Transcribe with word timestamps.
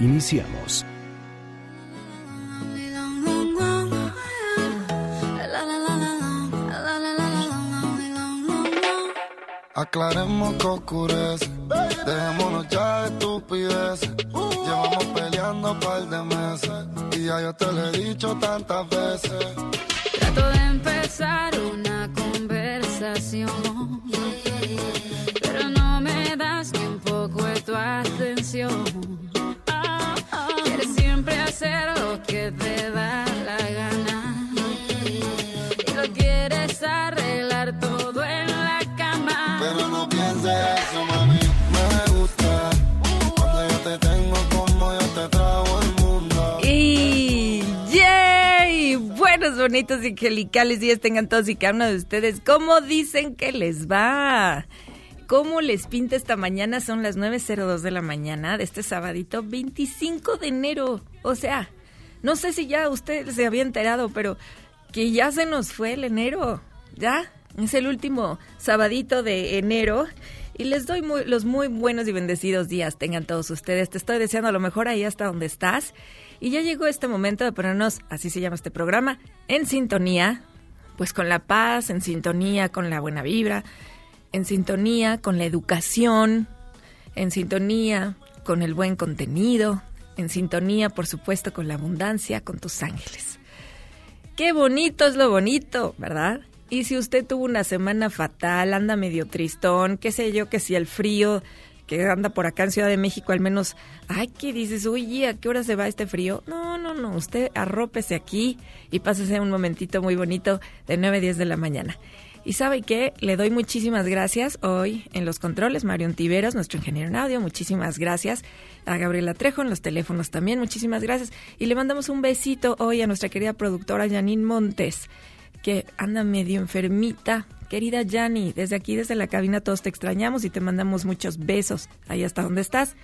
Iniciamos. 0.00 0.86
Aclaremos 9.74 10.54
que 10.54 10.66
oscurece, 10.66 11.50
dejémonos 12.06 12.68
ya 12.68 13.02
de 13.02 13.08
estupideces. 13.08 14.10
Llevamos 14.64 15.04
peleando 15.14 15.72
un 15.72 15.80
par 15.80 16.08
de 16.08 16.22
meses 16.22 16.86
y 17.16 17.24
ya 17.26 17.40
yo 17.42 17.52
te 17.54 17.66
lo 17.66 17.86
he 17.86 17.92
dicho 17.92 18.34
tantas 18.36 18.88
veces. 18.88 19.46
Trato 20.18 20.48
de 20.48 20.58
empezar 20.58 21.52
una 21.60 22.10
conversación, 22.14 24.02
pero 25.42 25.68
no 25.70 26.00
me 26.00 26.36
das 26.36 26.72
ni 26.72 26.86
un 26.86 26.98
poco 27.00 27.44
de 27.44 27.60
tu 27.60 27.74
atención. 27.74 29.29
Siempre 30.82 31.38
hacer 31.38 31.98
lo 31.98 32.22
que 32.22 32.50
te 32.52 32.90
da 32.90 33.24
la 33.44 33.58
gana 33.70 34.50
y 35.86 35.94
lo 35.94 36.12
quieres 36.14 36.82
arreglar 36.82 37.78
todo 37.78 38.24
en 38.24 38.46
la 38.46 38.80
cama. 38.96 39.58
Pero 39.60 39.88
no 39.88 40.08
pienses 40.08 40.44
eso, 40.44 41.04
mami. 41.04 41.38
Me 41.72 42.18
gusta 42.18 42.70
cuando 43.36 43.68
yo 43.68 43.78
te 43.78 43.98
tengo 43.98 44.36
como 44.50 44.92
yo 44.92 45.06
te 45.14 45.28
trago 45.28 45.80
el 45.82 46.02
mundo. 46.02 46.58
Y 46.62 47.62
yay, 47.92 48.96
buenos, 48.96 49.58
bonitos 49.58 50.02
y 50.02 50.08
angelicales 50.08 50.80
días 50.80 51.00
tengan 51.00 51.28
todos 51.28 51.48
y 51.48 51.56
cada 51.56 51.74
uno 51.74 51.86
de 51.86 51.96
ustedes. 51.96 52.40
¿Cómo 52.44 52.80
dicen 52.80 53.36
que 53.36 53.52
les 53.52 53.86
va? 53.86 54.66
¿Cómo 55.30 55.60
les 55.60 55.86
pinta 55.86 56.16
esta 56.16 56.34
mañana? 56.34 56.80
Son 56.80 57.04
las 57.04 57.16
9.02 57.16 57.82
de 57.82 57.92
la 57.92 58.02
mañana 58.02 58.58
de 58.58 58.64
este 58.64 58.82
sabadito 58.82 59.44
25 59.44 60.38
de 60.38 60.48
enero. 60.48 61.02
O 61.22 61.36
sea, 61.36 61.68
no 62.24 62.34
sé 62.34 62.52
si 62.52 62.66
ya 62.66 62.88
usted 62.88 63.28
se 63.30 63.46
había 63.46 63.62
enterado, 63.62 64.08
pero 64.08 64.36
que 64.90 65.12
ya 65.12 65.30
se 65.30 65.46
nos 65.46 65.72
fue 65.72 65.92
el 65.92 66.02
enero. 66.02 66.60
Ya, 66.96 67.32
es 67.56 67.74
el 67.74 67.86
último 67.86 68.40
sabadito 68.58 69.22
de 69.22 69.58
enero. 69.58 70.06
Y 70.58 70.64
les 70.64 70.86
doy 70.88 71.00
muy- 71.00 71.24
los 71.24 71.44
muy 71.44 71.68
buenos 71.68 72.08
y 72.08 72.12
bendecidos 72.12 72.66
días 72.66 72.98
tengan 72.98 73.24
todos 73.24 73.50
ustedes. 73.50 73.88
Te 73.88 73.98
estoy 73.98 74.18
deseando 74.18 74.50
lo 74.50 74.58
mejor 74.58 74.88
ahí 74.88 75.04
hasta 75.04 75.26
donde 75.26 75.46
estás. 75.46 75.94
Y 76.40 76.50
ya 76.50 76.60
llegó 76.60 76.88
este 76.88 77.06
momento 77.06 77.44
de 77.44 77.52
ponernos, 77.52 78.00
así 78.08 78.30
se 78.30 78.40
llama 78.40 78.56
este 78.56 78.72
programa, 78.72 79.20
en 79.46 79.64
sintonía, 79.66 80.42
pues 80.96 81.12
con 81.12 81.28
la 81.28 81.38
paz, 81.38 81.88
en 81.88 82.00
sintonía 82.00 82.68
con 82.70 82.90
la 82.90 82.98
buena 82.98 83.22
vibra, 83.22 83.62
en 84.32 84.44
sintonía 84.44 85.18
con 85.18 85.38
la 85.38 85.44
educación, 85.44 86.48
en 87.14 87.30
sintonía 87.30 88.16
con 88.44 88.62
el 88.62 88.74
buen 88.74 88.96
contenido, 88.96 89.82
en 90.16 90.28
sintonía, 90.28 90.90
por 90.90 91.06
supuesto, 91.06 91.52
con 91.52 91.68
la 91.68 91.74
abundancia, 91.74 92.40
con 92.40 92.58
tus 92.58 92.82
ángeles. 92.82 93.38
Qué 94.36 94.52
bonito 94.52 95.06
es 95.06 95.16
lo 95.16 95.30
bonito, 95.30 95.94
¿verdad? 95.98 96.40
Y 96.70 96.84
si 96.84 96.96
usted 96.96 97.26
tuvo 97.26 97.44
una 97.44 97.64
semana 97.64 98.10
fatal, 98.10 98.74
anda 98.74 98.96
medio 98.96 99.26
tristón, 99.26 99.98
qué 99.98 100.12
sé 100.12 100.32
yo, 100.32 100.48
que 100.48 100.60
si 100.60 100.74
el 100.74 100.86
frío 100.86 101.42
que 101.86 102.06
anda 102.06 102.28
por 102.28 102.46
acá 102.46 102.62
en 102.62 102.70
Ciudad 102.70 102.88
de 102.88 102.96
México, 102.96 103.32
al 103.32 103.40
menos, 103.40 103.76
ay, 104.06 104.28
¿qué 104.28 104.52
dices? 104.52 104.86
Uy, 104.86 105.24
¿a 105.24 105.34
qué 105.34 105.48
hora 105.48 105.64
se 105.64 105.74
va 105.74 105.88
este 105.88 106.06
frío? 106.06 106.44
No, 106.46 106.78
no, 106.78 106.94
no, 106.94 107.16
usted 107.16 107.50
arrópese 107.56 108.14
aquí 108.14 108.58
y 108.92 109.00
pásese 109.00 109.40
un 109.40 109.50
momentito 109.50 110.00
muy 110.00 110.14
bonito 110.14 110.60
de 110.86 110.96
9 110.96 111.16
a 111.16 111.20
10 111.20 111.36
de 111.36 111.44
la 111.46 111.56
mañana. 111.56 111.98
Y 112.50 112.54
sabe 112.54 112.82
qué, 112.82 113.14
le 113.20 113.36
doy 113.36 113.52
muchísimas 113.52 114.08
gracias 114.08 114.58
hoy 114.62 115.04
en 115.12 115.24
los 115.24 115.38
controles, 115.38 115.84
Mario 115.84 116.08
Ontiveros, 116.08 116.56
nuestro 116.56 116.78
ingeniero 116.78 117.08
en 117.08 117.14
audio, 117.14 117.40
muchísimas 117.40 117.96
gracias. 117.96 118.42
A 118.86 118.96
Gabriela 118.96 119.34
Trejo 119.34 119.62
en 119.62 119.70
los 119.70 119.82
teléfonos 119.82 120.32
también, 120.32 120.58
muchísimas 120.58 121.00
gracias. 121.00 121.32
Y 121.60 121.66
le 121.66 121.76
mandamos 121.76 122.08
un 122.08 122.22
besito 122.22 122.74
hoy 122.80 123.02
a 123.02 123.06
nuestra 123.06 123.28
querida 123.28 123.52
productora 123.52 124.08
Janine 124.08 124.44
Montes, 124.44 125.08
que 125.62 125.86
anda 125.96 126.24
medio 126.24 126.60
enfermita. 126.60 127.46
Querida 127.68 128.02
Jani, 128.04 128.52
desde 128.52 128.74
aquí, 128.74 128.96
desde 128.96 129.14
la 129.14 129.28
cabina, 129.28 129.60
todos 129.60 129.82
te 129.82 129.88
extrañamos 129.88 130.44
y 130.44 130.50
te 130.50 130.60
mandamos 130.60 131.04
muchos 131.04 131.38
besos 131.38 131.88
ahí 132.08 132.24
hasta 132.24 132.42
donde 132.42 132.62
estás. 132.62 132.96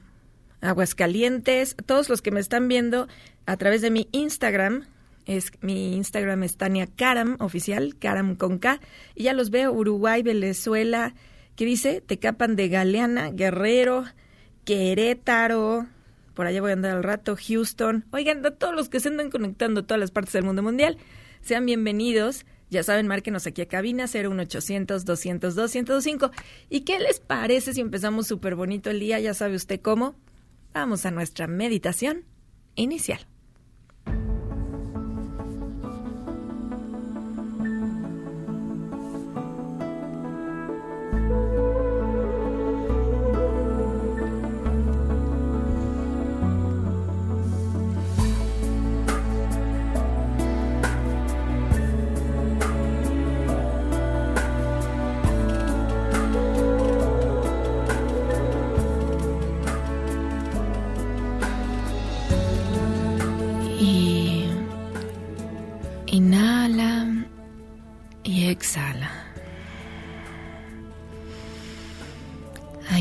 Aguascalientes, 0.60 1.76
todos 1.84 2.08
los 2.08 2.22
que 2.22 2.30
me 2.30 2.40
están 2.40 2.68
viendo 2.68 3.08
a 3.46 3.56
través 3.56 3.82
de 3.82 3.90
mi 3.90 4.08
Instagram, 4.12 4.86
es 5.26 5.52
mi 5.60 5.94
Instagram 5.94 6.42
es 6.42 6.56
Tania 6.56 6.86
Karam, 6.86 7.36
oficial, 7.40 7.96
Karam 7.98 8.36
con 8.36 8.58
K, 8.58 8.80
y 9.14 9.24
ya 9.24 9.32
los 9.32 9.50
veo, 9.50 9.72
Uruguay, 9.72 10.22
Venezuela, 10.22 11.14
¿qué 11.56 11.64
dice? 11.64 12.00
Tecapan 12.00 12.56
de 12.56 12.68
Galeana, 12.68 13.30
Guerrero, 13.30 14.04
Querétaro, 14.64 15.86
por 16.34 16.46
allá 16.46 16.60
voy 16.60 16.70
a 16.70 16.74
andar 16.74 16.96
al 16.96 17.02
rato, 17.02 17.36
Houston. 17.36 18.04
Oigan, 18.10 18.44
a 18.44 18.50
todos 18.50 18.74
los 18.74 18.88
que 18.88 19.00
se 19.00 19.08
andan 19.08 19.30
conectando 19.30 19.84
todas 19.84 20.00
las 20.00 20.10
partes 20.10 20.32
del 20.32 20.44
mundo 20.44 20.62
mundial, 20.62 20.98
sean 21.40 21.64
bienvenidos. 21.64 22.44
Ya 22.70 22.82
saben, 22.82 23.06
márquenos 23.06 23.46
aquí 23.46 23.62
a 23.62 23.68
cabina 23.68 24.06
01800 24.06 25.04
202 25.04 25.74
1025. 25.74 26.30
¿Y 26.70 26.80
qué 26.80 26.98
les 26.98 27.20
parece 27.20 27.72
si 27.72 27.80
empezamos 27.80 28.26
súper 28.26 28.56
bonito 28.56 28.90
el 28.90 28.98
día? 28.98 29.20
Ya 29.20 29.32
sabe 29.32 29.54
usted 29.54 29.80
cómo. 29.80 30.16
Vamos 30.72 31.06
a 31.06 31.12
nuestra 31.12 31.46
meditación 31.46 32.24
inicial. 32.74 33.28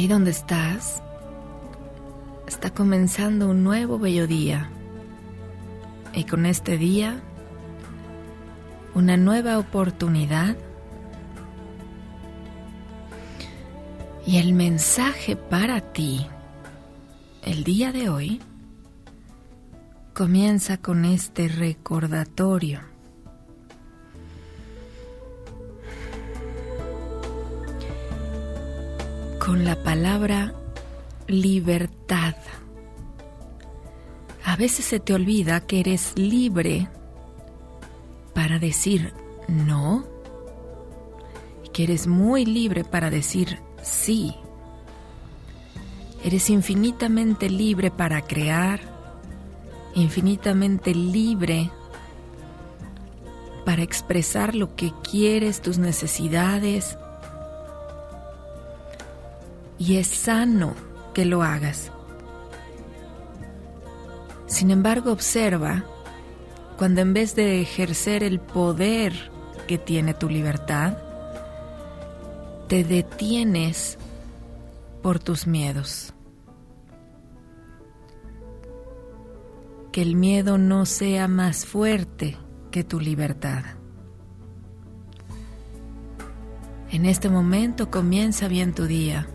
Ahí 0.03 0.09
donde 0.09 0.31
estás, 0.31 1.01
está 2.45 2.73
comenzando 2.73 3.49
un 3.49 3.63
nuevo 3.63 3.97
bello 3.97 4.27
día. 4.27 4.69
Y 6.13 6.25
con 6.25 6.45
este 6.45 6.77
día 6.77 7.21
una 8.95 9.15
nueva 9.15 9.57
oportunidad. 9.57 10.57
Y 14.25 14.39
el 14.39 14.51
mensaje 14.51 15.37
para 15.37 15.79
ti 15.79 16.27
el 17.41 17.63
día 17.63 17.93
de 17.93 18.09
hoy 18.09 18.41
comienza 20.13 20.79
con 20.79 21.05
este 21.05 21.47
recordatorio. 21.47 22.92
Con 29.43 29.65
la 29.65 29.83
palabra 29.83 30.53
libertad. 31.27 32.35
A 34.45 34.55
veces 34.55 34.85
se 34.85 35.01
te 35.01 35.13
olvida 35.13 35.67
que 35.67 35.81
eres 35.81 36.13
libre 36.15 36.87
para 38.33 38.57
decir 38.57 39.13
no, 39.49 40.05
que 41.73 41.83
eres 41.83 42.07
muy 42.07 42.45
libre 42.45 42.85
para 42.85 43.09
decir 43.09 43.59
sí. 43.81 44.33
Eres 46.23 46.49
infinitamente 46.49 47.49
libre 47.49 47.91
para 47.91 48.21
crear, 48.21 48.79
infinitamente 49.93 50.95
libre 50.95 51.69
para 53.65 53.81
expresar 53.81 54.55
lo 54.55 54.77
que 54.77 54.93
quieres, 55.03 55.61
tus 55.61 55.79
necesidades. 55.79 56.97
Y 59.77 59.97
es 59.97 60.07
sano 60.07 60.75
que 61.13 61.25
lo 61.25 61.43
hagas. 61.43 61.91
Sin 64.47 64.71
embargo, 64.71 65.11
observa 65.11 65.83
cuando 66.77 67.01
en 67.01 67.13
vez 67.13 67.35
de 67.35 67.61
ejercer 67.61 68.23
el 68.23 68.39
poder 68.39 69.31
que 69.67 69.77
tiene 69.77 70.13
tu 70.13 70.29
libertad, 70.29 70.97
te 72.67 72.83
detienes 72.83 73.97
por 75.01 75.19
tus 75.19 75.47
miedos. 75.47 76.13
Que 79.91 80.01
el 80.01 80.15
miedo 80.15 80.57
no 80.57 80.85
sea 80.85 81.27
más 81.27 81.65
fuerte 81.65 82.37
que 82.71 82.83
tu 82.83 82.99
libertad. 82.99 83.63
En 86.89 87.05
este 87.05 87.29
momento 87.29 87.91
comienza 87.91 88.47
bien 88.47 88.73
tu 88.73 88.85
día, 88.85 89.27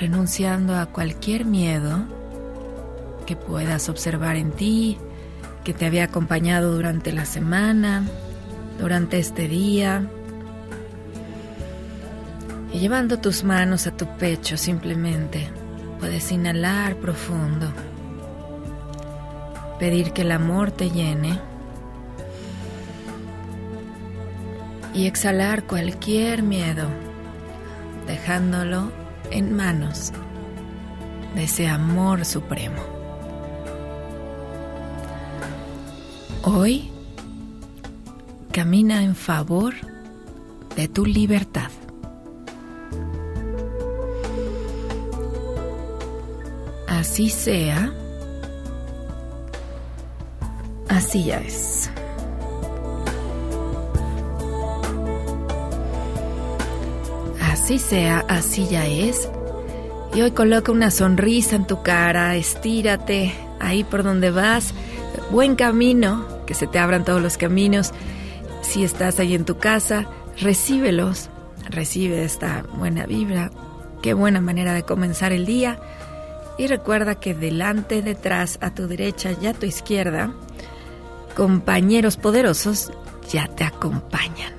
renunciando 0.00 0.76
a 0.76 0.86
cualquier 0.86 1.44
miedo 1.44 2.04
que 3.26 3.36
puedas 3.36 3.88
observar 3.88 4.36
en 4.36 4.52
ti, 4.52 4.98
que 5.64 5.74
te 5.74 5.86
había 5.86 6.04
acompañado 6.04 6.74
durante 6.74 7.12
la 7.12 7.24
semana, 7.24 8.04
durante 8.78 9.18
este 9.18 9.48
día. 9.48 10.06
Y 12.72 12.78
llevando 12.78 13.18
tus 13.18 13.44
manos 13.44 13.86
a 13.86 13.96
tu 13.96 14.06
pecho 14.16 14.56
simplemente, 14.56 15.48
puedes 16.00 16.30
inhalar 16.32 16.96
profundo, 16.96 17.72
pedir 19.78 20.12
que 20.12 20.22
el 20.22 20.32
amor 20.32 20.70
te 20.70 20.90
llene 20.90 21.38
y 24.94 25.06
exhalar 25.06 25.64
cualquier 25.64 26.42
miedo, 26.42 26.88
dejándolo 28.06 28.90
en 29.30 29.54
manos 29.54 30.12
de 31.34 31.44
ese 31.44 31.68
amor 31.68 32.24
supremo. 32.24 32.82
Hoy 36.42 36.90
camina 38.52 39.02
en 39.02 39.14
favor 39.14 39.74
de 40.76 40.88
tu 40.88 41.04
libertad. 41.04 41.70
Así 46.86 47.30
sea, 47.30 47.92
así 50.88 51.24
ya 51.24 51.38
es. 51.38 51.90
Así 57.68 57.78
sea, 57.78 58.24
así 58.28 58.66
ya 58.66 58.86
es. 58.86 59.28
Y 60.14 60.22
hoy 60.22 60.30
coloca 60.30 60.72
una 60.72 60.90
sonrisa 60.90 61.54
en 61.54 61.66
tu 61.66 61.82
cara, 61.82 62.34
estírate 62.34 63.34
ahí 63.60 63.84
por 63.84 64.04
donde 64.04 64.30
vas. 64.30 64.72
Buen 65.30 65.54
camino, 65.54 66.26
que 66.46 66.54
se 66.54 66.66
te 66.66 66.78
abran 66.78 67.04
todos 67.04 67.20
los 67.20 67.36
caminos. 67.36 67.92
Si 68.62 68.84
estás 68.84 69.20
ahí 69.20 69.34
en 69.34 69.44
tu 69.44 69.58
casa, 69.58 70.06
recíbelos, 70.40 71.28
recibe 71.68 72.24
esta 72.24 72.64
buena 72.78 73.04
vibra. 73.04 73.50
Qué 74.00 74.14
buena 74.14 74.40
manera 74.40 74.72
de 74.72 74.84
comenzar 74.84 75.32
el 75.32 75.44
día. 75.44 75.78
Y 76.56 76.68
recuerda 76.68 77.16
que 77.16 77.34
delante, 77.34 78.00
detrás, 78.00 78.56
a 78.62 78.72
tu 78.74 78.88
derecha 78.88 79.32
y 79.42 79.46
a 79.46 79.52
tu 79.52 79.66
izquierda, 79.66 80.32
compañeros 81.36 82.16
poderosos 82.16 82.90
ya 83.30 83.46
te 83.46 83.64
acompañan. 83.64 84.54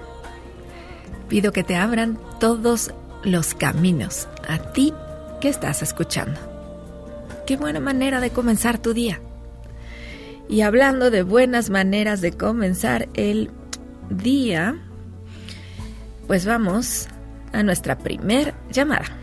Pido 1.28 1.52
que 1.52 1.64
te 1.64 1.76
abran 1.76 2.20
todos 2.40 2.92
los 3.24 3.54
caminos 3.54 4.28
a 4.48 4.60
ti 4.74 4.94
que 5.42 5.50
estás 5.50 5.82
escuchando. 5.82 6.40
Qué 7.46 7.58
buena 7.58 7.80
manera 7.80 8.20
de 8.20 8.30
comenzar 8.30 8.78
tu 8.78 8.94
día. 8.94 9.20
Y 10.48 10.62
hablando 10.62 11.12
de 11.12 11.24
buenas 11.24 11.70
maneras 11.70 12.22
de 12.22 12.32
comenzar 12.32 13.08
el 13.14 13.52
día, 14.10 14.76
pues 16.28 16.46
vamos 16.46 17.08
a 17.54 17.64
nuestra 17.64 17.98
primer 17.98 18.54
llamada. 18.72 19.19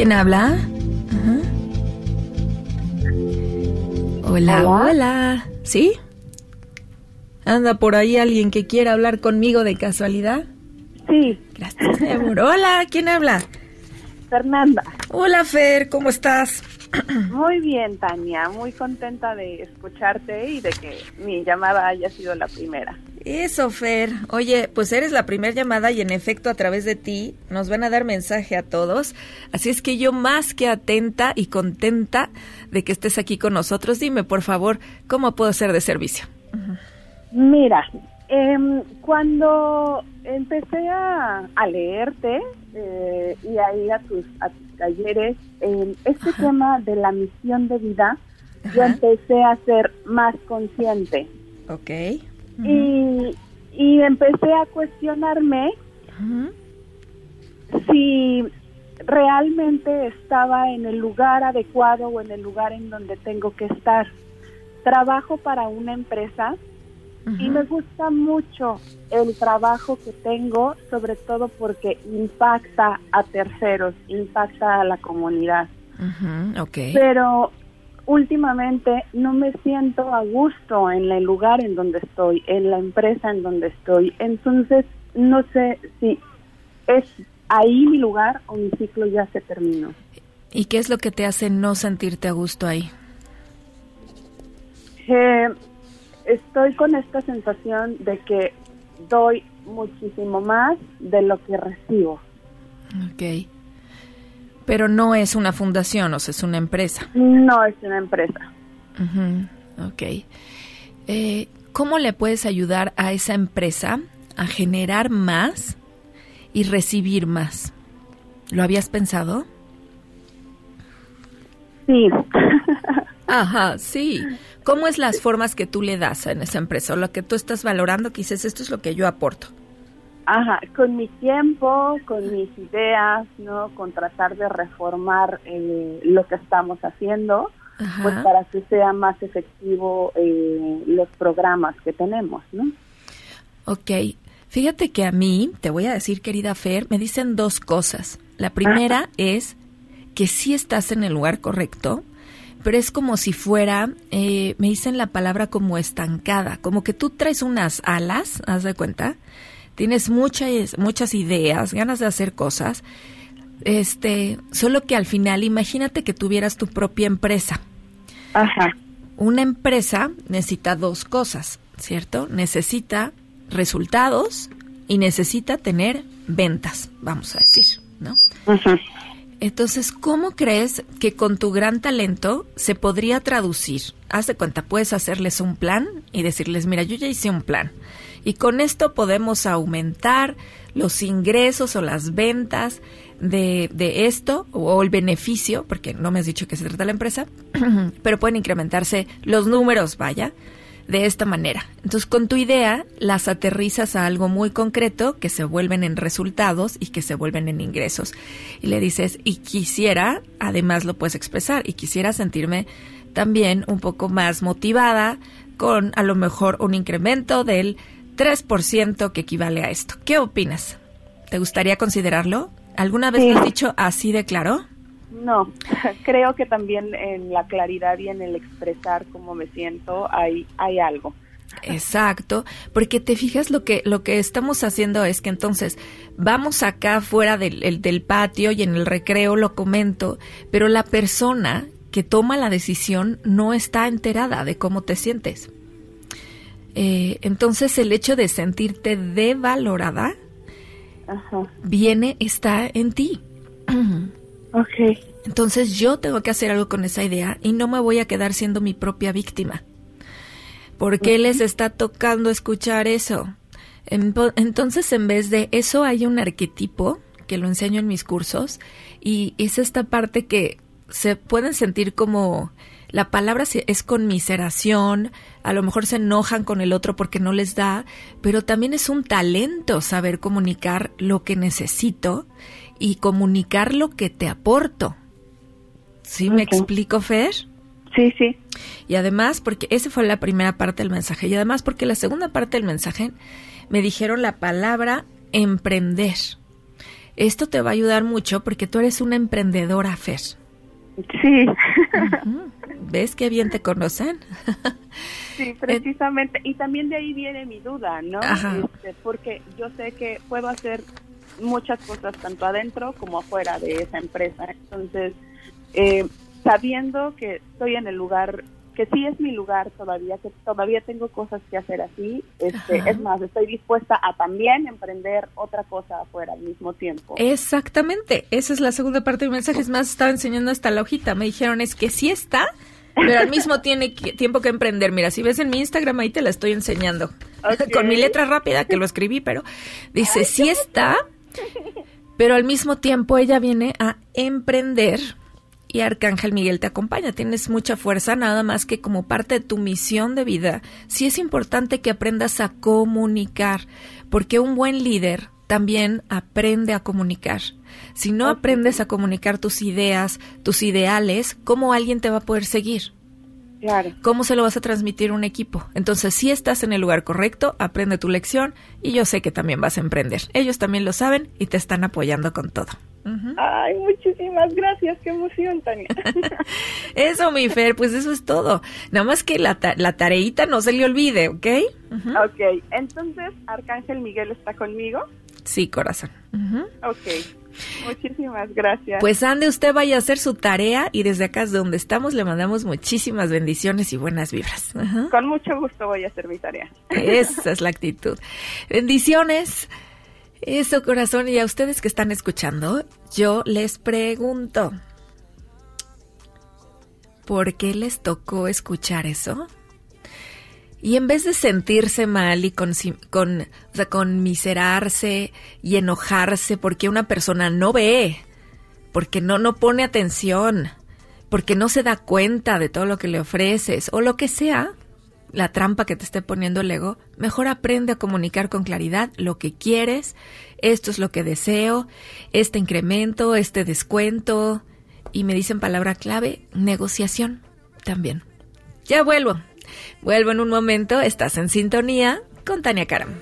¿Quién 0.00 0.12
habla? 0.12 0.56
Hola, 4.24 4.66
hola, 4.66 5.46
¿Sí? 5.62 5.92
¿Anda 7.44 7.74
por 7.74 7.94
ahí 7.94 8.16
alguien 8.16 8.50
que 8.50 8.66
quiera 8.66 8.94
hablar 8.94 9.20
conmigo 9.20 9.62
de 9.62 9.76
casualidad? 9.76 10.44
Sí. 11.06 11.38
Gracias, 11.52 12.00
Hola, 12.00 12.86
¿quién 12.90 13.08
habla? 13.08 13.42
Fernanda. 14.30 14.82
Hola, 15.10 15.44
Fer, 15.44 15.90
¿cómo 15.90 16.08
estás? 16.08 16.62
Muy 17.30 17.60
bien, 17.60 17.98
Tania. 17.98 18.48
Muy 18.48 18.72
contenta 18.72 19.34
de 19.34 19.64
escucharte 19.64 20.48
y 20.48 20.62
de 20.62 20.70
que 20.70 20.96
mi 21.22 21.44
llamada 21.44 21.86
haya 21.86 22.08
sido 22.08 22.34
la 22.36 22.48
primera. 22.48 22.96
Eso, 23.24 23.68
Fer. 23.68 24.10
Oye, 24.30 24.68
pues 24.74 24.92
eres 24.92 25.12
la 25.12 25.26
primera 25.26 25.52
llamada 25.52 25.90
y 25.90 26.00
en 26.00 26.10
efecto 26.10 26.48
a 26.48 26.54
través 26.54 26.86
de 26.86 26.96
ti 26.96 27.34
nos 27.50 27.68
van 27.68 27.84
a 27.84 27.90
dar 27.90 28.04
mensaje 28.04 28.56
a 28.56 28.62
todos. 28.62 29.14
Así 29.52 29.68
es 29.68 29.82
que 29.82 29.98
yo 29.98 30.12
más 30.12 30.54
que 30.54 30.68
atenta 30.68 31.32
y 31.34 31.46
contenta 31.46 32.30
de 32.70 32.82
que 32.82 32.92
estés 32.92 33.18
aquí 33.18 33.36
con 33.36 33.52
nosotros, 33.52 34.00
dime 34.00 34.24
por 34.24 34.40
favor, 34.40 34.78
¿cómo 35.06 35.32
puedo 35.32 35.52
ser 35.52 35.72
de 35.72 35.82
servicio? 35.82 36.26
Mira, 37.30 37.84
em, 38.28 38.82
cuando 39.02 40.02
empecé 40.24 40.88
a, 40.88 41.46
leerte 41.70 42.40
eh, 42.74 43.36
y 43.42 43.58
a 43.58 43.76
ir 43.76 43.92
a 43.92 43.98
tus, 43.98 44.24
talleres, 44.78 45.36
em, 45.60 45.94
este 46.06 46.32
tema 46.32 46.80
de 46.80 46.96
la 46.96 47.12
misión 47.12 47.68
de 47.68 47.76
vida, 47.76 48.16
yo 48.74 48.82
empecé 48.82 49.42
a 49.42 49.56
ser 49.66 49.92
más 50.06 50.34
consciente. 50.48 51.26
Ok 51.68 51.90
y, 52.58 53.36
y 53.72 54.00
empecé 54.02 54.52
a 54.52 54.66
cuestionarme 54.66 55.72
si 57.90 58.44
realmente 59.06 60.08
estaba 60.08 60.70
en 60.70 60.86
el 60.86 60.98
lugar 60.98 61.44
adecuado 61.44 62.08
o 62.08 62.20
en 62.20 62.30
el 62.30 62.42
lugar 62.42 62.72
en 62.72 62.90
donde 62.90 63.16
tengo 63.16 63.52
que 63.52 63.66
estar. 63.66 64.06
Trabajo 64.82 65.36
para 65.36 65.68
una 65.68 65.92
empresa 65.92 66.54
y 67.38 67.48
me 67.48 67.64
gusta 67.64 68.10
mucho 68.10 68.80
el 69.10 69.34
trabajo 69.36 69.98
que 70.04 70.12
tengo, 70.22 70.74
sobre 70.88 71.16
todo 71.16 71.48
porque 71.48 71.98
impacta 72.04 73.00
a 73.12 73.22
terceros, 73.24 73.94
impacta 74.08 74.80
a 74.80 74.84
la 74.84 74.96
comunidad. 74.98 75.68
Ujú, 75.98 76.62
ok. 76.62 76.78
Pero 76.94 77.52
últimamente 78.10 79.04
no 79.12 79.32
me 79.32 79.52
siento 79.62 80.12
a 80.12 80.24
gusto 80.24 80.90
en 80.90 81.12
el 81.12 81.22
lugar 81.22 81.64
en 81.64 81.76
donde 81.76 81.98
estoy, 81.98 82.42
en 82.48 82.68
la 82.68 82.80
empresa 82.80 83.30
en 83.30 83.44
donde 83.44 83.68
estoy. 83.68 84.12
Entonces, 84.18 84.84
no 85.14 85.44
sé 85.52 85.78
si 86.00 86.18
es 86.88 87.04
ahí 87.48 87.86
mi 87.86 87.98
lugar 87.98 88.40
o 88.46 88.56
mi 88.56 88.68
ciclo 88.70 89.06
ya 89.06 89.26
se 89.26 89.40
terminó. 89.40 89.94
¿Y 90.52 90.64
qué 90.64 90.78
es 90.78 90.90
lo 90.90 90.98
que 90.98 91.12
te 91.12 91.24
hace 91.24 91.50
no 91.50 91.76
sentirte 91.76 92.26
a 92.26 92.32
gusto 92.32 92.66
ahí? 92.66 92.90
Eh, 95.06 95.48
estoy 96.24 96.74
con 96.74 96.96
esta 96.96 97.20
sensación 97.20 97.96
de 98.00 98.18
que 98.18 98.52
doy 99.08 99.44
muchísimo 99.66 100.40
más 100.40 100.76
de 100.98 101.22
lo 101.22 101.38
que 101.44 101.56
recibo. 101.56 102.18
Ok. 103.12 103.46
Pero 104.66 104.88
no 104.88 105.14
es 105.14 105.34
una 105.34 105.52
fundación, 105.52 106.12
o 106.14 106.18
sea, 106.18 106.30
es 106.32 106.42
una 106.42 106.58
empresa. 106.58 107.08
No 107.14 107.64
es 107.64 107.74
una 107.82 107.98
empresa. 107.98 108.52
Ujú, 108.98 109.86
Ok. 109.86 110.02
Eh, 111.06 111.48
¿Cómo 111.72 111.98
le 111.98 112.12
puedes 112.12 112.46
ayudar 112.46 112.92
a 112.96 113.12
esa 113.12 113.34
empresa 113.34 114.00
a 114.36 114.46
generar 114.46 115.08
más 115.10 115.76
y 116.52 116.64
recibir 116.64 117.26
más? 117.26 117.72
¿Lo 118.50 118.62
habías 118.62 118.88
pensado? 118.88 119.46
Sí. 121.86 122.08
Ajá, 123.26 123.78
sí. 123.78 124.22
¿Cómo 124.64 124.86
es 124.86 124.98
las 124.98 125.20
formas 125.20 125.54
que 125.54 125.66
tú 125.66 125.82
le 125.82 125.96
das 125.96 126.26
en 126.26 126.42
esa 126.42 126.58
empresa? 126.58 126.92
O 126.92 126.96
lo 126.96 127.12
que 127.12 127.22
tú 127.22 127.34
estás 127.34 127.64
valorando, 127.64 128.12
que 128.12 128.18
dices, 128.18 128.44
esto 128.44 128.62
es 128.62 128.70
lo 128.70 128.82
que 128.82 128.94
yo 128.94 129.06
aporto. 129.06 129.48
Ajá, 130.26 130.60
con 130.76 130.96
mi 130.96 131.08
tiempo, 131.08 131.96
con 132.04 132.32
mis 132.32 132.48
ideas, 132.58 133.26
¿no? 133.38 133.70
Con 133.74 133.92
tratar 133.92 134.36
de 134.36 134.48
reformar 134.48 135.40
eh, 135.44 136.00
lo 136.04 136.26
que 136.26 136.36
estamos 136.36 136.78
haciendo, 136.82 137.50
Ajá. 137.78 138.02
pues 138.02 138.14
para 138.18 138.44
que 138.44 138.62
sea 138.68 138.92
más 138.92 139.20
efectivo 139.22 140.12
eh, 140.14 140.82
los 140.86 141.08
programas 141.18 141.74
que 141.82 141.92
tenemos, 141.92 142.42
¿no? 142.52 142.70
Ok. 143.64 143.90
Fíjate 144.48 144.90
que 144.90 145.04
a 145.04 145.12
mí, 145.12 145.52
te 145.60 145.70
voy 145.70 145.86
a 145.86 145.92
decir, 145.92 146.22
querida 146.22 146.56
Fer, 146.56 146.88
me 146.90 146.98
dicen 146.98 147.36
dos 147.36 147.60
cosas. 147.60 148.18
La 148.36 148.50
primera 148.50 149.08
es 149.16 149.56
que 150.14 150.26
sí 150.26 150.54
estás 150.54 150.90
en 150.90 151.04
el 151.04 151.12
lugar 151.12 151.40
correcto, 151.40 152.02
pero 152.64 152.76
es 152.76 152.90
como 152.90 153.16
si 153.16 153.32
fuera, 153.32 153.90
eh, 154.10 154.56
me 154.58 154.68
dicen 154.68 154.98
la 154.98 155.06
palabra 155.06 155.46
como 155.46 155.78
estancada, 155.78 156.58
como 156.60 156.82
que 156.82 156.92
tú 156.92 157.10
traes 157.10 157.42
unas 157.42 157.80
alas, 157.84 158.42
haz 158.46 158.64
de 158.64 158.74
cuenta, 158.74 159.16
tienes 159.74 160.10
muchas, 160.10 160.78
muchas 160.78 161.14
ideas, 161.14 161.72
ganas 161.72 161.98
de 161.98 162.06
hacer 162.06 162.34
cosas, 162.34 162.82
este, 163.62 164.38
solo 164.52 164.84
que 164.84 164.96
al 164.96 165.06
final, 165.06 165.44
imagínate 165.44 166.04
que 166.04 166.14
tuvieras 166.14 166.56
tu 166.56 166.66
propia 166.66 167.06
empresa. 167.06 167.60
Ajá. 168.32 168.76
Una 169.16 169.42
empresa 169.42 170.10
necesita 170.28 170.76
dos 170.76 171.04
cosas, 171.04 171.58
¿cierto? 171.78 172.26
Necesita 172.28 173.12
resultados 173.50 174.50
y 174.88 174.98
necesita 174.98 175.58
tener 175.58 176.04
ventas, 176.26 176.90
vamos 177.00 177.36
a 177.36 177.40
decir, 177.40 177.80
¿no? 178.00 178.16
Ajá. 178.46 178.78
Entonces, 179.40 179.90
¿cómo 179.90 180.32
crees 180.32 180.84
que 181.00 181.14
con 181.14 181.38
tu 181.38 181.50
gran 181.50 181.80
talento 181.80 182.46
se 182.56 182.74
podría 182.74 183.20
traducir? 183.20 183.80
Haz 184.10 184.26
de 184.26 184.34
cuenta, 184.34 184.62
puedes 184.62 184.92
hacerles 184.92 185.40
un 185.40 185.56
plan 185.56 185.88
y 186.12 186.22
decirles, 186.22 186.66
mira, 186.66 186.82
yo 186.82 186.96
ya 186.96 187.08
hice 187.08 187.30
un 187.30 187.40
plan. 187.40 187.72
Y 188.24 188.34
con 188.34 188.60
esto 188.60 188.94
podemos 188.94 189.46
aumentar 189.46 190.36
los 190.74 191.02
ingresos 191.02 191.76
o 191.76 191.82
las 191.82 192.14
ventas 192.14 192.80
de, 193.20 193.70
de 193.72 194.06
esto 194.06 194.46
o, 194.52 194.82
el 194.82 194.90
beneficio, 194.90 195.64
porque 195.66 195.94
no 195.94 196.10
me 196.10 196.20
has 196.20 196.26
dicho 196.26 196.48
que 196.48 196.56
se 196.56 196.64
trata 196.64 196.84
la 196.84 196.92
empresa, 196.92 197.26
pero 198.02 198.18
pueden 198.18 198.36
incrementarse 198.36 199.06
los 199.22 199.46
números, 199.46 199.96
vaya, 199.96 200.32
de 200.88 201.06
esta 201.06 201.24
manera. 201.24 201.66
Entonces, 201.84 202.06
con 202.06 202.26
tu 202.26 202.36
idea, 202.36 202.84
las 202.98 203.28
aterrizas 203.28 203.94
a 203.94 204.06
algo 204.06 204.28
muy 204.28 204.50
concreto 204.50 205.18
que 205.18 205.28
se 205.28 205.44
vuelven 205.44 205.84
en 205.84 205.96
resultados 205.96 206.76
y 206.80 206.86
que 206.86 207.02
se 207.02 207.14
vuelven 207.14 207.48
en 207.48 207.60
ingresos. 207.60 208.12
Y 208.60 208.66
le 208.66 208.80
dices, 208.80 209.18
y 209.22 209.36
quisiera, 209.36 210.22
además 210.40 210.84
lo 210.84 210.94
puedes 210.94 211.14
expresar, 211.14 211.68
y 211.68 211.74
quisiera 211.74 212.12
sentirme 212.12 212.66
también 213.12 213.64
un 213.68 213.78
poco 213.80 214.08
más 214.08 214.42
motivada 214.42 215.18
con 215.56 215.92
a 215.94 216.02
lo 216.02 216.14
mejor 216.14 216.56
un 216.60 216.74
incremento 216.74 217.44
del 217.44 217.76
3% 218.16 219.12
que 219.12 219.20
equivale 219.22 219.62
a 219.62 219.70
esto. 219.70 219.94
¿Qué 220.04 220.18
opinas? 220.18 220.78
¿Te 221.30 221.38
gustaría 221.38 221.76
considerarlo? 221.76 222.50
¿Alguna 222.76 223.10
vez 223.10 223.22
Sí. 223.22 223.30
lo 223.32 223.38
has 223.38 223.44
dicho 223.44 223.74
así 223.76 224.12
de 224.12 224.24
claro? 224.24 224.64
No, 225.10 225.52
creo 226.04 226.34
que 226.34 226.46
también 226.46 226.94
en 226.94 227.32
la 227.32 227.46
claridad 227.46 227.98
y 227.98 228.08
en 228.08 228.22
el 228.22 228.36
expresar 228.36 229.04
cómo 229.12 229.34
me 229.34 229.46
siento 229.48 230.08
hay, 230.12 230.46
hay 230.56 230.78
algo. 230.78 231.14
Exacto, 231.62 232.44
porque 232.72 233.00
te 233.00 233.16
fijas 233.16 233.50
lo 233.50 233.64
que 233.64 233.82
lo 233.84 234.04
que 234.04 234.20
estamos 234.20 234.62
haciendo 234.62 235.04
es 235.04 235.20
que 235.20 235.30
entonces 235.30 235.78
vamos 236.16 236.62
acá 236.62 237.00
fuera 237.00 237.36
del, 237.38 237.64
el- 237.64 237.82
del 237.82 238.02
patio 238.02 238.52
y 238.52 238.62
en 238.62 238.76
el 238.76 238.86
recreo 238.86 239.34
lo 239.34 239.56
comento, 239.56 240.18
pero 240.52 240.68
la 240.68 240.84
persona 240.84 241.66
que 241.90 242.04
toma 242.04 242.36
la 242.36 242.50
decisión 242.50 243.18
no 243.24 243.52
está 243.52 243.88
enterada 243.88 244.44
de 244.44 244.58
cómo 244.58 244.82
te 244.82 244.94
sientes. 244.94 245.50
Eh, 246.74 247.18
entonces 247.22 247.76
el 247.78 247.92
hecho 247.92 248.16
de 248.16 248.28
sentirte 248.28 248.96
devalorada 248.96 250.14
Ajá. 251.06 251.50
viene, 251.62 252.16
está 252.20 252.70
en 252.72 252.92
ti. 252.92 253.20
Ok. 254.52 254.98
Entonces 255.26 255.78
yo 255.78 256.00
tengo 256.00 256.24
que 256.24 256.30
hacer 256.30 256.50
algo 256.50 256.68
con 256.68 256.84
esa 256.84 257.04
idea 257.04 257.38
y 257.40 257.52
no 257.52 257.68
me 257.68 257.78
voy 257.78 258.00
a 258.00 258.06
quedar 258.06 258.34
siendo 258.34 258.60
mi 258.60 258.74
propia 258.74 259.12
víctima. 259.12 259.62
¿Por 260.76 260.98
qué 260.98 261.18
les 261.18 261.40
está 261.40 261.70
tocando 261.70 262.30
escuchar 262.30 262.88
eso? 262.88 263.32
Entonces, 263.86 264.92
en 264.92 265.06
vez 265.08 265.30
de 265.30 265.48
eso, 265.52 265.84
hay 265.84 266.06
un 266.06 266.18
arquetipo 266.18 267.00
que 267.26 267.38
lo 267.38 267.48
enseño 267.48 267.80
en 267.80 267.86
mis 267.86 268.02
cursos 268.02 268.60
y 269.00 269.34
es 269.38 269.58
esta 269.58 269.84
parte 269.84 270.26
que 270.26 270.58
se 270.88 271.16
pueden 271.16 271.54
sentir 271.54 271.94
como 271.94 272.50
la 272.90 273.10
palabra 273.10 273.44
es 273.66 273.82
conmiseración, 273.82 275.12
a 275.42 275.52
lo 275.52 275.62
mejor 275.62 275.86
se 275.86 275.96
enojan 275.96 276.44
con 276.44 276.60
el 276.60 276.72
otro 276.72 276.96
porque 276.96 277.20
no 277.20 277.32
les 277.32 277.54
da, 277.54 277.84
pero 278.20 278.42
también 278.42 278.74
es 278.74 278.88
un 278.88 279.04
talento 279.04 279.80
saber 279.80 280.18
comunicar 280.18 280.90
lo 280.98 281.22
que 281.22 281.36
necesito 281.36 282.26
y 282.78 282.96
comunicar 282.96 283.74
lo 283.74 283.90
que 283.90 284.10
te 284.10 284.28
aporto. 284.28 284.96
¿Sí 286.02 286.30
me 286.30 286.42
explico, 286.42 287.00
Fer? 287.00 287.34
Sí, 287.94 288.12
sí. 288.18 288.36
Y 288.88 288.96
además, 288.96 289.40
porque 289.40 289.68
esa 289.70 289.90
fue 289.90 290.04
la 290.06 290.20
primera 290.20 290.56
parte 290.56 290.82
del 290.82 290.90
mensaje, 290.90 291.28
y 291.28 291.34
además 291.34 291.62
porque 291.62 291.86
la 291.86 291.94
segunda 291.94 292.30
parte 292.30 292.56
del 292.56 292.66
mensaje 292.66 293.12
me 293.68 293.82
dijeron 293.82 294.22
la 294.22 294.38
palabra 294.38 295.04
emprender. 295.32 296.16
Esto 297.16 297.48
te 297.48 297.60
va 297.60 297.70
a 297.70 297.74
ayudar 297.74 298.02
mucho 298.02 298.42
porque 298.42 298.66
tú 298.66 298.78
eres 298.78 299.00
una 299.00 299.16
emprendedora, 299.16 299.96
Fer. 299.96 300.20
Sí. 301.20 301.46
¿Ves 302.90 303.14
qué 303.14 303.28
bien 303.28 303.50
te 303.50 303.60
conocen? 303.60 304.18
Sí, 305.36 305.54
precisamente. 305.58 306.40
Y 306.44 306.52
también 306.54 306.90
de 306.90 306.96
ahí 306.96 307.14
viene 307.14 307.46
mi 307.46 307.60
duda, 307.60 308.02
¿no? 308.02 308.20
Este, 308.20 308.94
porque 309.02 309.40
yo 309.56 309.70
sé 309.70 309.92
que 309.92 310.20
puedo 310.28 310.48
hacer 310.48 310.82
muchas 311.40 311.80
cosas 311.86 312.14
tanto 312.18 312.44
adentro 312.44 312.92
como 312.98 313.20
afuera 313.20 313.58
de 313.58 313.76
esa 313.76 313.98
empresa. 313.98 314.50
Entonces, 314.50 315.14
eh, 315.72 316.06
sabiendo 316.44 317.14
que 317.16 317.36
estoy 317.36 317.76
en 317.76 317.86
el 317.86 317.94
lugar, 317.94 318.44
que 318.80 318.86
sí 318.96 319.06
es 319.06 319.20
mi 319.20 319.32
lugar 319.32 319.70
todavía, 319.76 320.16
que 320.18 320.30
todavía 320.44 320.80
tengo 320.80 321.08
cosas 321.08 321.42
que 321.50 321.58
hacer 321.58 321.82
así, 321.82 322.24
este, 322.38 322.78
Ajá. 322.80 322.90
es 322.90 322.98
más, 322.98 323.20
estoy 323.20 323.44
dispuesta 323.46 324.00
a 324.02 324.16
también 324.16 324.66
emprender 324.66 325.28
otra 325.34 325.64
cosa 325.64 326.00
afuera 326.00 326.32
al 326.32 326.40
mismo 326.40 326.72
tiempo. 326.72 327.14
Exactamente, 327.18 328.24
esa 328.30 328.54
es 328.54 328.60
la 328.60 328.72
segunda 328.72 329.04
parte 329.04 329.26
del 329.26 329.32
mensaje. 329.32 329.60
Es 329.60 329.68
más, 329.68 329.90
estaba 329.90 330.10
enseñando 330.10 330.50
hasta 330.50 330.70
la 330.70 330.80
hojita. 330.80 331.14
Me 331.14 331.26
dijeron, 331.26 331.60
es 331.60 331.74
que 331.74 331.90
sí 331.90 332.08
está, 332.10 332.54
pero 332.94 333.18
al 333.18 333.28
mismo 333.28 333.60
tiene 333.62 333.92
que- 333.92 334.14
tiempo 334.14 334.40
que 334.40 334.48
emprender. 334.48 334.92
Mira, 334.92 335.10
si 335.10 335.22
ves 335.22 335.38
en 335.40 335.50
mi 335.50 335.58
Instagram, 335.58 336.00
ahí 336.00 336.08
te 336.08 336.22
la 336.22 336.30
estoy 336.30 336.52
enseñando. 336.52 337.10
Con 337.74 337.86
mi 337.86 337.96
letra 337.96 338.24
rápida, 338.24 338.64
que 338.64 338.76
lo 338.78 338.86
escribí, 338.86 339.20
pero 339.20 339.42
dice, 339.92 340.24
sí 340.24 340.48
está, 340.48 340.96
pero 342.16 342.34
al 342.34 342.44
mismo 342.44 342.78
tiempo 342.78 343.18
ella 343.18 343.38
viene 343.40 343.74
a 343.78 343.96
emprender 344.14 345.00
y 345.72 345.80
Arcángel 345.80 346.32
Miguel 346.32 346.60
te 346.60 346.66
acompaña. 346.66 347.12
Tienes 347.12 347.48
mucha 347.48 347.76
fuerza, 347.76 348.16
nada 348.16 348.42
más 348.42 348.66
que 348.66 348.80
como 348.80 349.04
parte 349.04 349.38
de 349.38 349.44
tu 349.44 349.58
misión 349.58 350.14
de 350.14 350.24
vida. 350.24 350.62
Sí 350.88 351.06
es 351.06 351.18
importante 351.18 351.80
que 351.80 351.90
aprendas 351.90 352.40
a 352.40 352.48
comunicar, 352.48 353.66
porque 354.10 354.38
un 354.38 354.56
buen 354.56 354.82
líder 354.82 355.30
también 355.46 356.02
aprende 356.08 356.74
a 356.74 356.80
comunicar. 356.80 357.40
Si 357.94 358.12
no 358.12 358.28
aprendes 358.28 358.80
a 358.80 358.86
comunicar 358.86 359.38
tus 359.38 359.62
ideas, 359.62 360.20
tus 360.42 360.62
ideales, 360.62 361.36
¿cómo 361.44 361.72
alguien 361.72 362.00
te 362.00 362.10
va 362.10 362.18
a 362.18 362.20
poder 362.20 362.44
seguir? 362.44 362.92
Claro. 363.60 363.90
¿Cómo 364.00 364.24
se 364.24 364.36
lo 364.36 364.42
vas 364.42 364.56
a 364.56 364.60
transmitir 364.60 365.10
a 365.10 365.14
un 365.14 365.24
equipo? 365.24 365.68
Entonces, 365.74 366.14
si 366.14 366.30
estás 366.30 366.62
en 366.62 366.72
el 366.72 366.80
lugar 366.80 367.04
correcto, 367.04 367.56
aprende 367.58 367.98
tu 367.98 368.08
lección 368.08 368.54
y 368.82 368.92
yo 368.92 369.04
sé 369.04 369.20
que 369.20 369.32
también 369.32 369.60
vas 369.60 369.76
a 369.76 369.82
emprender. 369.82 370.22
Ellos 370.32 370.58
también 370.58 370.84
lo 370.84 370.92
saben 370.92 371.30
y 371.38 371.46
te 371.46 371.58
están 371.58 371.84
apoyando 371.84 372.32
con 372.32 372.50
todo. 372.50 372.70
Ujú. 373.04 373.34
Ay, 373.38 373.74
muchísimas 373.78 374.54
gracias, 374.54 374.98
qué 375.02 375.10
emoción, 375.10 375.60
Tania. 375.62 375.88
Eso, 376.94 377.32
mi 377.32 377.48
Fer, 377.48 377.74
pues 377.74 377.92
eso 377.94 378.12
es 378.12 378.24
todo. 378.24 378.62
Nada 378.90 379.04
más 379.04 379.22
que 379.24 379.38
la, 379.38 379.54
ta- 379.56 379.74
la 379.76 379.96
tareita 379.96 380.46
no 380.46 380.60
se 380.60 380.72
le 380.72 380.84
olvide, 380.84 381.28
¿ok? 381.28 381.46
Ujú. 381.92 382.10
ok, 382.10 382.62
entonces 382.72 383.32
Arcángel 383.46 384.00
Miguel 384.00 384.30
está 384.32 384.54
conmigo. 384.54 385.00
Sí, 385.44 385.68
corazón. 385.68 386.10
Ujú. 386.34 386.66
Ok, 386.88 387.86
muchísimas 387.86 388.52
gracias. 388.54 389.00
Pues 389.00 389.22
ande 389.22 389.48
usted, 389.48 389.72
vaya 389.72 389.96
a 389.96 389.98
hacer 389.98 390.18
su 390.18 390.34
tarea 390.34 390.88
y 390.92 391.02
desde 391.02 391.24
acá, 391.24 391.40
desde 391.40 391.58
donde 391.58 391.78
estamos, 391.78 392.12
le 392.14 392.24
mandamos 392.24 392.64
muchísimas 392.64 393.30
bendiciones 393.30 393.92
y 393.92 393.96
buenas 393.96 394.30
vibras. 394.32 394.76
Ajá. 394.76 395.08
Con 395.10 395.26
mucho 395.26 395.58
gusto 395.58 395.86
voy 395.86 396.04
a 396.04 396.08
hacer 396.08 396.28
mi 396.28 396.38
tarea. 396.38 396.70
Esa 396.90 397.50
es 397.50 397.60
la 397.60 397.70
actitud. 397.70 398.18
Bendiciones. 398.68 399.68
Eso, 400.42 400.82
corazón. 400.82 401.28
Y 401.28 401.38
a 401.38 401.44
ustedes 401.44 401.80
que 401.80 401.88
están 401.88 402.10
escuchando, 402.10 402.84
yo 403.14 403.42
les 403.44 403.78
pregunto, 403.78 404.72
¿por 407.26 407.54
qué 407.54 407.74
les 407.74 408.00
tocó 408.00 408.48
escuchar 408.48 409.06
eso? 409.06 409.46
Y 410.82 410.96
en 410.96 411.06
vez 411.06 411.24
de 411.24 411.34
sentirse 411.34 412.06
mal 412.06 412.44
y 412.44 412.52
con, 412.52 412.72
con, 413.10 413.42
o 413.42 413.74
sea, 413.74 413.86
conmiserarse 413.86 415.32
y 415.62 415.76
enojarse 415.76 416.56
porque 416.56 416.88
una 416.88 417.06
persona 417.06 417.50
no 417.50 417.72
ve, 417.72 418.16
porque 418.92 419.20
no, 419.20 419.38
no 419.38 419.56
pone 419.56 419.84
atención, 419.84 420.70
porque 421.28 421.54
no 421.54 421.68
se 421.68 421.82
da 421.82 421.96
cuenta 421.96 422.58
de 422.58 422.70
todo 422.70 422.86
lo 422.86 422.96
que 422.96 423.08
le 423.08 423.20
ofreces 423.20 423.90
o 423.92 424.00
lo 424.00 424.16
que 424.16 424.26
sea, 424.26 424.72
la 425.32 425.52
trampa 425.52 425.84
que 425.84 425.96
te 425.96 426.04
esté 426.04 426.22
poniendo 426.22 426.60
el 426.60 426.70
ego, 426.70 426.98
mejor 427.16 427.48
aprende 427.48 427.92
a 427.92 427.96
comunicar 427.96 428.48
con 428.48 428.64
claridad 428.64 429.10
lo 429.16 429.38
que 429.38 429.54
quieres, 429.54 430.16
esto 430.58 430.90
es 430.90 430.98
lo 430.98 431.10
que 431.10 431.22
deseo, 431.22 431.86
este 432.32 432.58
incremento, 432.58 433.34
este 433.34 433.64
descuento, 433.64 434.62
y 435.12 435.24
me 435.24 435.34
dicen 435.34 435.60
palabra 435.60 435.94
clave, 435.94 436.46
negociación 436.54 437.42
también. 437.84 438.22
Ya 438.84 439.02
vuelvo, 439.02 439.40
vuelvo 440.02 440.32
en 440.32 440.40
un 440.40 440.48
momento, 440.48 441.00
estás 441.00 441.36
en 441.38 441.48
sintonía 441.48 442.22
con 442.44 442.62
Tania 442.62 442.86
Karam. 442.86 443.14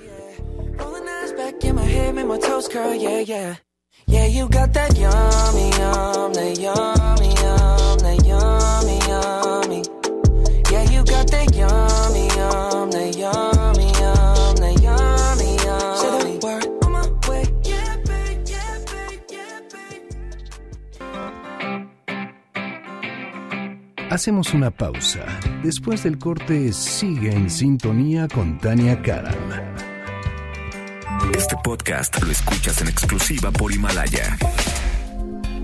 Hacemos 24.11 24.53
una 24.55 24.71
pausa. 24.71 25.21
Después 25.63 26.03
del 26.03 26.19
corte, 26.19 26.73
sigue 26.73 27.31
en 27.31 27.51
sintonía 27.51 28.27
con 28.27 28.59
Tania 28.59 29.01
Karam. 29.03 29.35
Este 31.37 31.57
podcast 31.63 32.21
lo 32.23 32.31
escuchas 32.31 32.81
en 32.81 32.89
exclusiva 32.89 33.51
por 33.51 33.71
Himalaya. 33.71 34.37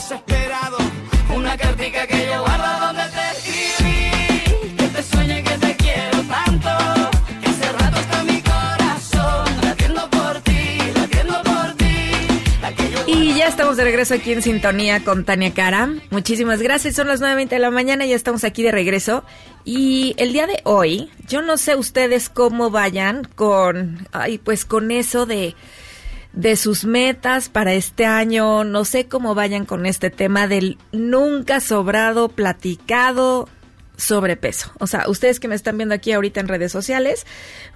desesperado, 0.00 0.78
una 1.36 1.58
cartica 1.58 2.06
que 2.06 2.24
yo 2.24 2.40
guardo 2.40 2.86
donde 2.86 3.02
te 3.02 3.36
escribí 3.36 4.76
que 4.78 4.88
te 4.88 5.02
sueñe 5.02 5.42
que 5.42 5.58
te 5.58 5.76
quiero 5.76 6.22
tanto 6.22 6.70
que 7.42 7.50
hace 7.50 7.72
rato 7.72 8.00
está 8.00 8.24
mi 8.24 8.40
corazón 8.40 9.44
latiendo 9.62 10.08
por 10.08 10.40
ti 10.40 10.78
latiendo 10.94 11.42
por 11.42 11.74
ti 11.74 12.12
aquello 12.62 12.98
Y 13.08 13.34
ya 13.34 13.48
estamos 13.48 13.76
de 13.76 13.84
regreso 13.84 14.14
aquí 14.14 14.32
en 14.32 14.40
sintonía 14.40 15.04
con 15.04 15.26
Tania 15.26 15.52
Cara. 15.52 15.90
Muchísimas 16.08 16.62
gracias. 16.62 16.94
Son 16.96 17.06
las 17.06 17.20
9.20 17.20 17.48
de 17.50 17.58
la 17.58 17.70
mañana, 17.70 18.06
ya 18.06 18.16
estamos 18.16 18.44
aquí 18.44 18.62
de 18.62 18.72
regreso. 18.72 19.22
Y 19.66 20.14
el 20.16 20.32
día 20.32 20.46
de 20.46 20.62
hoy, 20.64 21.10
yo 21.28 21.42
no 21.42 21.58
sé 21.58 21.76
ustedes 21.76 22.30
cómo 22.30 22.70
vayan 22.70 23.24
con, 23.34 24.08
ay, 24.12 24.38
pues 24.38 24.64
con 24.64 24.90
eso 24.92 25.26
de, 25.26 25.54
de 26.40 26.56
sus 26.56 26.84
metas 26.84 27.48
para 27.48 27.74
este 27.74 28.06
año. 28.06 28.64
No 28.64 28.84
sé 28.84 29.06
cómo 29.06 29.34
vayan 29.34 29.66
con 29.66 29.84
este 29.84 30.10
tema 30.10 30.48
del 30.48 30.78
nunca 30.90 31.60
sobrado, 31.60 32.28
platicado 32.28 33.48
sobrepeso. 33.96 34.72
O 34.78 34.86
sea, 34.86 35.04
ustedes 35.08 35.38
que 35.40 35.48
me 35.48 35.54
están 35.54 35.76
viendo 35.76 35.94
aquí 35.94 36.12
ahorita 36.12 36.40
en 36.40 36.48
redes 36.48 36.72
sociales, 36.72 37.26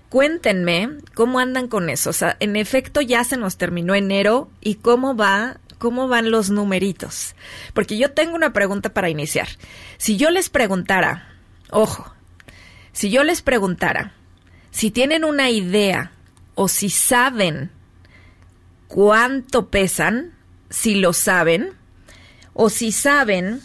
cuéntenme 0.09 0.89
cómo 1.15 1.39
andan 1.39 1.69
con 1.69 1.91
eso. 1.91 2.11
O 2.11 2.15
sea, 2.15 2.37
en 2.41 2.57
efecto 2.57 3.03
ya 3.03 3.23
se 3.25 3.37
nos 3.37 3.59
terminó 3.59 3.95
enero 3.95 4.49
y 4.63 4.77
cómo 4.77 5.15
va, 5.15 5.61
cómo 5.79 6.09
van 6.09 6.31
los 6.31 6.49
numeritos. 6.49 7.35
Porque 7.75 7.99
yo 7.99 8.13
tengo 8.13 8.35
una 8.35 8.55
pregunta 8.55 8.95
para 8.95 9.11
iniciar. 9.11 9.49
Si 9.99 10.17
yo 10.17 10.31
les 10.31 10.49
preguntara, 10.49 11.29
ojo, 11.71 12.15
si 12.93 13.11
yo 13.11 13.23
les 13.25 13.43
preguntara 13.43 14.15
si 14.71 14.91
tienen 14.91 15.25
una 15.25 15.51
idea 15.51 16.11
o 16.57 16.67
si 16.67 16.91
saben 16.91 17.71
cuánto 18.95 19.71
pesan, 19.71 20.35
si 20.71 20.95
lo 20.95 21.13
saben, 21.13 21.71
o 22.53 22.71
si 22.71 22.93
saben 22.93 23.61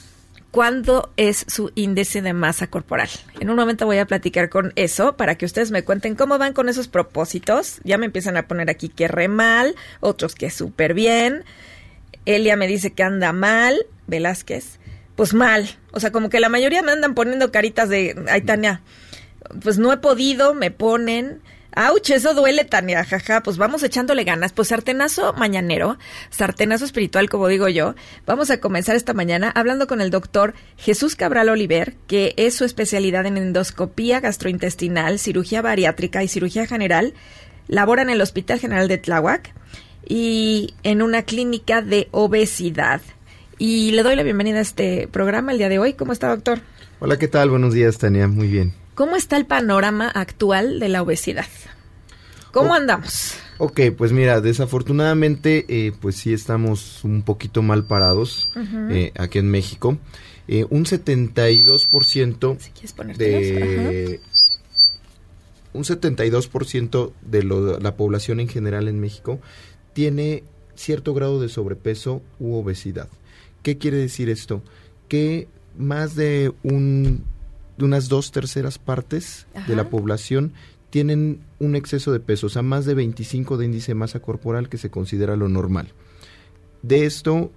cuándo 0.50 1.14
es 1.18 1.46
su 1.48 1.72
índice 1.76 2.24
de 2.24 2.34
masa 2.34 2.66
corporal. 2.66 3.10
En 3.40 3.52
un 3.52 3.56
momento 3.56 3.86
voy 3.86 4.00
a 4.00 4.08
platicar 4.08 4.50
con 4.50 4.74
eso 4.76 5.18
para 5.18 5.36
que 5.36 5.46
ustedes 5.46 5.70
me 5.70 5.84
cuenten 5.84 6.16
cómo 6.16 6.40
van 6.40 6.54
con 6.54 6.68
esos 6.68 6.88
propósitos. 6.88 7.80
Ya 7.84 8.00
me 8.00 8.08
empiezan 8.08 8.38
a 8.38 8.48
poner 8.48 8.72
aquí 8.72 8.90
que 8.90 9.08
re 9.08 9.28
mal, 9.28 9.76
otros 10.00 10.34
que 10.34 10.50
súper 10.50 10.96
bien. 10.96 11.44
Elia 12.26 12.56
me 12.56 12.66
dice 12.66 12.94
que 12.94 13.04
anda 13.04 13.32
mal, 13.32 13.86
Velázquez. 14.08 14.80
Pues 15.16 15.36
mal. 15.36 15.70
O 15.92 16.00
sea, 16.00 16.12
como 16.12 16.30
que 16.30 16.40
la 16.40 16.50
mayoría 16.50 16.82
me 16.82 16.92
andan 16.92 17.14
poniendo 17.14 17.52
caritas 17.52 17.88
de, 17.88 18.20
ay, 18.32 18.42
Tania, 18.42 18.82
pues 19.62 19.78
no 19.78 19.94
he 19.94 19.98
podido, 19.98 20.56
me 20.56 20.72
ponen. 20.72 21.44
¡Auch! 21.76 22.10
Eso 22.10 22.34
duele, 22.34 22.66
Tania, 22.66 23.06
jaja. 23.06 23.42
Pues 23.42 23.58
vamos 23.58 23.84
echándole 23.84 24.24
ganas. 24.24 24.54
Pues 24.54 24.70
sartenazo 24.70 25.34
mañanero, 25.34 25.98
sartenazo 26.30 26.86
espiritual, 26.86 27.30
como 27.30 27.48
digo 27.48 27.68
yo. 27.68 27.96
Vamos 28.26 28.50
a 28.50 28.60
comenzar 28.60 28.96
esta 28.96 29.14
mañana 29.14 29.52
hablando 29.54 29.88
con 29.88 30.02
el 30.02 30.10
doctor 30.10 30.54
Jesús 30.78 31.16
Cabral 31.16 31.50
Oliver, 31.50 31.96
que 32.08 32.34
es 32.38 32.56
su 32.56 32.66
especialidad 32.66 33.26
en 33.26 33.38
endoscopía 33.38 34.20
gastrointestinal, 34.20 35.20
cirugía 35.20 35.62
bariátrica 35.62 36.24
y 36.24 36.28
cirugía 36.28 36.66
general. 36.66 37.14
Labora 37.68 38.02
en 38.02 38.10
el 38.10 38.22
Hospital 38.22 38.60
General 38.60 38.88
de 38.88 38.98
Tláhuac 38.98 39.54
y 40.08 40.74
en 40.84 41.04
una 41.04 41.22
clínica 41.22 41.82
de 41.84 42.08
obesidad. 42.12 43.02
Y 43.60 43.92
le 43.92 44.04
doy 44.04 44.16
la 44.16 44.24
bienvenida 44.24 44.58
a 44.58 44.62
este 44.62 45.08
programa 45.08 45.52
el 45.52 45.60
día 45.60 45.70
de 45.70 45.78
hoy. 45.78 45.94
¿Cómo 45.94 46.14
está, 46.14 46.30
doctor? 46.30 46.62
Hola, 47.00 47.20
¿qué 47.20 47.28
tal? 47.28 47.50
Buenos 47.50 47.74
días, 47.74 47.98
Tania. 48.00 48.28
Muy 48.28 48.48
bien. 48.48 48.79
¿Cómo 49.00 49.16
está 49.16 49.38
el 49.38 49.46
panorama 49.46 50.10
actual 50.10 50.78
de 50.82 50.90
la 50.90 51.02
obesidad? 51.02 51.46
¿Cómo 52.52 52.74
andamos? 52.74 53.36
Ok, 53.58 53.80
pues 53.98 54.12
mira, 54.12 54.42
desafortunadamente, 54.42 55.64
eh, 55.70 55.94
pues 56.02 56.18
sí 56.18 56.34
estamos 56.34 57.02
un 57.06 57.22
poquito 57.22 57.62
mal 57.62 57.86
parados 57.86 58.52
eh, 58.90 59.14
aquí 59.18 59.40
en 59.40 59.50
México. 59.50 59.98
Eh, 60.50 60.66
un 60.70 60.84
72% 60.84 62.58
Si 62.60 63.14
de... 63.18 64.20
Un 65.72 65.84
72% 65.86 67.14
de 67.22 67.44
lo- 67.44 67.80
la 67.80 67.96
población 67.96 68.42
en 68.42 68.50
general 68.50 68.90
en 68.90 69.00
México 69.00 69.40
tiene 69.94 70.44
cierto 70.76 71.14
grado 71.14 71.40
de 71.40 71.48
sobrepeso 71.48 72.22
u 72.38 72.56
obesidad. 72.58 73.08
¿Qué 73.64 73.78
quiere 73.78 73.96
decir 73.96 74.30
esto? 74.30 74.62
Que 75.08 75.48
más 75.78 76.16
de 76.16 76.52
un 76.64 77.24
unas 77.86 78.10
dos 78.10 78.32
terceras 78.32 78.78
partes 78.78 79.48
de 79.68 79.76
la 79.76 79.90
población 79.90 80.54
tienen 80.90 81.42
un 81.60 81.76
exceso 81.76 82.12
de 82.12 82.20
peso, 82.20 82.48
o 82.48 82.50
sea, 82.50 82.62
más 82.62 82.86
de 82.86 82.96
25 82.96 83.58
de 83.58 83.66
índice 83.66 83.92
de 83.92 83.96
masa 83.96 84.22
corporal 84.22 84.70
que 84.70 84.78
se 84.78 84.90
considera 84.90 85.36
lo 85.36 85.48
normal. 85.48 85.94
De 86.82 87.06
esto, 87.06 87.52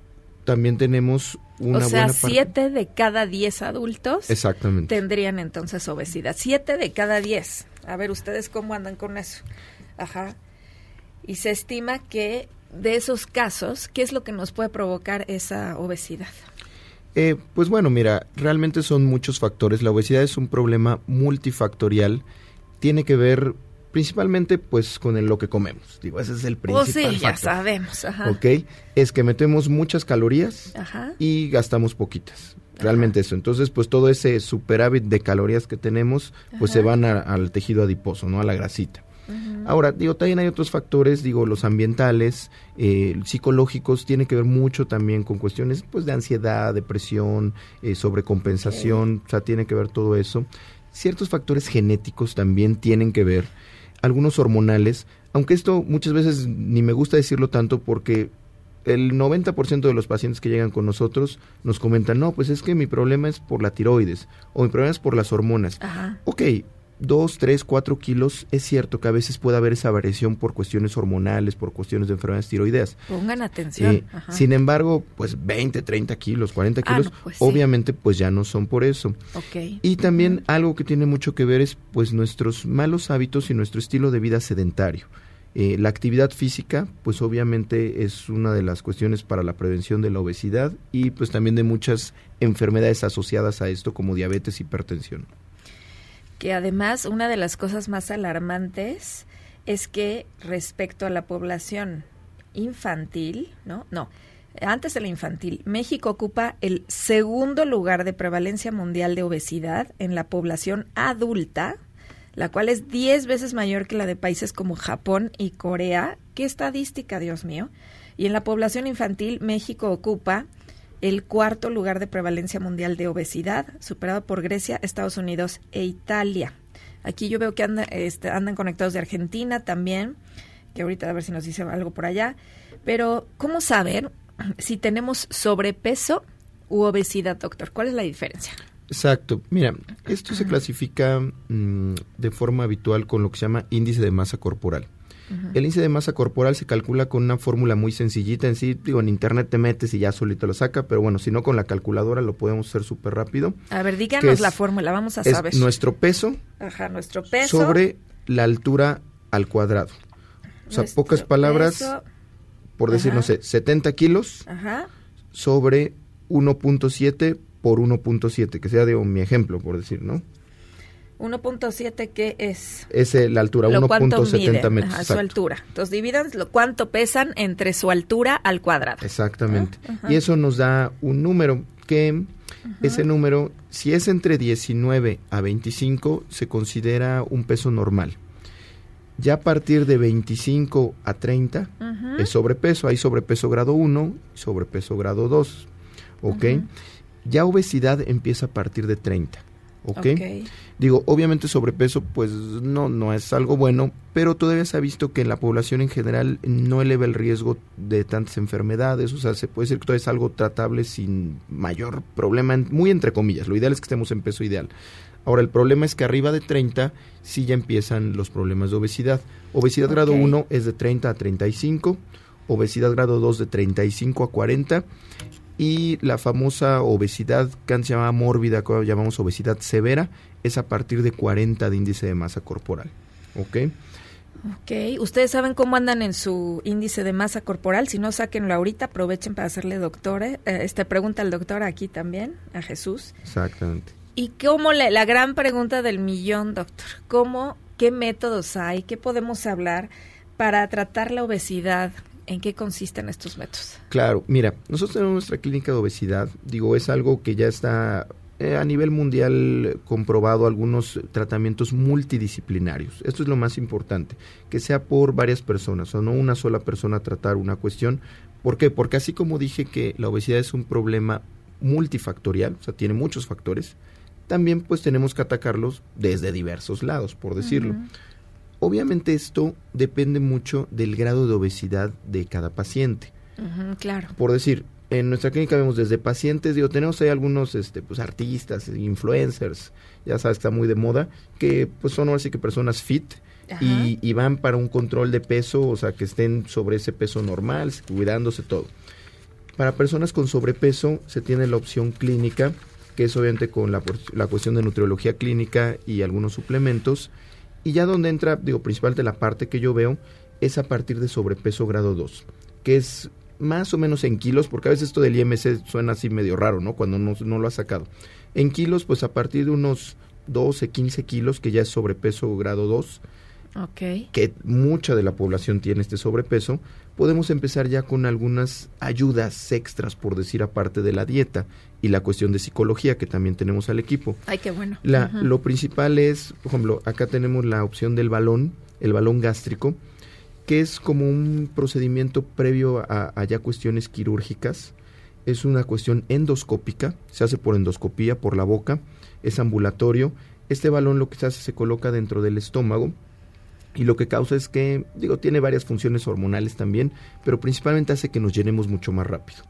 también 0.45 0.77
tenemos 0.77 1.39
una 1.59 1.79
o 1.79 1.81
sea, 1.83 2.07
buena 2.07 2.13
siete 2.13 2.71
de 2.71 2.87
cada 2.87 3.27
diez 3.27 3.63
adultos 3.63 4.29
Exactamente. 4.31 4.95
tendrían 4.95 5.39
entonces 5.39 5.87
obesidad. 5.89 6.35
Siete 6.37 6.77
de 6.77 6.93
cada 6.93 7.21
diez. 7.21 7.67
A 7.87 7.97
ver, 7.97 8.11
ustedes 8.11 8.49
cómo 8.49 8.75
andan 8.75 8.97
con 8.97 9.17
eso. 9.17 9.45
Ajá. 9.97 10.37
Y 11.25 11.37
se 11.37 11.51
estima 11.51 12.01
que 12.01 12.49
de 12.73 12.97
esos 12.97 13.27
casos, 13.27 13.89
¿qué 13.89 14.03
es 14.03 14.13
lo 14.13 14.25
que 14.25 14.33
nos 14.33 14.51
puede 14.53 14.69
provocar 14.69 15.25
esa 15.29 15.79
obesidad? 15.79 16.29
Eh, 17.15 17.37
pues 17.55 17.69
bueno, 17.69 17.91
mira, 17.91 18.27
realmente 18.37 18.83
son 18.83 19.05
muchos 19.05 19.39
factores. 19.39 19.83
La 19.83 19.91
obesidad 19.91 20.23
es 20.23 20.37
un 20.37 20.49
problema 20.49 21.01
multifactorial. 21.07 22.23
Tiene 22.81 23.05
que 23.05 23.17
ver 23.17 23.55
principalmente 23.91 24.57
pues 24.57 24.99
con 24.99 25.19
el- 25.19 25.27
lo 25.27 25.37
que 25.37 25.49
comemos. 25.49 26.01
Digo, 26.03 26.19
ese 26.19 26.33
es 26.33 26.45
el 26.45 26.55
Oh, 26.55 26.61
principal 26.83 26.87
sí, 27.15 27.19
ya 27.21 27.29
factor. 27.33 27.39
sabemos. 27.55 28.05
Ajá. 28.07 28.31
¿Ok? 28.31 28.47
Es 28.95 29.13
que 29.13 29.23
metemos 29.23 29.69
muchas 29.69 30.05
calorías 30.07 30.75
Ajá. 30.77 31.13
y 31.19 31.51
gastamos 31.51 31.95
poquitas. 31.95 32.57
Realmente 32.79 33.21
eso. 33.21 33.35
Entonces, 33.35 33.69
pues 33.71 33.89
todo 33.91 34.09
ese 34.09 34.41
superávit 34.41 35.05
de 35.05 35.21
calorías 35.21 35.67
que 35.67 35.77
tenemos, 35.77 36.33
pues 36.59 36.71
se 36.73 36.81
van 36.81 37.05
a- 37.05 37.21
al 37.21 37.53
tejido 37.53 37.83
adiposo, 37.83 38.29
¿no? 38.31 38.41
A 38.41 38.45
la 38.45 38.55
grasita. 38.55 39.05
Ahora, 39.67 39.93
digo, 39.93 40.17
también 40.17 40.39
hay 40.39 40.47
otros 40.47 40.71
factores, 40.71 41.23
digo, 41.23 41.47
los 41.47 41.65
ambientales, 41.65 42.51
eh, 42.77 43.21
psicológicos, 43.25 44.07
tiene 44.07 44.27
que 44.27 44.37
ver 44.37 44.45
mucho 44.45 44.87
también 44.87 45.23
con 45.23 45.39
cuestiones, 45.39 45.85
pues, 45.91 46.05
de 46.05 46.13
ansiedad, 46.13 46.75
depresión, 46.75 47.55
eh, 47.83 47.95
sobrecompensación, 47.95 49.23
o 49.27 49.29
sea, 49.29 49.41
tiene 49.41 49.67
que 49.67 49.75
ver 49.75 49.89
todo 49.89 50.17
eso. 50.17 50.45
Ciertos 50.91 51.29
factores 51.29 51.69
genéticos 51.69 52.35
también 52.35 52.77
tienen 52.77 53.13
que 53.13 53.25
ver, 53.25 53.47
algunos 54.03 54.39
hormonales, 54.39 55.07
aunque 55.33 55.55
esto 55.55 55.83
muchas 55.83 56.13
veces 56.13 56.47
ni 56.47 56.83
me 56.83 56.93
gusta 56.93 57.17
decirlo 57.17 57.49
tanto 57.49 57.81
porque 57.81 58.31
el 58.85 59.13
90% 59.13 59.89
de 59.89 59.95
los 59.95 60.07
pacientes 60.07 60.41
que 60.41 60.49
llegan 60.49 60.71
con 60.71 60.87
nosotros 60.87 61.39
nos 61.63 61.79
comentan, 61.79 62.19
no, 62.19 62.33
pues 62.33 62.49
es 62.49 62.63
que 62.63 62.75
mi 62.75 62.87
problema 62.87 63.29
es 63.29 63.41
por 63.41 63.63
la 63.63 63.71
tiroides 63.71 64.29
o 64.53 64.65
mi 64.65 64.69
problema 64.69 64.91
es 64.91 64.99
por 64.99 65.15
las 65.15 65.33
hormonas. 65.33 65.79
Ajá. 65.81 66.19
Ok, 66.25 66.43
dos, 66.99 67.39
tres, 67.39 67.65
cuatro 67.65 67.99
kilos, 67.99 68.47
es 68.53 68.63
cierto 68.63 69.01
que 69.01 69.09
a 69.09 69.11
veces 69.11 69.39
puede 69.39 69.57
haber 69.57 69.73
esa 69.73 69.91
variación 69.91 70.37
por 70.37 70.55
cuestiones 70.55 70.97
hormonales, 70.97 71.55
por 71.57 71.73
cuestiones 71.73 72.09
de 72.09 72.15
enfermedades 72.15 72.49
tiroideas. 72.49 72.97
Pongan 73.09 73.43
atención. 73.43 73.95
Eh, 73.97 74.05
sin 74.31 74.53
embargo, 74.53 75.05
pues 75.17 75.37
20, 75.45 75.83
30 75.83 76.15
kilos, 76.17 76.53
40 76.53 76.81
Ah, 76.85 76.85
kilos, 76.97 77.07
no, 77.13 77.19
pues 77.25 77.37
sí. 77.39 77.45
obviamente 77.45 77.93
pues 77.93 78.19
ya 78.19 78.31
no 78.31 78.45
son 78.45 78.67
por 78.67 78.85
eso. 78.85 79.15
Y 79.83 79.97
también 79.97 80.45
algo 80.47 80.75
que 80.75 80.85
tiene 80.85 81.07
mucho 81.07 81.35
que 81.35 81.45
ver 81.45 81.61
es 81.61 81.77
pues 81.93 82.13
nuestros 82.13 82.67
malos 82.67 83.11
hábitos 83.11 83.51
y 83.51 83.55
nuestro 83.55 83.79
estilo 83.81 84.11
de 84.11 84.21
vida 84.21 84.41
sedentario. 84.41 85.07
Eh, 85.55 85.77
la 85.79 85.91
actividad 85.91 86.31
física, 86.31 86.89
pues 87.03 87.21
obviamente 87.21 88.05
es 88.05 88.31
una 88.31 88.55
de 88.55 88.63
las 88.63 88.83
cuestiones 88.83 89.23
para 89.23 89.43
la 89.43 89.53
prevención 89.53 90.01
de 90.01 90.09
la 90.11 90.21
obesidad 90.21 90.73
y 90.93 91.11
pues 91.11 91.31
también 91.31 91.57
de 91.57 91.63
muchas 91.63 92.15
enfermedades 92.41 93.05
asociadas 93.05 93.61
a 93.61 93.69
esto 93.69 93.93
como 93.93 94.15
diabetes, 94.15 94.61
hipertensión. 94.61 95.27
Que 96.43 96.53
además 96.53 97.05
una 97.05 97.29
de 97.29 97.37
las 97.37 97.57
cosas 97.57 97.89
más 97.89 98.11
alarmantes 98.11 99.27
es 99.65 99.87
que 99.87 100.27
respecto 100.41 101.07
a 101.07 101.11
la 101.11 101.23
población 101.23 102.03
infantil, 102.53 103.55
¿no? 103.65 103.87
No, 103.93 104.09
antes 104.61 104.95
de 104.95 105.03
la 105.03 105.07
infantil, 105.07 105.63
México 105.67 106.11
ocupa 106.11 106.57
el 106.61 106.85
segundo 106.89 107.65
lugar 107.65 108.03
de 108.03 108.13
prevalencia 108.13 108.73
mundial 108.73 109.15
de 109.15 109.23
obesidad 109.23 109.95
en 110.01 110.17
la 110.17 110.25
población 110.25 110.89
adulta, 110.97 111.77
la 112.35 112.49
cual 112.49 112.69
es 112.69 112.89
10 112.89 113.27
veces 113.27 113.55
mayor 113.55 113.87
que 113.87 113.97
la 113.97 114.07
de 114.07 114.17
países 114.17 114.53
como 114.53 114.75
Japón 114.75 115.31
y 115.39 115.51
Corea. 115.51 116.19
¿Qué 116.35 116.43
estadística, 116.43 117.21
Dios 117.21 117.45
mío? 117.45 117.69
Y 118.17 118.27
en 118.27 118.33
la 118.33 118.43
población 118.43 118.89
infantil, 118.89 119.39
México 119.41 119.93
ocupa 119.93 120.47
el 121.03 121.25
cuarto 121.25 121.69
lugar 121.69 121.99
de 122.01 122.07
prevalencia 122.07 122.59
mundial 122.61 122.97
de 122.97 123.09
obesidad, 123.09 123.67
superado 123.81 124.25
por 124.25 124.41
Grecia, 124.41 124.79
Estados 124.83 125.19
Unidos 125.19 125.61
e 125.73 125.85
Italia. 125.85 126.55
Aquí 127.03 127.29
yo 127.29 127.39
veo 127.39 127.55
que 127.55 127.65
anda- 127.65 127.83
este, 127.85 128.31
andan 128.31 128.55
conectados 128.55 128.93
de 128.95 129.01
Argentina 129.01 129.61
también, 129.61 130.17
que 130.75 130.83
ahorita 130.83 131.11
a 131.11 131.13
ver 131.13 131.23
si 131.25 131.33
nos 131.33 131.45
dice 131.45 131.63
algo 131.65 131.91
por 131.91 132.07
allá. 132.07 132.37
Pero, 132.85 133.27
¿cómo 133.37 133.61
saber 133.61 134.11
si 134.59 134.77
tenemos 134.79 135.27
sobrepeso 135.31 136.23
u 136.69 136.83
obesidad, 136.83 137.37
doctor? 137.37 137.73
¿Cuál 137.73 137.89
es 137.89 137.95
la 137.95 138.03
diferencia? 138.03 138.53
Exacto. 138.89 139.43
Mira, 139.51 139.75
esto 140.07 140.35
se 140.35 140.47
clasifica 140.47 141.21
mm, 141.21 141.95
de 142.19 142.31
forma 142.31 142.65
habitual 142.65 143.07
con 143.07 143.23
lo 143.23 143.31
que 143.31 143.39
se 143.39 143.47
llama 143.47 143.67
índice 143.71 144.01
de 144.01 144.11
masa 144.11 144.37
corporal. 144.37 144.87
El 145.55 145.65
índice 145.65 145.81
de 145.81 145.89
masa 145.89 146.13
corporal 146.13 146.55
se 146.57 146.67
calcula 146.67 147.07
con 147.07 147.23
una 147.25 147.39
fórmula 147.39 147.75
muy 147.75 147.93
sencillita 147.93 148.49
en 148.49 148.57
sí. 148.57 148.75
Digo, 148.75 149.01
en 149.01 149.09
internet 149.09 149.49
te 149.51 149.59
metes 149.59 149.93
y 149.95 149.99
ya 149.99 150.13
solito 150.13 150.47
lo 150.47 150.55
saca, 150.55 150.87
pero 150.89 151.01
bueno, 151.01 151.19
si 151.19 151.31
no 151.31 151.43
con 151.43 151.57
la 151.57 151.65
calculadora 151.65 152.21
lo 152.23 152.35
podemos 152.35 152.69
hacer 152.69 152.85
súper 152.85 153.15
rápido. 153.15 153.55
A 153.71 153.83
ver, 153.83 153.97
díganos 153.97 154.33
es- 154.35 154.41
la 154.41 154.51
fórmula, 154.51 154.93
vamos 154.93 155.19
a 155.19 155.23
Es 155.23 155.31
saber. 155.31 155.55
nuestro 155.57 155.95
peso 155.97 156.37
Ajá, 156.59 156.89
nuestro 156.89 157.23
peso. 157.23 157.59
sobre 157.59 157.97
la 158.27 158.45
altura 158.45 159.01
al 159.31 159.49
cuadrado. 159.49 159.89
O 160.69 160.71
sea, 160.71 160.83
nuestro 160.85 161.03
pocas 161.03 161.23
palabras, 161.23 161.79
peso, 161.79 162.03
por 162.77 162.91
decir, 162.91 163.11
Ajá. 163.11 163.17
no 163.17 163.23
sé, 163.23 163.43
70 163.43 163.93
kilos 163.93 164.45
Ajá. 164.47 164.87
sobre 165.31 165.93
1.7 166.29 167.37
por 167.61 167.79
1.7, 167.79 168.61
que 168.61 168.69
sea 168.69 168.85
de 168.85 168.95
mi 168.97 169.21
ejemplo, 169.21 169.61
por 169.61 169.77
decir, 169.77 170.03
¿no? 170.03 170.23
1.7, 171.23 172.11
¿qué 172.13 172.35
es? 172.39 172.87
Es 172.91 173.15
eh, 173.15 173.29
la 173.29 173.41
altura, 173.41 173.69
Lo 173.69 173.87
cuánto 173.87 174.25
1.70 174.25 174.39
miden, 174.39 174.73
metros. 174.75 174.93
ajá, 174.95 175.05
su 175.05 175.13
altura. 175.19 175.65
Entonces 175.69 175.91
dividan 175.91 176.27
lo 176.35 176.49
cuánto 176.49 176.91
pesan 176.91 177.33
entre 177.37 177.73
su 177.73 177.91
altura 177.93 178.35
al 178.35 178.61
cuadrado. 178.61 178.99
Exactamente. 179.05 179.79
Ah. 179.89 180.09
Y 180.11 180.17
eso 180.17 180.37
nos 180.37 180.57
da 180.57 180.91
un 181.01 181.23
número 181.23 181.65
que 181.87 182.25
ese 182.83 183.05
número, 183.05 183.53
si 183.71 183.93
es 183.95 184.09
entre 184.09 184.37
19 184.37 185.21
a 185.31 185.41
25, 185.41 186.25
se 186.29 186.49
considera 186.49 187.23
un 187.29 187.45
peso 187.45 187.71
normal. 187.71 188.17
Ya 189.19 189.35
a 189.35 189.41
partir 189.41 189.87
de 189.87 189.99
25 189.99 190.95
a 191.05 191.15
30 191.15 191.69
Ujú. 191.81 192.21
es 192.23 192.29
sobrepeso. 192.31 192.89
Hay 192.89 192.97
sobrepeso 192.97 193.49
grado 193.49 193.75
1 193.75 194.15
y 194.35 194.39
sobrepeso 194.39 194.97
grado 194.97 195.29
2. 195.29 195.69
¿Ok? 196.23 196.45
Ya 197.25 197.45
obesidad 197.45 198.01
empieza 198.09 198.47
a 198.47 198.49
partir 198.49 198.89
de 198.89 198.97
30. 198.97 199.39
¿Ok? 199.85 199.99
Ok. 199.99 200.21
Digo, 200.79 201.03
obviamente 201.07 201.49
sobrepeso 201.49 202.01
pues 202.01 202.31
no, 202.31 202.89
no 202.89 203.13
es 203.13 203.33
algo 203.33 203.57
bueno, 203.57 203.93
pero 204.13 204.37
todavía 204.37 204.65
se 204.65 204.77
ha 204.77 204.81
visto 204.81 205.13
que 205.13 205.21
en 205.21 205.29
la 205.29 205.37
población 205.37 205.81
en 205.81 205.89
general 205.89 206.39
no 206.43 206.83
eleva 206.83 207.05
el 207.05 207.15
riesgo 207.15 207.57
de 207.77 208.05
tantas 208.05 208.37
enfermedades, 208.37 209.13
o 209.13 209.19
sea, 209.19 209.35
se 209.35 209.49
puede 209.49 209.67
decir 209.67 209.79
que 209.79 209.87
todo 209.87 209.97
es 209.97 210.09
algo 210.09 210.31
tratable 210.31 210.85
sin 210.85 211.39
mayor 211.49 212.03
problema, 212.17 212.57
muy 212.57 212.91
entre 212.91 213.13
comillas, 213.13 213.49
lo 213.49 213.57
ideal 213.57 213.73
es 213.73 213.81
que 213.81 213.87
estemos 213.87 214.11
en 214.11 214.23
peso 214.23 214.43
ideal. 214.45 214.69
Ahora, 215.25 215.43
el 215.43 215.49
problema 215.49 215.87
es 215.87 215.95
que 215.95 216.05
arriba 216.05 216.33
de 216.33 216.41
30 216.41 216.93
sí 217.23 217.45
ya 217.45 217.55
empiezan 217.55 218.17
los 218.17 218.29
problemas 218.29 218.71
de 218.71 218.77
obesidad. 218.77 219.21
Obesidad 219.53 219.89
grado 219.89 220.13
Ok. 220.13 220.19
1 220.21 220.47
es 220.51 220.65
de 220.65 220.73
30 220.73 221.11
a 221.11 221.15
35, 221.15 221.97
obesidad 222.49 222.91
grado 222.91 223.21
2 223.21 223.39
de 223.39 223.47
35 223.47 224.25
a 224.25 224.31
40 224.31 224.85
y 225.59 225.99
la 226.05 226.19
famosa 226.19 226.83
obesidad 226.83 227.51
que 227.67 227.75
antes 227.75 227.89
se 227.89 227.95
llamaba 227.95 228.13
mórbida, 228.13 228.63
que 228.63 228.73
ahora 228.73 228.87
llamamos 228.87 229.19
obesidad 229.21 229.59
severa, 229.59 230.09
es 230.43 230.59
a 230.59 230.67
partir 230.67 231.03
de 231.03 231.13
40 231.13 231.71
de 231.71 231.77
índice 231.77 232.07
de 232.07 232.15
masa 232.15 232.41
corporal. 232.41 232.91
¿Ok? 233.39 233.71
Ok, 234.45 235.01
¿ustedes 235.01 235.31
saben 235.31 235.55
cómo 235.55 235.77
andan 235.77 236.03
en 236.03 236.15
su 236.15 236.63
índice 236.65 237.05
de 237.05 237.13
masa 237.13 237.43
corporal? 237.43 237.87
Si 237.87 237.99
no, 237.99 238.11
sáquenlo 238.11 238.53
ahorita, 238.53 238.87
aprovechen 238.87 239.37
para 239.37 239.47
hacerle 239.47 239.79
doctor, 239.79 240.25
eh, 240.25 240.39
este, 240.45 240.85
pregunta 240.85 241.23
al 241.23 241.31
doctor 241.31 241.63
aquí 241.63 241.87
también, 241.87 242.35
a 242.53 242.61
Jesús. 242.61 243.15
Exactamente. 243.23 243.93
¿Y 244.17 244.31
cómo 244.31 244.73
le, 244.73 244.91
la 244.91 245.05
gran 245.05 245.35
pregunta 245.35 245.81
del 245.83 246.01
millón, 246.01 246.55
doctor? 246.55 246.87
¿Cómo, 247.07 247.57
qué 247.79 247.93
métodos 247.93 248.57
hay, 248.57 248.83
qué 248.83 248.97
podemos 248.97 249.47
hablar 249.47 249.91
para 250.37 250.67
tratar 250.69 251.13
la 251.13 251.23
obesidad? 251.23 251.93
¿En 252.27 252.41
qué 252.41 252.55
consisten 252.55 253.09
estos 253.09 253.37
métodos? 253.37 253.79
Claro, 253.89 254.25
mira, 254.29 254.55
nosotros 254.69 254.95
tenemos 254.95 255.13
nuestra 255.15 255.39
clínica 255.39 255.73
de 255.73 255.79
obesidad, 255.79 256.29
digo, 256.45 256.77
es 256.77 256.89
algo 256.89 257.23
que 257.23 257.35
ya 257.35 257.49
está 257.49 258.07
eh, 258.39 258.57
a 258.57 258.65
nivel 258.65 258.91
mundial 258.91 259.81
comprobado, 259.85 260.47
algunos 260.47 261.01
tratamientos 261.13 261.73
multidisciplinarios. 261.73 263.03
Esto 263.05 263.23
es 263.23 263.29
lo 263.29 263.37
más 263.37 263.59
importante, 263.59 264.17
que 264.51 264.61
sea 264.61 264.83
por 264.83 265.15
varias 265.15 265.43
personas, 265.43 265.95
o 265.95 266.03
no 266.03 266.13
una 266.13 266.35
sola 266.35 266.61
persona 266.61 267.01
tratar 267.01 267.37
una 267.37 267.57
cuestión. 267.57 268.01
¿Por 268.43 268.57
qué? 268.57 268.71
Porque 268.71 268.97
así 268.97 269.13
como 269.13 269.39
dije 269.39 269.65
que 269.65 269.95
la 269.99 270.09
obesidad 270.09 270.39
es 270.39 270.55
un 270.55 270.65
problema 270.65 271.23
multifactorial, 271.61 272.57
o 272.61 272.63
sea, 272.65 272.75
tiene 272.75 272.95
muchos 272.95 273.27
factores, 273.27 273.77
también 274.27 274.63
pues 274.63 274.83
tenemos 274.83 275.15
que 275.15 275.23
atacarlos 275.23 275.83
desde 275.97 276.33
diversos 276.33 276.83
lados, 276.83 277.15
por 277.15 277.35
decirlo. 277.35 277.77
Obviamente 278.65 279.13
esto 279.13 279.57
depende 279.73 280.21
mucho 280.21 280.69
del 280.71 280.95
grado 280.95 281.27
de 281.27 281.35
obesidad 281.35 281.91
de 282.07 282.27
cada 282.27 282.51
paciente. 282.51 283.13
Claro. 283.81 284.11
Por 284.17 284.31
decir, 284.31 284.65
en 284.89 285.09
nuestra 285.09 285.33
clínica 285.33 285.57
vemos 285.57 285.75
desde 285.75 285.99
pacientes, 285.99 286.55
digo, 286.55 286.69
tenemos 286.69 287.01
ahí 287.01 287.09
algunos 287.09 287.57
este, 287.57 287.83
pues, 287.83 287.99
artistas, 287.99 288.69
influencers, 288.69 289.73
ya 290.07 290.17
sabes, 290.21 290.39
está 290.39 290.51
muy 290.51 290.69
de 290.69 290.77
moda, 290.77 291.09
que 291.41 291.67
pues 291.67 291.93
son 291.93 292.09
ahora 292.09 292.21
sí 292.21 292.31
que 292.31 292.39
personas 292.39 292.85
fit 292.85 293.15
y, 293.61 293.99
y 294.01 294.13
van 294.13 294.37
para 294.37 294.57
un 294.57 294.69
control 294.69 295.11
de 295.11 295.19
peso, 295.19 295.69
o 295.69 295.75
sea, 295.75 295.91
que 295.91 296.05
estén 296.05 296.47
sobre 296.47 296.77
ese 296.77 296.93
peso 296.93 297.21
normal, 297.21 297.73
cuidándose 297.89 298.45
todo. 298.45 298.67
Para 299.57 299.73
personas 299.73 300.13
con 300.13 300.29
sobrepeso 300.29 301.01
se 301.09 301.21
tiene 301.21 301.49
la 301.49 301.57
opción 301.57 301.91
clínica, 301.91 302.53
que 302.95 303.05
es 303.05 303.17
obviamente 303.17 303.49
con 303.49 303.73
la, 303.73 303.83
la 304.13 304.29
cuestión 304.29 304.55
de 304.55 304.63
nutriología 304.63 305.15
clínica 305.15 305.79
y 305.85 306.03
algunos 306.03 306.33
suplementos. 306.33 307.11
Y 307.65 307.73
ya 307.73 307.87
donde 307.87 308.09
entra, 308.09 308.37
digo, 308.37 308.63
principalmente 308.63 309.03
la 309.03 309.15
parte 309.15 309.49
que 309.49 309.61
yo 309.61 309.73
veo, 309.75 309.99
es 310.41 310.59
a 310.59 310.65
partir 310.65 310.99
de 311.01 311.09
sobrepeso 311.09 311.67
grado 311.67 311.95
2, 311.95 312.25
que 312.65 312.77
es 312.77 313.11
más 313.39 313.73
o 313.75 313.79
menos 313.79 314.05
en 314.05 314.19
kilos, 314.19 314.49
porque 314.49 314.69
a 314.69 314.71
veces 314.71 314.89
esto 314.89 315.01
del 315.01 315.17
IMC 315.17 315.65
suena 315.67 315.93
así 315.93 316.11
medio 316.11 316.37
raro, 316.37 316.61
¿no? 316.61 316.75
Cuando 316.75 316.99
no, 316.99 317.15
no 317.25 317.39
lo 317.39 317.49
ha 317.49 317.51
sacado. 317.53 317.87
En 318.35 318.51
kilos, 318.51 318.85
pues 318.85 319.03
a 319.03 319.13
partir 319.13 319.45
de 319.47 319.51
unos 319.51 319.97
12, 320.29 320.71
15 320.71 321.05
kilos, 321.05 321.41
que 321.41 321.51
ya 321.51 321.63
es 321.63 321.69
sobrepeso 321.69 322.37
grado 322.37 322.67
2, 322.67 323.01
Ok. 323.55 323.81
que 324.13 324.33
mucha 324.45 324.95
de 324.95 325.03
la 325.03 325.15
población 325.15 325.61
tiene 325.61 325.83
este 325.83 325.97
sobrepeso, 325.97 326.61
podemos 326.97 327.31
empezar 327.31 327.69
ya 327.69 327.83
con 327.83 328.07
algunas 328.07 328.69
ayudas 328.81 329.53
extras, 329.53 329.97
por 329.97 330.15
decir, 330.15 330.43
aparte 330.43 330.83
de 330.83 330.93
la 330.93 331.05
dieta 331.05 331.47
y 331.81 331.89
la 331.89 332.01
cuestión 332.01 332.33
de 332.33 332.39
psicología 332.39 332.99
que 332.99 333.07
también 333.07 333.35
tenemos 333.35 333.69
al 333.69 333.79
equipo. 333.79 334.17
Ay, 334.27 334.39
qué 334.39 334.51
bueno. 334.51 334.79
La. 334.83 335.09
Lo 335.13 335.43
principal 335.43 335.99
es, 335.99 336.35
por 336.43 336.51
ejemplo, 336.51 336.83
acá 336.85 337.07
tenemos 337.07 337.45
la 337.45 337.65
opción 337.65 337.95
del 337.97 338.09
balón, 338.09 338.53
el 338.81 338.93
balón 338.93 339.21
gástrico, 339.21 339.75
que 340.47 340.61
es 340.61 340.81
como 340.81 341.09
un 341.09 341.51
procedimiento 341.55 342.23
previo 342.23 342.79
a, 342.91 343.13
a 343.15 343.25
ya 343.25 343.39
cuestiones 343.39 343.89
quirúrgicas. 343.89 344.75
Es 345.25 345.45
una 345.45 345.65
cuestión 345.65 346.05
endoscópica, 346.09 346.95
se 347.11 347.25
hace 347.25 347.39
por 347.39 347.55
endoscopía, 347.55 348.21
por 348.21 348.37
la 348.37 348.45
boca, 348.45 348.81
es 349.23 349.39
ambulatorio. 349.39 350.13
Este 350.49 350.69
balón 350.69 350.99
lo 350.99 351.09
que 351.09 351.17
se 351.17 351.27
hace 351.27 351.41
se 351.41 351.53
coloca 351.53 351.93
dentro 351.93 352.23
del 352.23 352.39
estómago 352.39 352.93
y 353.75 353.85
lo 353.85 353.97
que 353.97 354.09
causa 354.09 354.37
es 354.37 354.49
que, 354.49 354.85
digo, 354.95 355.19
tiene 355.19 355.41
varias 355.41 355.65
funciones 355.65 356.07
hormonales 356.07 356.57
también, 356.57 356.93
pero 357.25 357.41
principalmente 357.41 357.93
hace 357.93 358.11
que 358.11 358.21
nos 358.21 358.33
llenemos 358.33 358.69
mucho 358.69 358.93
más 358.93 359.07
rápido. 359.07 359.43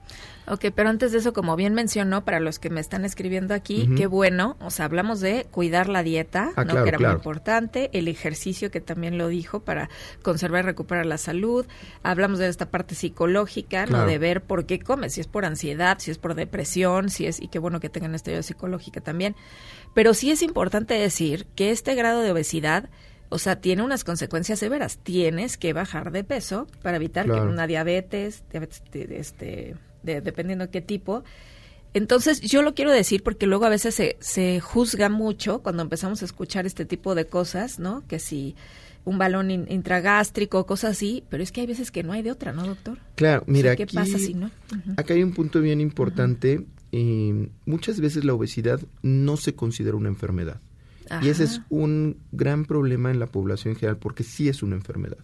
Ok, 0.48 0.66
pero 0.74 0.88
antes 0.88 1.12
de 1.12 1.18
eso, 1.18 1.32
como 1.32 1.54
bien 1.54 1.72
mencionó, 1.72 2.24
para 2.24 2.40
los 2.40 2.58
que 2.58 2.68
me 2.68 2.80
están 2.80 3.04
escribiendo 3.04 3.54
aquí, 3.54 3.88
qué 3.96 4.08
bueno, 4.08 4.56
o 4.60 4.70
sea, 4.70 4.86
hablamos 4.86 5.20
de 5.20 5.46
cuidar 5.52 5.88
la 5.88 6.02
dieta, 6.02 6.50
Ah, 6.56 6.64
¿no? 6.64 6.72
claro, 6.72 6.82
que 6.82 6.88
era 6.88 6.98
claro. 6.98 7.14
muy 7.14 7.18
importante, 7.20 7.90
el 7.92 8.08
ejercicio, 8.08 8.72
que 8.72 8.80
también 8.80 9.18
lo 9.18 9.28
dijo, 9.28 9.60
para 9.60 9.88
conservar 10.22 10.64
y 10.64 10.66
recuperar 10.66 11.06
la 11.06 11.16
salud, 11.16 11.64
hablamos 12.02 12.40
de 12.40 12.48
esta 12.48 12.72
parte 12.72 12.96
psicológica, 12.96 13.86
¿no? 13.86 14.04
De 14.04 14.18
ver 14.18 14.42
por 14.42 14.66
qué 14.66 14.80
comes, 14.80 15.14
si 15.14 15.20
es 15.20 15.28
por 15.28 15.44
ansiedad, 15.44 15.98
si 16.00 16.10
es 16.10 16.18
por 16.18 16.34
depresión, 16.34 17.08
si 17.08 17.26
es, 17.26 17.40
y 17.40 17.46
qué 17.46 17.60
bueno 17.60 17.78
que 17.78 17.88
tengan 17.88 18.16
esta 18.16 18.32
ayuda 18.32 18.42
psicológica 18.42 19.00
también. 19.00 19.36
Pero 19.94 20.12
sí 20.12 20.32
es 20.32 20.42
importante 20.42 20.94
decir 20.94 21.46
que 21.54 21.70
este 21.70 21.94
grado 21.94 22.20
de 22.20 22.32
obesidad, 22.32 22.90
o 23.32 23.38
sea, 23.38 23.60
tiene 23.60 23.82
unas 23.82 24.04
consecuencias 24.04 24.58
severas. 24.58 24.98
Tienes 24.98 25.56
que 25.56 25.72
bajar 25.72 26.12
de 26.12 26.22
peso 26.24 26.66
para 26.82 26.96
evitar 26.96 27.26
Claro. 27.26 27.42
que 27.44 27.48
una 27.48 27.66
diabetes, 27.66 28.44
diabetes 28.50 28.82
de- 28.92 29.18
este, 29.18 29.76
de- 30.02 30.20
dependiendo 30.20 30.66
de 30.66 30.70
qué 30.70 30.80
tipo. 30.80 31.24
Entonces, 31.94 32.40
yo 32.40 32.62
lo 32.62 32.74
quiero 32.74 32.90
decir 32.90 33.22
porque 33.22 33.46
luego 33.46 33.66
a 33.66 33.68
veces 33.68 33.94
se, 33.94 34.16
se 34.20 34.60
juzga 34.60 35.08
mucho 35.10 35.60
cuando 35.62 35.82
empezamos 35.82 36.22
a 36.22 36.24
escuchar 36.24 36.64
este 36.64 36.84
tipo 36.86 37.14
de 37.14 37.26
cosas, 37.26 37.78
¿no? 37.78 38.02
Que 38.06 38.18
si 38.18 38.56
un 39.04 39.18
balón 39.18 39.50
in- 39.50 39.66
intragástrico, 39.68 40.64
cosas 40.64 40.92
así, 40.92 41.24
pero 41.28 41.42
es 41.42 41.52
que 41.52 41.60
hay 41.60 41.66
veces 41.66 41.90
que 41.90 42.02
no 42.02 42.12
hay 42.12 42.22
de 42.22 42.30
otra, 42.30 42.52
¿no, 42.52 42.64
doctor? 42.66 42.98
Claro, 43.16 43.42
O 43.42 43.44
sea, 43.44 43.52
mira, 43.52 43.76
¿qué 43.76 43.82
aquí, 43.82 43.96
pasa 43.96 44.18
si 44.18 44.32
no? 44.32 44.50
Acá 44.96 45.12
hay 45.14 45.22
un 45.22 45.32
punto 45.34 45.60
bien 45.60 45.80
importante. 45.80 46.64
eh, 46.94 47.48
muchas 47.64 48.00
veces 48.00 48.22
la 48.24 48.34
obesidad 48.34 48.78
no 49.02 49.38
se 49.38 49.54
considera 49.54 49.96
una 49.96 50.08
enfermedad. 50.10 50.60
Y 51.20 51.28
ese 51.28 51.44
es 51.44 51.60
un 51.68 52.18
gran 52.32 52.64
problema 52.64 53.10
en 53.10 53.18
la 53.18 53.26
población 53.26 53.72
en 53.72 53.80
general 53.80 53.98
porque 53.98 54.24
sí 54.24 54.48
es 54.48 54.62
una 54.62 54.76
enfermedad. 54.76 55.18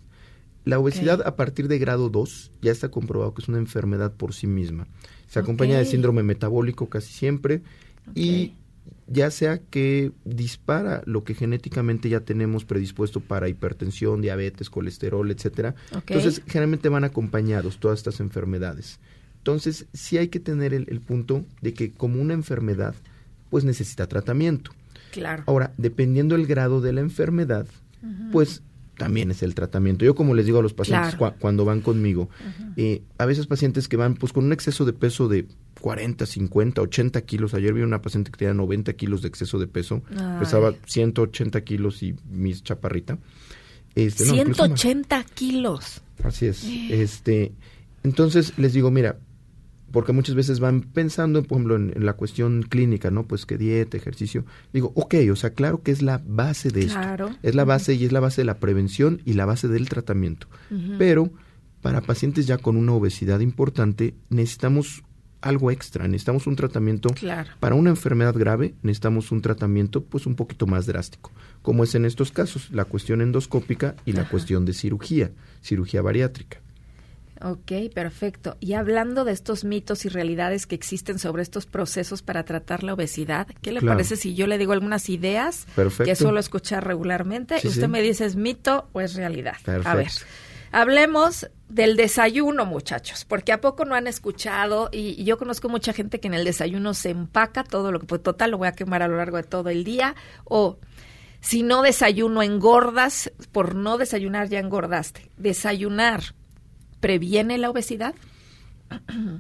La 0.65 0.79
obesidad 0.79 1.27
a 1.27 1.35
partir 1.35 1.67
de 1.69 1.79
grado 1.79 2.11
2 2.11 2.53
ya 2.61 2.73
está 2.73 2.91
comprobado 2.91 3.33
que 3.33 3.41
es 3.41 3.49
una 3.49 3.59
enfermedad 3.59 4.13
por 4.13 4.35
sí 4.35 4.47
misma. 4.47 4.87
Se 5.27 5.39
acompaña 5.39 5.79
de 5.79 5.87
síndrome 5.87 6.23
metabólico 6.23 6.91
casi 6.91 7.13
siempre 7.13 7.63
y 8.15 8.53
ya 9.07 9.31
sea 9.31 9.59
que 9.59 10.13
dispara 10.25 11.03
lo 11.07 11.25
que 11.25 11.35
genéticamente 11.35 12.09
ya 12.11 12.21
tenemos 12.21 12.67
predispuesto 12.67 13.21
para 13.21 13.49
hipertensión, 13.49 14.21
diabetes, 14.21 14.69
colesterol, 14.69 15.31
etcétera. 15.31 15.75
Entonces, 15.93 16.43
generalmente 16.47 16.91
van 16.91 17.05
acompañados 17.05 17.79
todas 17.79 18.01
estas 18.01 18.21
enfermedades. 18.21 19.01
Entonces, 19.39 19.87
sí 19.95 20.19
hay 20.19 20.29
que 20.29 20.41
tener 20.41 20.75
el, 20.75 20.85
el 20.89 21.01
punto 21.01 21.47
de 21.63 21.73
que 21.73 21.93
como 21.93 22.21
una 22.21 22.35
enfermedad, 22.35 22.95
pues 23.49 23.65
necesita 23.65 24.07
tratamiento. 24.07 24.73
Claro. 25.13 25.45
Ahora, 25.47 25.73
dependiendo 25.77 26.35
el 26.35 26.47
grado 26.47 26.81
de 26.81 26.93
la 26.93 27.01
enfermedad, 27.01 27.67
pues 28.33 28.63
también 28.97 29.31
es 29.31 29.43
el 29.43 29.55
tratamiento. 29.55 30.05
Yo 30.05 30.15
como 30.15 30.35
les 30.35 30.45
digo 30.47 30.59
a 30.59 30.63
los 30.63 30.75
pacientes 30.75 31.15
Claro. 31.15 31.37
cuando 31.39 31.65
van 31.65 31.81
conmigo, 31.81 32.29
eh, 32.77 33.03
a 33.17 33.27
veces 33.27 33.47
pacientes 33.47 33.87
que 33.89 33.97
van 33.97 34.15
pues 34.15 34.33
con 34.33 34.45
un 34.45 34.53
exceso 34.53 34.85
de 34.85 34.93
peso 34.93 35.29
de 35.29 35.47
40, 35.81 36.27
50, 36.27 36.83
80 36.83 37.21
kilos. 37.23 37.55
Ayer 37.55 37.73
vi 37.73 37.83
una 37.83 38.03
paciente 38.03 38.31
que 38.33 38.39
tenía 38.39 38.55
90 38.55 38.93
kilos 38.95 39.23
de 39.23 39.29
exceso 39.29 39.59
de 39.61 39.69
peso, 39.69 40.03
Ay. 40.11 40.41
pesaba 40.41 40.75
180 40.87 41.61
kilos 41.63 42.03
y 42.03 42.17
mis 42.29 42.63
chaparrita. 42.65 43.19
Este, 43.95 44.27
no, 44.27 44.35
incluso 44.35 44.69
más. 44.69 44.81
180 44.81 45.25
kilos. 45.35 46.03
Así 46.25 46.47
es. 46.47 46.65
Este, 46.65 47.53
entonces 48.03 48.53
les 48.59 48.73
digo, 48.73 48.91
mira, 48.91 49.19
porque 49.91 50.13
muchas 50.13 50.35
veces 50.35 50.61
van 50.61 50.83
pensando, 50.83 51.43
por 51.43 51.57
ejemplo, 51.59 51.77
en, 51.77 51.93
en 51.97 52.05
la 52.07 52.13
cuestión 52.15 52.63
clínica, 52.63 53.11
¿no? 53.11 53.27
Pues 53.27 53.47
que 53.47 53.57
dieta, 53.59 53.97
ejercicio. 53.97 54.45
Digo, 54.73 54.93
ok, 54.95 55.15
o 55.33 55.37
sea, 55.37 55.51
claro 55.51 55.83
que 55.83 55.91
es 55.93 56.03
la 56.03 56.21
base 56.27 56.71
de 56.71 56.87
Claro. 56.87 57.29
esto. 57.29 57.39
Es 57.43 57.55
la 57.55 57.65
base 57.65 57.95
y 57.95 58.05
es 58.05 58.13
la 58.13 58.21
base 58.21 58.43
de 58.43 58.47
la 58.47 58.59
prevención 58.59 59.21
y 59.25 59.33
la 59.35 59.47
base 59.47 59.69
del 59.69 59.89
tratamiento. 59.89 60.47
Pero 60.99 61.31
para 61.81 62.01
pacientes 62.01 62.47
ya 62.47 62.59
con 62.59 62.77
una 62.77 62.93
obesidad 62.93 63.41
importante, 63.41 64.15
necesitamos 64.31 65.03
algo 65.41 65.71
extra, 65.71 66.09
necesitamos 66.09 66.49
un 66.49 66.57
tratamiento 66.57 67.11
Claro. 67.11 67.49
para 67.61 67.77
una 67.77 67.91
enfermedad 67.91 68.35
grave 68.37 68.75
necesitamos 68.83 69.31
un 69.31 69.41
tratamiento 69.41 70.03
pues 70.03 70.27
un 70.27 70.35
poquito 70.35 70.67
más 70.67 70.85
drástico, 70.87 71.31
como 71.63 71.85
es 71.85 71.95
en 71.95 72.05
estos 72.05 72.33
casos, 72.33 72.71
la 72.73 72.85
cuestión 72.85 73.21
endoscópica 73.21 73.95
y 74.05 74.13
la 74.15 74.23
Ajá. 74.23 74.31
cuestión 74.31 74.65
de 74.65 74.73
cirugía, 74.73 75.31
cirugía 75.63 76.03
bariátrica. 76.03 76.59
Ok, 77.43 77.73
perfecto. 77.95 78.57
Y 78.61 78.73
hablando 78.73 79.25
de 79.25 79.33
estos 79.33 79.65
mitos 79.65 80.05
y 80.05 80.09
realidades 80.09 80.67
que 80.67 80.75
existen 80.75 81.19
sobre 81.19 81.43
estos 81.43 81.67
procesos 81.67 82.23
para 82.23 82.45
tratar 82.45 82.83
la 82.83 82.95
obesidad, 82.95 83.47
¿qué 83.63 83.73
le 83.73 83.81
Claro. 83.81 83.95
parece 83.97 84.17
si 84.17 84.35
yo 84.35 84.47
le 84.47 84.59
digo 84.59 84.73
algunas 84.73 85.09
ideas 85.09 85.67
Perfecto. 85.77 86.05
que 86.05 86.17
suelo 86.17 86.41
escuchar 86.41 86.87
regularmente 86.87 87.59
Sí, 87.61 87.69
y 87.69 87.71
usted 87.71 87.83
sí. 87.83 87.89
me 87.89 88.03
dice 88.03 88.25
es 88.25 88.35
mito 88.37 88.89
o 88.93 89.01
es 89.01 89.15
realidad? 89.15 89.57
A 89.85 89.95
ver, 89.95 90.09
hablemos 90.73 91.49
del 91.69 91.97
desayuno, 91.97 92.67
muchachos, 92.67 93.25
porque 93.25 93.53
a 93.53 93.61
poco 93.61 93.85
no 93.85 93.95
han 93.95 94.07
escuchado 94.07 94.89
y, 94.93 95.21
y 95.21 95.25
yo 95.25 95.39
conozco 95.39 95.69
mucha 95.69 95.93
gente 95.93 96.19
que 96.21 96.29
en 96.29 96.35
el 96.35 96.45
desayuno 96.45 96.95
se 96.95 97.11
empaca 97.11 97.63
todo 97.65 97.93
lo 97.93 98.01
que 98.01 98.07
pues 98.07 98.23
total 98.23 98.51
lo 98.53 98.59
voy 98.59 98.69
a 98.69 98.73
quemar 98.73 99.03
a 99.03 99.09
lo 99.09 99.17
largo 99.17 99.37
de 99.37 99.43
todo 99.45 99.69
el 99.71 99.85
día 99.85 100.15
o 100.45 100.79
si 101.41 101.63
no 101.63 101.83
desayuno 101.83 102.43
engordas, 102.43 103.31
por 103.53 103.77
no 103.77 103.97
desayunar 103.97 104.49
ya 104.49 104.59
engordaste. 104.59 105.31
Desayunar 105.37 106.35
previene 107.01 107.59
la 107.59 107.71
obesidad? 107.71 108.15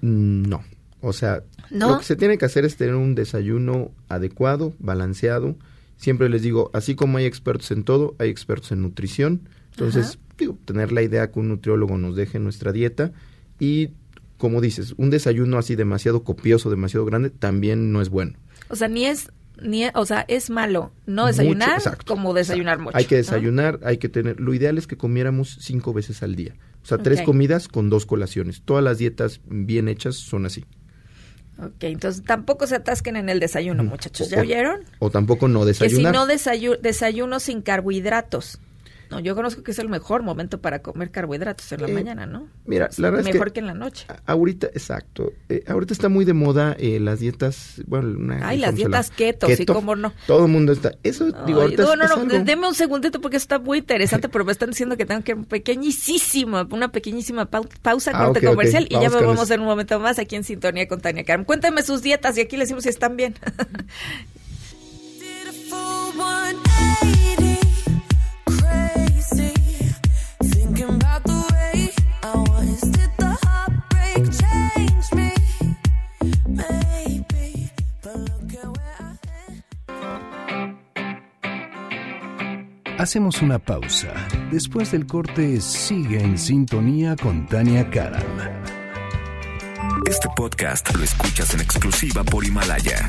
Mm, 0.00 0.42
No, 0.48 0.62
o 1.00 1.12
sea, 1.12 1.42
¿No? 1.70 1.90
lo 1.92 1.98
que 1.98 2.04
se 2.04 2.16
tiene 2.16 2.38
que 2.38 2.44
hacer 2.44 2.64
es 2.64 2.76
tener 2.76 2.94
un 2.94 3.14
desayuno 3.14 3.92
adecuado, 4.08 4.74
balanceado. 4.78 5.56
Siempre 5.96 6.28
les 6.28 6.42
digo, 6.42 6.70
así 6.74 6.94
como 6.94 7.18
hay 7.18 7.24
expertos 7.24 7.70
en 7.70 7.84
todo, 7.84 8.14
hay 8.18 8.28
expertos 8.30 8.72
en 8.72 8.82
nutrición. 8.82 9.48
Entonces, 9.72 10.18
digo, 10.36 10.58
tener 10.64 10.92
la 10.92 11.02
idea 11.02 11.30
que 11.30 11.38
un 11.40 11.48
nutriólogo 11.48 11.98
nos 11.98 12.16
deje 12.16 12.38
nuestra 12.38 12.72
dieta 12.72 13.12
y, 13.58 13.90
como 14.36 14.60
dices, 14.60 14.94
un 14.96 15.10
desayuno 15.10 15.58
así 15.58 15.76
demasiado 15.76 16.22
copioso, 16.24 16.70
demasiado 16.70 17.04
grande, 17.04 17.30
también 17.30 17.92
no 17.92 18.00
es 18.00 18.08
bueno. 18.10 18.34
O 18.68 18.76
sea, 18.76 18.88
ni 18.88 19.06
es 19.06 19.30
ni 19.62 19.84
o 19.94 20.06
sea, 20.06 20.24
es 20.28 20.50
malo 20.50 20.92
no 21.06 21.26
desayunar 21.26 21.68
Mucho, 21.70 21.78
exacto. 21.90 22.14
como 22.14 22.34
desayunar 22.34 22.78
mucho. 22.78 22.96
Hay 22.96 23.04
que 23.06 23.16
¿no? 23.16 23.18
desayunar, 23.18 23.80
hay 23.84 23.98
que 23.98 24.08
tener. 24.08 24.40
Lo 24.40 24.54
ideal 24.54 24.78
es 24.78 24.86
que 24.86 24.96
comiéramos 24.96 25.58
cinco 25.60 25.92
veces 25.92 26.22
al 26.22 26.36
día. 26.36 26.54
O 26.82 26.86
sea, 26.86 26.98
tres 26.98 27.22
comidas 27.22 27.68
con 27.68 27.90
dos 27.90 28.06
colaciones. 28.06 28.62
Todas 28.64 28.82
las 28.84 28.98
dietas 28.98 29.40
bien 29.46 29.88
hechas 29.88 30.16
son 30.16 30.46
así. 30.46 30.64
Ok, 31.60 31.82
entonces 31.84 32.22
tampoco 32.24 32.66
se 32.68 32.76
atasquen 32.76 33.16
en 33.16 33.28
el 33.28 33.40
desayuno, 33.40 33.82
Ujú. 33.82 33.90
muchachos. 33.90 34.30
¿Ya 34.30 34.38
o- 34.38 34.40
oyeron? 34.42 34.80
O 35.00 35.10
tampoco 35.10 35.48
no 35.48 35.66
Que 35.66 35.74
si 35.74 35.84
desayunar. 35.84 36.14
no 36.14 36.26
desayu- 36.26 36.78
desayuno 36.80 37.40
sin 37.40 37.62
carbohidratos. 37.62 38.60
No, 39.10 39.20
yo 39.20 39.34
conozco 39.34 39.62
que 39.62 39.70
es 39.70 39.78
el 39.78 39.88
mejor 39.88 40.22
momento 40.22 40.60
para 40.60 40.80
comer 40.82 41.10
carbohidratos 41.10 41.70
en 41.72 41.82
la 41.82 41.88
Eh, 41.88 41.92
mañana, 41.92 42.26
¿no? 42.26 42.48
mira, 42.66 42.86
Es 42.86 42.98
la 42.98 43.10
verdad 43.10 43.26
es 43.26 43.32
mejor 43.34 43.48
que- 43.48 43.54
que, 43.54 43.60
en 43.60 43.66
la 43.66 43.74
noche. 43.74 44.06
Ahorita, 44.26 44.66
exacto. 44.68 45.32
Eh, 45.48 45.64
ahorita 45.66 45.92
está 45.94 46.08
muy 46.08 46.24
de 46.24 46.34
moda 46.34 46.76
eh, 46.78 47.00
las 47.00 47.20
dietas. 47.20 47.80
Bueno, 47.86 48.18
una, 48.18 48.46
Ay, 48.46 48.58
las 48.58 48.74
dietas 48.74 49.10
keto, 49.10 49.46
sí, 49.48 49.64
cómo 49.64 49.96
no. 49.96 50.12
Todo 50.26 50.44
el 50.46 50.52
mundo 50.52 50.72
está. 50.72 50.92
Eso, 51.02 51.26
digo, 51.26 51.60
Ay, 51.60 51.76
ahorita 51.76 51.82
no, 51.84 51.92
es, 51.92 51.98
no, 51.98 52.04
es 52.04 52.10
no, 52.10 52.16
algo- 52.34 52.44
deme 52.44 52.68
un 52.68 52.74
segundito 52.74 53.20
porque 53.20 53.36
eso 53.38 53.44
está 53.44 53.58
muy 53.58 53.78
interesante, 53.78 54.28
pero 54.32 54.44
me 54.44 54.52
están 54.52 54.70
diciendo 54.70 54.96
que 54.96 55.06
tengo 55.06 55.22
que 55.22 55.32
ir 55.32 55.38
un 55.38 55.44
pequeñísimo, 55.46 56.66
una 56.70 56.92
pequeñísima 56.92 57.46
pau- 57.50 57.68
pausa, 57.82 58.12
Ah, 58.14 58.26
corte 58.26 58.46
comercial 58.46 58.86
y 58.90 58.94
ya 58.94 58.98
Vamos 59.00 59.14
volvemos 59.14 59.44
eso. 59.44 59.54
en 59.54 59.60
un 59.60 59.66
momento 59.66 59.98
más 60.00 60.18
aquí 60.18 60.36
en 60.36 60.44
Sintonía 60.44 60.86
con 60.86 61.00
Tania 61.00 61.24
Karam. 61.24 61.44
Cuéntame 61.44 61.82
sus 61.82 62.02
dietas 62.02 62.36
y 62.36 62.42
aquí 62.42 62.56
les 62.56 62.68
decimos 62.68 62.84
si 62.84 62.90
están 62.90 63.16
bien. 63.16 63.34
Hacemos 82.98 83.42
una 83.42 83.60
pausa. 83.60 84.12
Después 84.50 84.90
del 84.90 85.06
corte, 85.06 85.60
sigue 85.60 86.20
en 86.20 86.36
sintonía 86.36 87.14
con 87.14 87.46
Tania 87.46 87.88
Karam. 87.88 88.20
Este 90.04 90.28
podcast 90.36 90.92
lo 90.96 91.04
escuchas 91.04 91.54
en 91.54 91.60
exclusiva 91.60 92.24
por 92.24 92.44
Himalaya. 92.44 93.08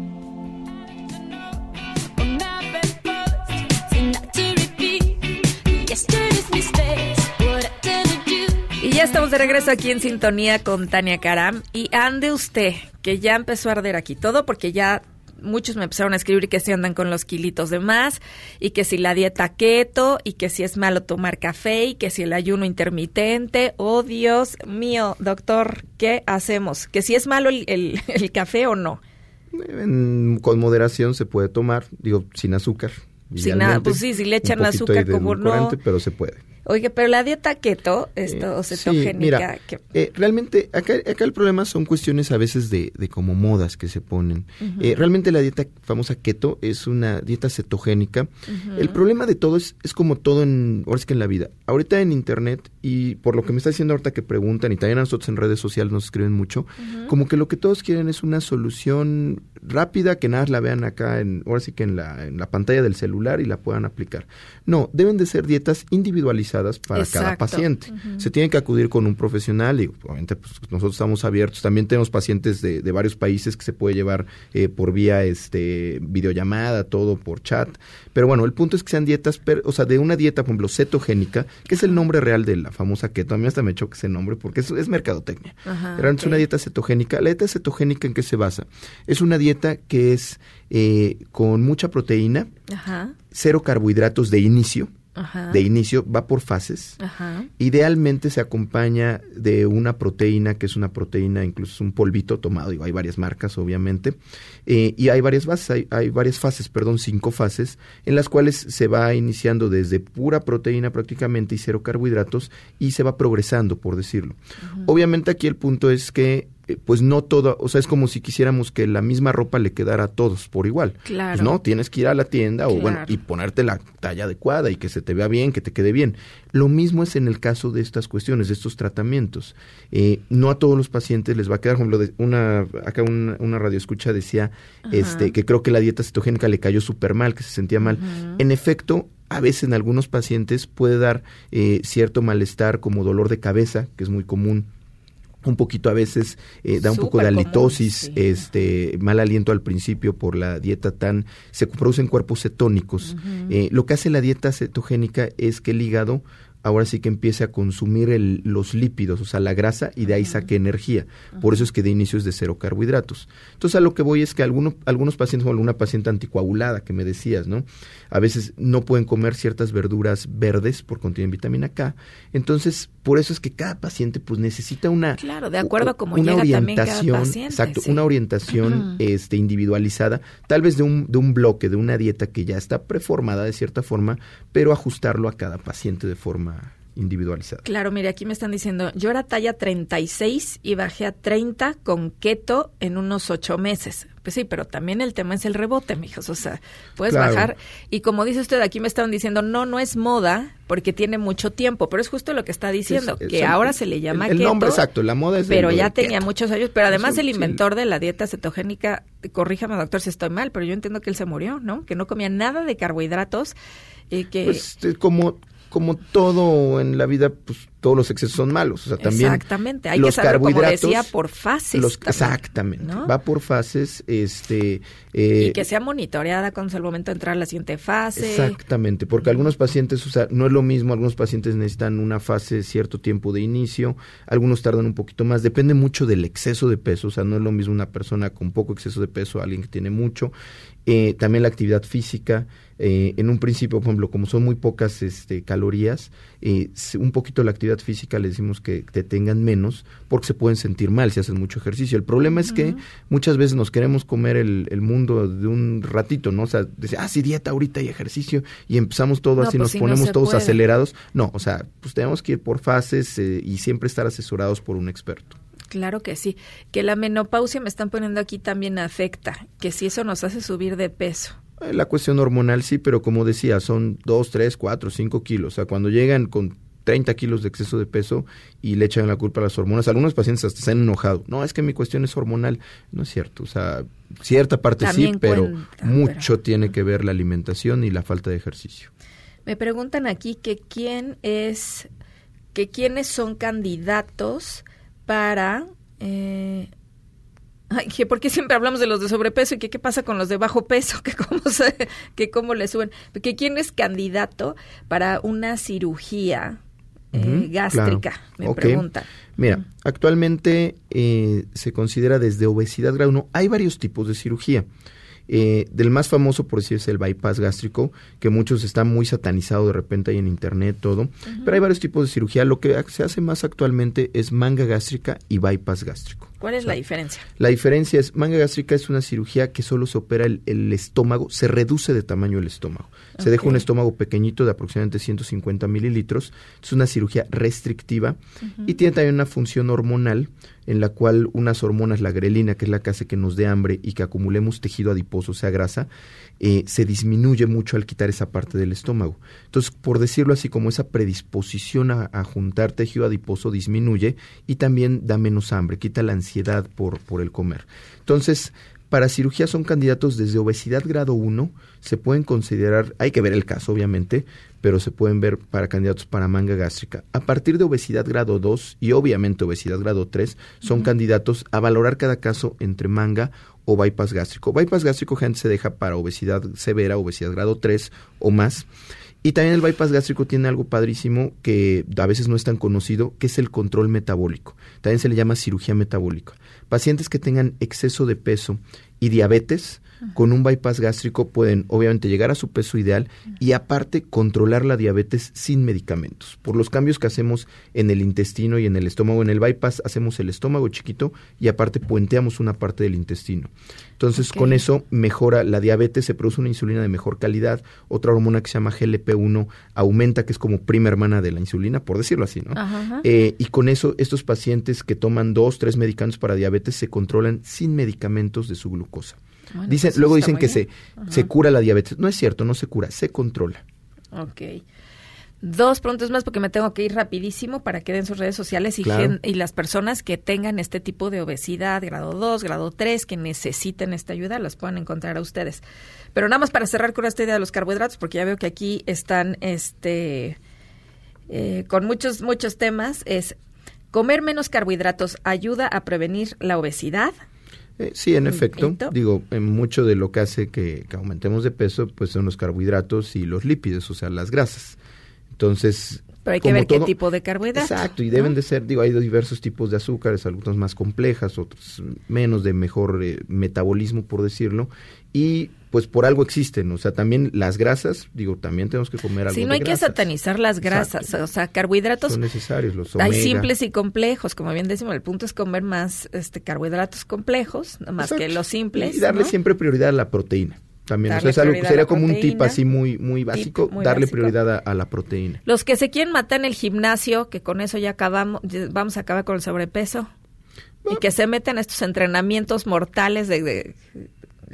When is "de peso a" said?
239.01-239.43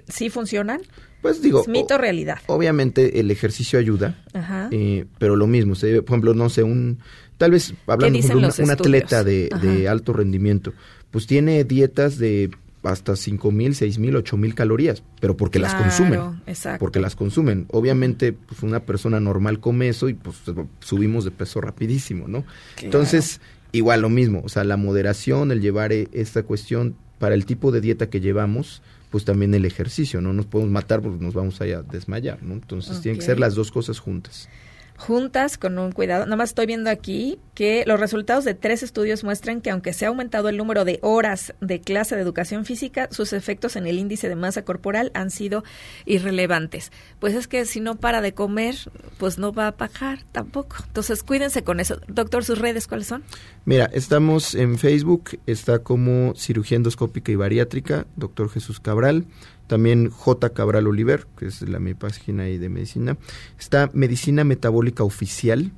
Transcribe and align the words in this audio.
¿sí 0.08 0.30
funcionan? 0.30 0.82
Pues 1.22 1.42
digo, 1.42 1.62
¿Es 1.62 1.68
mito 1.68 1.96
o 1.96 1.98
realidad? 1.98 2.38
obviamente 2.48 3.20
el 3.20 3.32
ejercicio 3.32 3.80
ayuda, 3.80 4.24
Ajá. 4.34 4.70
Eh, 4.72 5.06
pero 5.18 5.36
lo 5.36 5.48
mismo, 5.48 5.76
se- 5.76 6.02
por 6.04 6.14
ejemplo, 6.14 6.34
no 6.34 6.50
sé, 6.50 6.64
un 6.64 7.00
tal 7.38 7.52
vez 7.52 7.74
hablando 7.88 8.20
de 8.20 8.36
un, 8.64 8.72
atleta 8.72 9.24
de, 9.24 9.88
alto 9.90 10.14
rendimiento, 10.14 10.74
pues 11.12 11.28
tiene 11.28 11.64
dietas 11.64 12.18
de 12.18 12.50
hasta 12.84 13.16
cinco 13.16 13.52
mil, 13.52 13.76
seis 13.76 13.98
mil, 14.00 14.16
ocho 14.16 14.38
mil 14.38 14.56
calorías, 14.56 15.04
pero 15.20 15.36
porque 15.36 15.60
las 15.60 15.74
consumen, 15.76 16.42
exacto. 16.46 16.80
porque 16.80 17.00
las 17.00 17.16
consumen. 17.16 17.66
Obviamente, 17.72 18.32
pues 18.34 18.64
una 18.64 18.80
persona 18.82 19.20
normal 19.20 19.60
come 19.60 19.90
eso 19.90 20.08
y 20.10 20.14
pues 20.14 20.38
subimos 20.80 21.26
de 21.26 21.32
peso 21.32 21.60
rapidísimo, 21.60 22.28
¿no? 22.28 22.46
Entonces, 22.82 23.42
igual 23.74 24.02
lo 24.02 24.10
mismo, 24.10 24.42
o 24.46 24.50
sea, 24.50 24.64
la 24.64 24.78
moderación, 24.78 25.52
el 25.52 25.60
llevar 25.62 25.92
eh, 25.92 26.08
esta 26.14 26.44
cuestión 26.44 26.96
para 27.20 27.36
el 27.36 27.46
tipo 27.46 27.72
de 27.72 27.82
dieta 27.82 28.10
que 28.10 28.20
llevamos, 28.20 28.82
pues 29.10 29.26
también 29.26 29.54
el 29.54 29.66
ejercicio, 29.66 30.22
no 30.22 30.34
nos 30.34 30.46
podemos 30.46 30.72
matar 30.72 31.02
porque 31.02 31.24
nos 31.24 31.34
vamos 31.34 31.60
a 31.62 31.66
desmayar, 31.66 32.44
¿no? 32.44 32.54
Entonces, 32.54 33.02
tienen 33.02 33.20
que 33.20 33.26
ser 33.26 33.40
las 33.40 33.56
dos 33.56 33.72
cosas 33.72 34.00
juntas. 34.00 34.50
Juntas 34.98 35.58
con 35.58 35.78
un 35.78 35.92
cuidado. 35.92 36.26
Nada 36.26 36.36
más 36.36 36.50
estoy 36.50 36.66
viendo 36.66 36.90
aquí 36.90 37.40
que 37.54 37.84
los 37.86 38.00
resultados 38.00 38.44
de 38.46 38.56
tres 38.56 38.84
estudios 38.84 39.24
muestran 39.24 39.62
que 39.62 39.70
aunque 39.70 39.94
se 39.94 40.06
ha 40.06 40.10
aumentado 40.10 40.50
el 40.50 40.58
número 40.58 40.86
de 40.86 41.00
horas 41.02 41.54
de 41.62 41.80
clase 41.80 42.16
de 42.16 42.22
educación 42.22 42.66
física, 42.66 43.08
sus 43.12 43.32
efectos 43.32 43.76
en 43.76 43.88
el 43.88 44.00
índice 44.00 44.28
de 44.28 44.36
masa 44.36 44.64
corporal 44.64 45.12
han 45.14 45.30
sido 45.30 45.64
irrelevantes. 46.06 46.92
Pues 47.20 47.36
es 47.36 47.48
que 47.48 47.66
si 47.66 47.80
no 47.80 47.96
para 47.96 48.22
de 48.22 48.34
comer, 48.34 48.76
pues 49.18 49.38
no 49.38 49.54
va 49.54 49.68
a 49.68 49.72
bajar 49.72 50.20
tampoco. 50.32 50.78
Entonces 50.88 51.24
cuídense 51.24 51.64
con 51.64 51.80
eso. 51.80 52.00
Doctor, 52.08 52.44
sus 52.44 52.60
redes, 52.60 52.88
¿cuáles 52.88 53.08
son? 53.08 53.24
Mira, 53.66 53.90
estamos 53.94 54.56
en 54.56 54.78
Facebook, 54.78 55.40
está 55.46 55.80
como 55.80 56.34
cirugía 56.36 56.78
endoscópica 56.78 57.32
y 57.32 57.36
bariátrica, 57.36 58.08
doctor 58.16 58.50
Jesús 58.50 58.80
Cabral, 58.80 59.26
también 59.68 60.10
J. 60.10 60.50
Cabral 60.50 60.88
Oliver, 60.88 61.28
que 61.38 61.48
es 61.48 61.62
la 61.62 61.80
mi 61.80 61.94
página 61.94 62.44
ahí 62.44 62.58
de 62.58 62.70
medicina, 62.70 63.18
está 63.60 63.90
Medicina 63.94 64.44
Metabólica 64.44 65.04
Oficial 65.04 65.72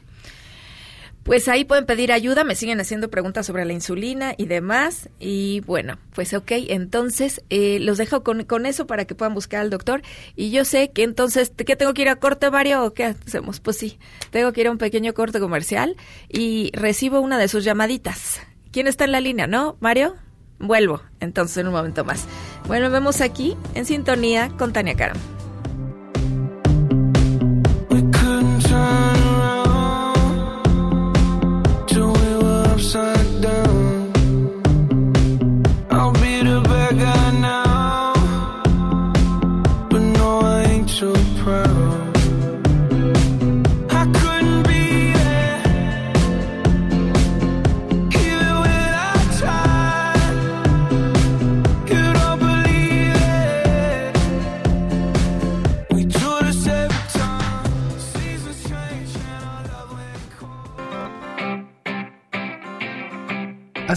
Pues 1.22 1.48
ahí 1.48 1.64
pueden 1.64 1.86
pedir 1.86 2.12
ayuda, 2.12 2.44
me 2.44 2.54
siguen 2.54 2.78
haciendo 2.78 3.10
preguntas 3.10 3.46
sobre 3.46 3.64
la 3.64 3.72
insulina 3.72 4.34
y 4.38 4.46
demás. 4.46 5.08
Y 5.18 5.58
bueno, 5.66 5.98
pues 6.14 6.32
ok, 6.34 6.52
entonces 6.68 7.42
eh, 7.50 7.78
los 7.80 7.98
dejo 7.98 8.22
con, 8.22 8.44
con 8.44 8.64
eso 8.64 8.86
para 8.86 9.06
que 9.06 9.16
puedan 9.16 9.34
buscar 9.34 9.60
al 9.62 9.70
doctor. 9.70 10.02
Y 10.36 10.52
yo 10.52 10.64
sé 10.64 10.92
que 10.92 11.02
entonces, 11.02 11.50
¿qué 11.56 11.74
tengo 11.74 11.94
que 11.94 12.02
ir 12.02 12.08
a 12.10 12.16
corte, 12.16 12.48
Mario? 12.48 12.84
¿O 12.84 12.94
qué 12.94 13.06
hacemos? 13.06 13.58
Pues 13.58 13.76
sí, 13.76 13.98
tengo 14.30 14.52
que 14.52 14.60
ir 14.60 14.68
a 14.68 14.70
un 14.70 14.78
pequeño 14.78 15.14
corte 15.14 15.40
comercial 15.40 15.96
y 16.28 16.70
recibo 16.74 17.18
una 17.20 17.38
de 17.38 17.48
sus 17.48 17.64
llamaditas. 17.64 18.38
¿Quién 18.70 18.86
está 18.86 19.04
en 19.04 19.10
la 19.12 19.20
línea, 19.20 19.48
no? 19.48 19.76
¿Mario? 19.80 20.14
Vuelvo, 20.58 21.02
entonces 21.20 21.58
en 21.58 21.68
un 21.68 21.74
momento 21.74 22.04
más. 22.04 22.26
Bueno, 22.66 22.90
vemos 22.90 23.20
aquí 23.20 23.56
en 23.74 23.84
sintonía 23.84 24.50
con 24.56 24.72
Tania 24.72 24.94
Karam. 24.94 25.18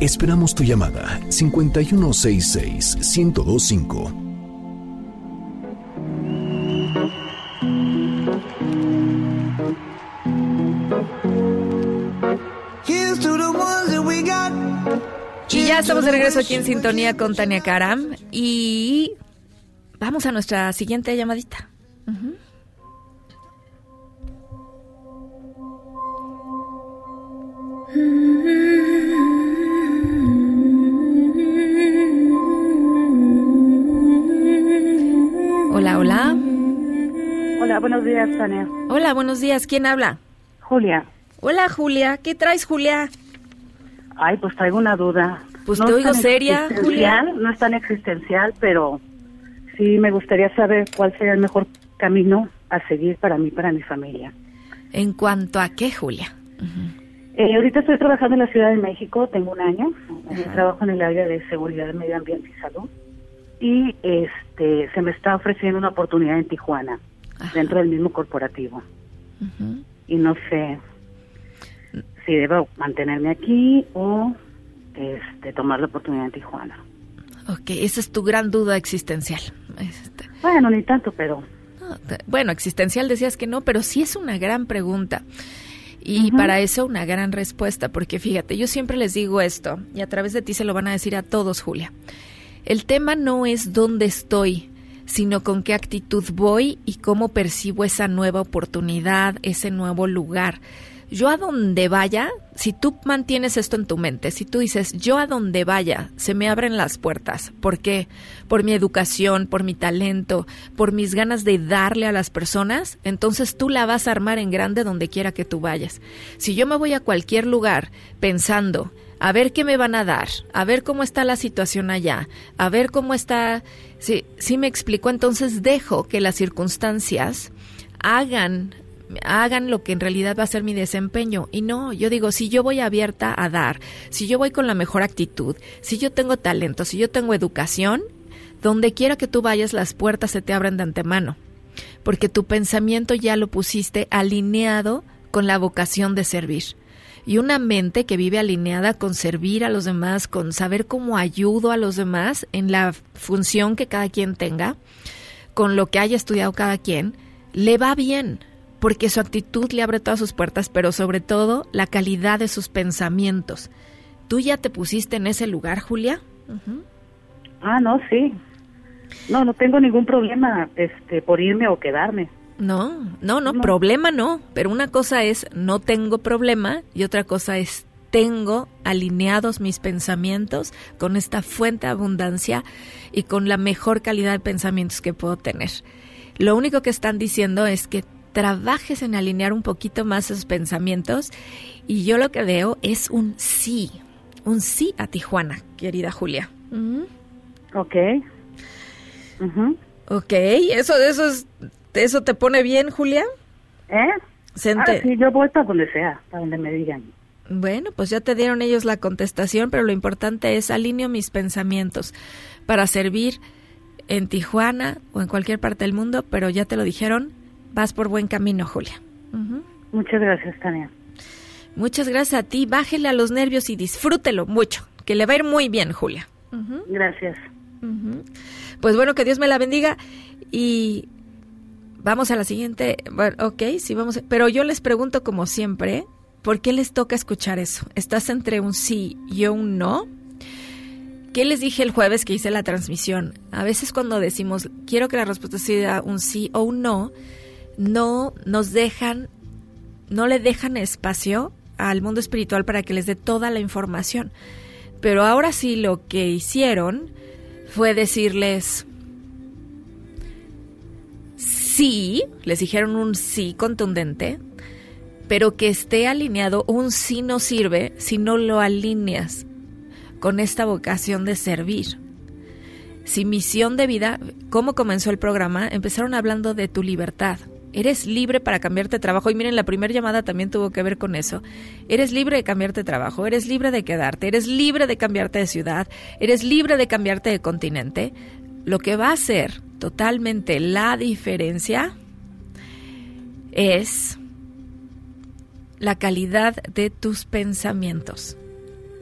Esperamos 0.00 0.54
tu 0.54 0.62
llamada 0.62 1.18
5166-1025. 1.28 4.12
Here's 12.86 13.18
to 13.18 13.36
the 13.36 13.50
ones 13.50 13.90
that 13.90 14.04
we 14.04 14.22
got. 14.22 14.52
Y 15.50 15.66
ya 15.66 15.80
estamos 15.80 16.04
de 16.04 16.12
regreso 16.12 16.38
aquí 16.38 16.54
en 16.54 16.64
sintonía 16.64 17.16
con 17.16 17.34
Tania 17.34 17.60
Karam 17.60 18.14
y 18.30 19.14
vamos 19.98 20.26
a 20.26 20.32
nuestra 20.32 20.72
siguiente 20.72 21.16
llamadita. 21.16 21.68
Hola, 27.94 28.27
Hola, 37.60 37.80
buenos 37.80 38.04
días, 38.04 38.28
Tania. 38.38 38.66
Hola, 38.88 39.14
buenos 39.14 39.40
días. 39.40 39.66
¿Quién 39.66 39.86
habla? 39.86 40.18
Julia. 40.60 41.04
Hola, 41.40 41.68
Julia. 41.68 42.18
¿Qué 42.18 42.34
traes, 42.34 42.64
Julia? 42.64 43.08
Ay, 44.16 44.36
pues 44.36 44.54
traigo 44.56 44.78
una 44.78 44.96
duda. 44.96 45.42
Pues 45.66 45.78
No 45.80 45.86
te 45.86 45.92
oigo 45.94 46.14
seria, 46.14 46.66
existencial, 46.66 47.42
No 47.42 47.50
es 47.50 47.58
tan 47.58 47.74
existencial, 47.74 48.54
pero 48.58 49.00
sí 49.76 49.98
me 49.98 50.10
gustaría 50.10 50.54
saber 50.54 50.86
cuál 50.96 51.12
sería 51.18 51.34
el 51.34 51.40
mejor 51.40 51.66
camino 51.98 52.48
a 52.70 52.86
seguir 52.88 53.16
para 53.16 53.36
mí, 53.38 53.50
para 53.50 53.72
mi 53.72 53.82
familia. 53.82 54.32
¿En 54.92 55.12
cuanto 55.12 55.60
a 55.60 55.68
qué, 55.68 55.90
Julia? 55.92 56.34
Eh, 57.34 57.54
ahorita 57.54 57.80
estoy 57.80 57.98
trabajando 57.98 58.34
en 58.34 58.40
la 58.40 58.46
Ciudad 58.48 58.70
de 58.70 58.76
México, 58.76 59.28
tengo 59.28 59.52
un 59.52 59.60
año. 59.60 59.92
Eh, 60.30 60.44
trabajo 60.54 60.84
en 60.84 60.90
el 60.90 61.02
área 61.02 61.26
de 61.26 61.46
seguridad, 61.48 61.92
medio 61.94 62.16
ambiente 62.16 62.48
y 62.48 62.60
salud. 62.60 62.88
Y 63.60 63.94
este 64.02 64.90
se 64.92 65.02
me 65.02 65.10
está 65.10 65.36
ofreciendo 65.36 65.78
una 65.78 65.88
oportunidad 65.88 66.38
en 66.38 66.48
Tijuana, 66.48 66.98
dentro 67.54 67.78
del 67.78 67.88
mismo 67.88 68.10
corporativo. 68.10 68.82
Y 70.06 70.16
no 70.16 70.34
sé 70.48 70.78
si 72.26 72.34
debo 72.34 72.68
mantenerme 72.76 73.30
aquí 73.30 73.86
o 73.94 74.34
este 74.94 75.52
tomar 75.52 75.80
la 75.80 75.86
oportunidad 75.86 76.26
en 76.26 76.32
Tijuana. 76.32 76.84
Ok, 77.48 77.70
esa 77.70 78.00
es 78.00 78.10
tu 78.10 78.22
gran 78.22 78.50
duda 78.50 78.76
existencial. 78.76 79.40
Este, 79.78 80.28
Bueno, 80.42 80.70
ni 80.70 80.82
tanto, 80.82 81.12
pero 81.12 81.42
bueno, 82.26 82.52
existencial 82.52 83.08
decías 83.08 83.36
que 83.36 83.46
no, 83.46 83.62
pero 83.62 83.82
sí 83.82 84.02
es 84.02 84.16
una 84.16 84.38
gran 84.38 84.66
pregunta. 84.66 85.22
Y 86.00 86.30
para 86.32 86.60
eso 86.60 86.86
una 86.86 87.04
gran 87.04 87.32
respuesta, 87.32 87.90
porque 87.90 88.18
fíjate, 88.18 88.56
yo 88.56 88.66
siempre 88.66 88.96
les 88.96 89.14
digo 89.14 89.40
esto, 89.40 89.78
y 89.94 90.00
a 90.00 90.06
través 90.06 90.32
de 90.32 90.40
ti 90.40 90.54
se 90.54 90.64
lo 90.64 90.72
van 90.72 90.88
a 90.88 90.92
decir 90.92 91.14
a 91.16 91.22
todos, 91.22 91.60
Julia. 91.60 91.92
El 92.64 92.86
tema 92.86 93.14
no 93.14 93.44
es 93.44 93.72
dónde 93.72 94.06
estoy, 94.06 94.70
sino 95.08 95.42
con 95.42 95.62
qué 95.62 95.72
actitud 95.74 96.22
voy 96.32 96.78
y 96.84 96.96
cómo 96.96 97.28
percibo 97.28 97.84
esa 97.84 98.08
nueva 98.08 98.42
oportunidad, 98.42 99.36
ese 99.42 99.70
nuevo 99.70 100.06
lugar. 100.06 100.60
Yo 101.10 101.30
a 101.30 101.38
donde 101.38 101.88
vaya, 101.88 102.28
si 102.54 102.74
tú 102.74 102.98
mantienes 103.06 103.56
esto 103.56 103.76
en 103.76 103.86
tu 103.86 103.96
mente, 103.96 104.30
si 104.30 104.44
tú 104.44 104.58
dices, 104.58 104.92
yo 104.92 105.16
a 105.16 105.26
donde 105.26 105.64
vaya, 105.64 106.10
se 106.16 106.34
me 106.34 106.50
abren 106.50 106.76
las 106.76 106.98
puertas. 106.98 107.54
¿Por 107.62 107.78
qué? 107.78 108.06
Por 108.46 108.62
mi 108.62 108.74
educación, 108.74 109.46
por 109.46 109.64
mi 109.64 109.74
talento, 109.74 110.46
por 110.76 110.92
mis 110.92 111.14
ganas 111.14 111.44
de 111.44 111.58
darle 111.58 112.06
a 112.06 112.12
las 112.12 112.28
personas, 112.28 112.98
entonces 113.04 113.56
tú 113.56 113.70
la 113.70 113.86
vas 113.86 114.06
a 114.06 114.10
armar 114.10 114.38
en 114.38 114.50
grande 114.50 114.84
donde 114.84 115.08
quiera 115.08 115.32
que 115.32 115.46
tú 115.46 115.60
vayas. 115.60 116.02
Si 116.36 116.54
yo 116.54 116.66
me 116.66 116.76
voy 116.76 116.92
a 116.92 117.00
cualquier 117.00 117.46
lugar 117.46 117.90
pensando, 118.20 118.92
a 119.20 119.32
ver 119.32 119.52
qué 119.52 119.64
me 119.64 119.76
van 119.76 119.94
a 119.94 120.04
dar, 120.04 120.28
a 120.52 120.64
ver 120.64 120.82
cómo 120.82 121.02
está 121.02 121.24
la 121.24 121.36
situación 121.36 121.90
allá, 121.90 122.28
a 122.56 122.68
ver 122.68 122.90
cómo 122.90 123.14
está, 123.14 123.64
si, 123.98 124.24
si 124.38 124.58
me 124.58 124.66
explico, 124.66 125.10
entonces 125.10 125.62
dejo 125.62 126.04
que 126.04 126.20
las 126.20 126.36
circunstancias 126.36 127.52
hagan 128.00 128.74
hagan 129.24 129.70
lo 129.70 129.82
que 129.82 129.92
en 129.92 130.00
realidad 130.00 130.36
va 130.38 130.42
a 130.42 130.48
ser 130.48 130.62
mi 130.62 130.74
desempeño. 130.74 131.48
Y 131.50 131.62
no, 131.62 131.92
yo 131.92 132.10
digo, 132.10 132.32
si 132.32 132.48
yo 132.48 132.62
voy 132.62 132.80
abierta 132.80 133.34
a 133.36 133.48
dar, 133.48 133.80
si 134.10 134.26
yo 134.26 134.38
voy 134.38 134.50
con 134.50 134.66
la 134.66 134.74
mejor 134.74 135.02
actitud, 135.02 135.56
si 135.80 135.98
yo 135.98 136.12
tengo 136.12 136.36
talento, 136.36 136.84
si 136.84 136.98
yo 136.98 137.10
tengo 137.10 137.34
educación, 137.34 138.02
donde 138.62 138.92
quiera 138.92 139.16
que 139.16 139.28
tú 139.28 139.42
vayas, 139.42 139.72
las 139.72 139.94
puertas 139.94 140.32
se 140.32 140.42
te 140.42 140.52
abren 140.52 140.76
de 140.76 140.82
antemano. 140.82 141.36
Porque 142.02 142.28
tu 142.28 142.44
pensamiento 142.44 143.14
ya 143.14 143.36
lo 143.36 143.46
pusiste 143.46 144.08
alineado 144.10 145.04
con 145.30 145.46
la 145.46 145.58
vocación 145.58 146.14
de 146.14 146.24
servir. 146.24 146.64
Y 147.26 147.38
una 147.38 147.58
mente 147.58 148.06
que 148.06 148.16
vive 148.16 148.38
alineada 148.38 148.94
con 148.94 149.14
servir 149.14 149.64
a 149.64 149.68
los 149.68 149.84
demás, 149.84 150.28
con 150.28 150.52
saber 150.52 150.86
cómo 150.86 151.16
ayudo 151.16 151.70
a 151.70 151.76
los 151.76 151.96
demás 151.96 152.46
en 152.52 152.72
la 152.72 152.92
función 153.14 153.76
que 153.76 153.86
cada 153.86 154.08
quien 154.08 154.34
tenga, 154.36 154.76
con 155.54 155.76
lo 155.76 155.86
que 155.86 155.98
haya 155.98 156.16
estudiado 156.16 156.52
cada 156.52 156.78
quien, 156.78 157.14
le 157.52 157.78
va 157.78 157.94
bien, 157.94 158.38
porque 158.80 159.10
su 159.10 159.20
actitud 159.20 159.70
le 159.72 159.82
abre 159.82 160.00
todas 160.00 160.20
sus 160.20 160.32
puertas, 160.32 160.68
pero 160.68 160.92
sobre 160.92 161.20
todo 161.20 161.66
la 161.72 161.86
calidad 161.86 162.38
de 162.38 162.48
sus 162.48 162.68
pensamientos. 162.68 163.70
¿Tú 164.28 164.40
ya 164.40 164.56
te 164.56 164.70
pusiste 164.70 165.16
en 165.16 165.26
ese 165.26 165.46
lugar, 165.46 165.80
Julia? 165.80 166.20
Ah, 167.62 167.80
no, 167.80 168.00
sí. 168.08 168.32
No, 169.28 169.44
no 169.44 169.54
tengo 169.54 169.80
ningún 169.80 170.04
problema 170.04 170.68
este, 170.76 171.22
por 171.22 171.40
irme 171.40 171.66
o 171.68 171.78
quedarme. 171.78 172.28
No, 172.58 173.16
no, 173.20 173.40
no, 173.40 173.52
problema 173.54 174.10
no. 174.10 174.40
Pero 174.54 174.70
una 174.70 174.88
cosa 174.88 175.22
es 175.24 175.46
no 175.54 175.78
tengo 175.80 176.18
problema 176.18 176.82
y 176.94 177.04
otra 177.04 177.24
cosa 177.24 177.58
es 177.58 177.84
tengo 178.10 178.68
alineados 178.84 179.60
mis 179.60 179.78
pensamientos 179.78 180.72
con 180.98 181.16
esta 181.16 181.42
fuente 181.42 181.86
de 181.86 181.92
abundancia 181.92 182.64
y 183.12 183.24
con 183.24 183.48
la 183.48 183.58
mejor 183.58 184.02
calidad 184.02 184.32
de 184.32 184.40
pensamientos 184.40 185.00
que 185.00 185.12
puedo 185.14 185.36
tener. 185.36 185.70
Lo 186.38 186.56
único 186.56 186.82
que 186.82 186.90
están 186.90 187.18
diciendo 187.18 187.66
es 187.66 187.86
que 187.86 188.04
trabajes 188.32 189.02
en 189.02 189.14
alinear 189.14 189.52
un 189.52 189.62
poquito 189.62 190.04
más 190.04 190.30
esos 190.30 190.44
pensamientos 190.46 191.30
y 191.86 192.04
yo 192.04 192.18
lo 192.18 192.30
que 192.30 192.44
veo 192.44 192.78
es 192.82 193.10
un 193.10 193.34
sí, 193.36 193.90
un 194.44 194.60
sí 194.60 194.94
a 194.98 195.06
Tijuana, 195.06 195.62
querida 195.76 196.10
Julia. 196.10 196.50
Ujú. 196.70 197.06
Ok. 197.74 197.94
Ujú. 199.40 199.76
Ok, 200.10 200.32
eso, 200.32 200.96
eso, 200.96 201.28
es- 201.28 201.46
eso 201.94 202.22
te 202.22 202.34
pone 202.34 202.62
bien, 202.62 202.90
Julia. 202.90 203.24
¿Eh? 203.88 204.10
Se 204.54 204.72
Ah, 204.72 204.84
sí, 205.02 205.16
yo 205.16 205.30
voy 205.30 205.48
para 205.48 205.66
donde 205.66 205.90
sea, 205.92 206.20
para 206.30 206.40
donde 206.40 206.58
me 206.58 206.72
digan. 206.72 207.02
Bueno, 207.48 207.90
pues 207.94 208.10
ya 208.10 208.20
te 208.20 208.34
dieron 208.34 208.60
ellos 208.60 208.84
la 208.84 208.98
contestación, 208.98 209.70
pero 209.70 209.82
lo 209.82 209.92
importante 209.92 210.56
es 210.56 210.70
alineo 210.70 211.08
mis 211.08 211.30
pensamientos 211.30 212.12
para 212.66 212.86
servir 212.86 213.34
en 214.08 214.28
Tijuana 214.28 214.98
o 215.12 215.22
en 215.22 215.28
cualquier 215.28 215.58
parte 215.58 215.84
del 215.84 215.92
mundo, 215.92 216.24
pero 216.28 216.50
ya 216.50 216.64
te 216.64 216.76
lo 216.76 216.82
dijeron, 216.82 217.30
vas 217.72 217.92
por 217.92 218.08
buen 218.08 218.26
camino, 218.26 218.66
Julia. 218.66 219.00
Muchas 219.92 220.20
gracias, 220.20 220.58
Tania. 220.60 220.90
Muchas 221.76 222.08
gracias 222.08 222.42
a 222.42 222.42
ti, 222.42 222.66
bájele 222.66 223.08
a 223.08 223.12
los 223.12 223.30
nervios 223.30 223.70
y 223.70 223.76
disfrútelo 223.76 224.46
mucho, 224.46 224.86
que 225.04 225.14
le 225.14 225.24
va 225.24 225.34
a 225.34 225.36
ir 225.36 225.44
muy 225.44 225.68
bien, 225.68 225.92
Julia. 225.92 226.28
Gracias. 226.88 227.38
Pues 228.80 228.96
bueno, 228.96 229.14
que 229.14 229.24
Dios 229.24 229.38
me 229.38 229.46
la 229.46 229.58
bendiga 229.58 229.96
y 230.50 231.08
vamos 232.08 232.30
a 232.30 232.36
la 232.36 232.44
siguiente. 232.44 232.96
Ok, 233.38 233.62
sí, 233.78 233.94
vamos. 233.94 234.20
Pero 234.28 234.48
yo 234.48 234.64
les 234.64 234.80
pregunto 234.80 235.22
como 235.22 235.44
siempre, 235.44 236.06
¿por 236.40 236.60
qué 236.60 236.72
les 236.72 236.92
toca 236.92 237.14
escuchar 237.14 237.58
eso? 237.58 237.86
¿Estás 237.94 238.30
entre 238.30 238.60
un 238.60 238.72
sí 238.72 239.18
y 239.30 239.46
un 239.46 239.76
no? 239.76 240.06
¿Qué 241.34 241.44
les 241.44 241.60
dije 241.60 241.82
el 241.82 241.90
jueves 241.90 242.24
que 242.24 242.32
hice 242.32 242.50
la 242.50 242.62
transmisión? 242.62 243.34
A 243.52 243.62
veces 243.62 243.92
cuando 243.92 244.20
decimos, 244.20 244.70
quiero 244.86 245.08
que 245.08 245.18
la 245.18 245.26
respuesta 245.26 245.58
sea 245.58 246.02
un 246.02 246.18
sí 246.18 246.50
o 246.54 246.62
un 246.62 246.80
no, 246.80 247.12
no 247.76 248.32
nos 248.46 248.72
dejan, 248.72 249.28
no 250.08 250.26
le 250.26 250.38
dejan 250.40 250.78
espacio 250.78 251.52
al 251.76 252.00
mundo 252.00 252.20
espiritual 252.20 252.64
para 252.64 252.82
que 252.82 252.94
les 252.94 253.04
dé 253.04 253.16
toda 253.16 253.50
la 253.50 253.60
información. 253.60 254.32
Pero 255.02 255.24
ahora 255.24 255.52
sí 255.52 255.76
lo 255.76 256.08
que 256.08 256.26
hicieron 256.26 257.10
fue 257.68 257.92
decirles 257.92 258.86
sí, 261.78 262.24
les 262.42 262.58
dijeron 262.58 262.96
un 262.96 263.14
sí 263.14 263.54
contundente, 263.56 264.40
pero 265.28 265.56
que 265.56 265.68
esté 265.68 266.08
alineado, 266.08 266.64
un 266.66 266.90
sí 266.90 267.22
no 267.22 267.38
sirve 267.38 267.92
si 267.98 268.18
no 268.18 268.36
lo 268.36 268.58
alineas 268.58 269.46
con 270.18 270.40
esta 270.40 270.64
vocación 270.64 271.24
de 271.24 271.36
servir. 271.36 272.00
Si 273.04 273.24
misión 273.24 273.76
de 273.76 273.86
vida, 273.86 274.18
¿cómo 274.50 274.74
comenzó 274.74 275.10
el 275.10 275.20
programa? 275.20 275.68
Empezaron 275.68 276.14
hablando 276.14 276.52
de 276.52 276.66
tu 276.66 276.82
libertad. 276.82 277.38
Eres 277.72 278.06
libre 278.06 278.40
para 278.40 278.58
cambiarte 278.58 278.96
de 278.96 279.00
trabajo. 279.00 279.30
Y 279.30 279.36
miren, 279.36 279.54
la 279.54 279.62
primera 279.62 279.94
llamada 279.94 280.24
también 280.24 280.50
tuvo 280.50 280.70
que 280.70 280.82
ver 280.82 280.98
con 280.98 281.14
eso. 281.14 281.44
Eres 281.88 282.10
libre 282.10 282.38
de 282.38 282.42
cambiarte 282.42 282.80
de 282.80 282.84
trabajo, 282.84 283.24
eres 283.24 283.46
libre 283.46 283.70
de 283.70 283.84
quedarte, 283.84 284.26
eres 284.26 284.48
libre 284.48 284.88
de 284.88 284.96
cambiarte 284.96 285.38
de 285.38 285.46
ciudad, 285.46 285.86
eres 286.18 286.42
libre 286.42 286.76
de 286.76 286.88
cambiarte 286.88 287.30
de 287.30 287.40
continente. 287.40 288.12
Lo 288.64 288.80
que 288.80 288.96
va 288.96 289.10
a 289.10 289.12
hacer 289.12 289.62
totalmente 289.78 290.60
la 290.60 290.96
diferencia 290.96 291.94
es 293.52 294.18
la 295.78 295.96
calidad 295.96 296.56
de 296.74 296.90
tus 296.90 297.24
pensamientos. 297.24 298.36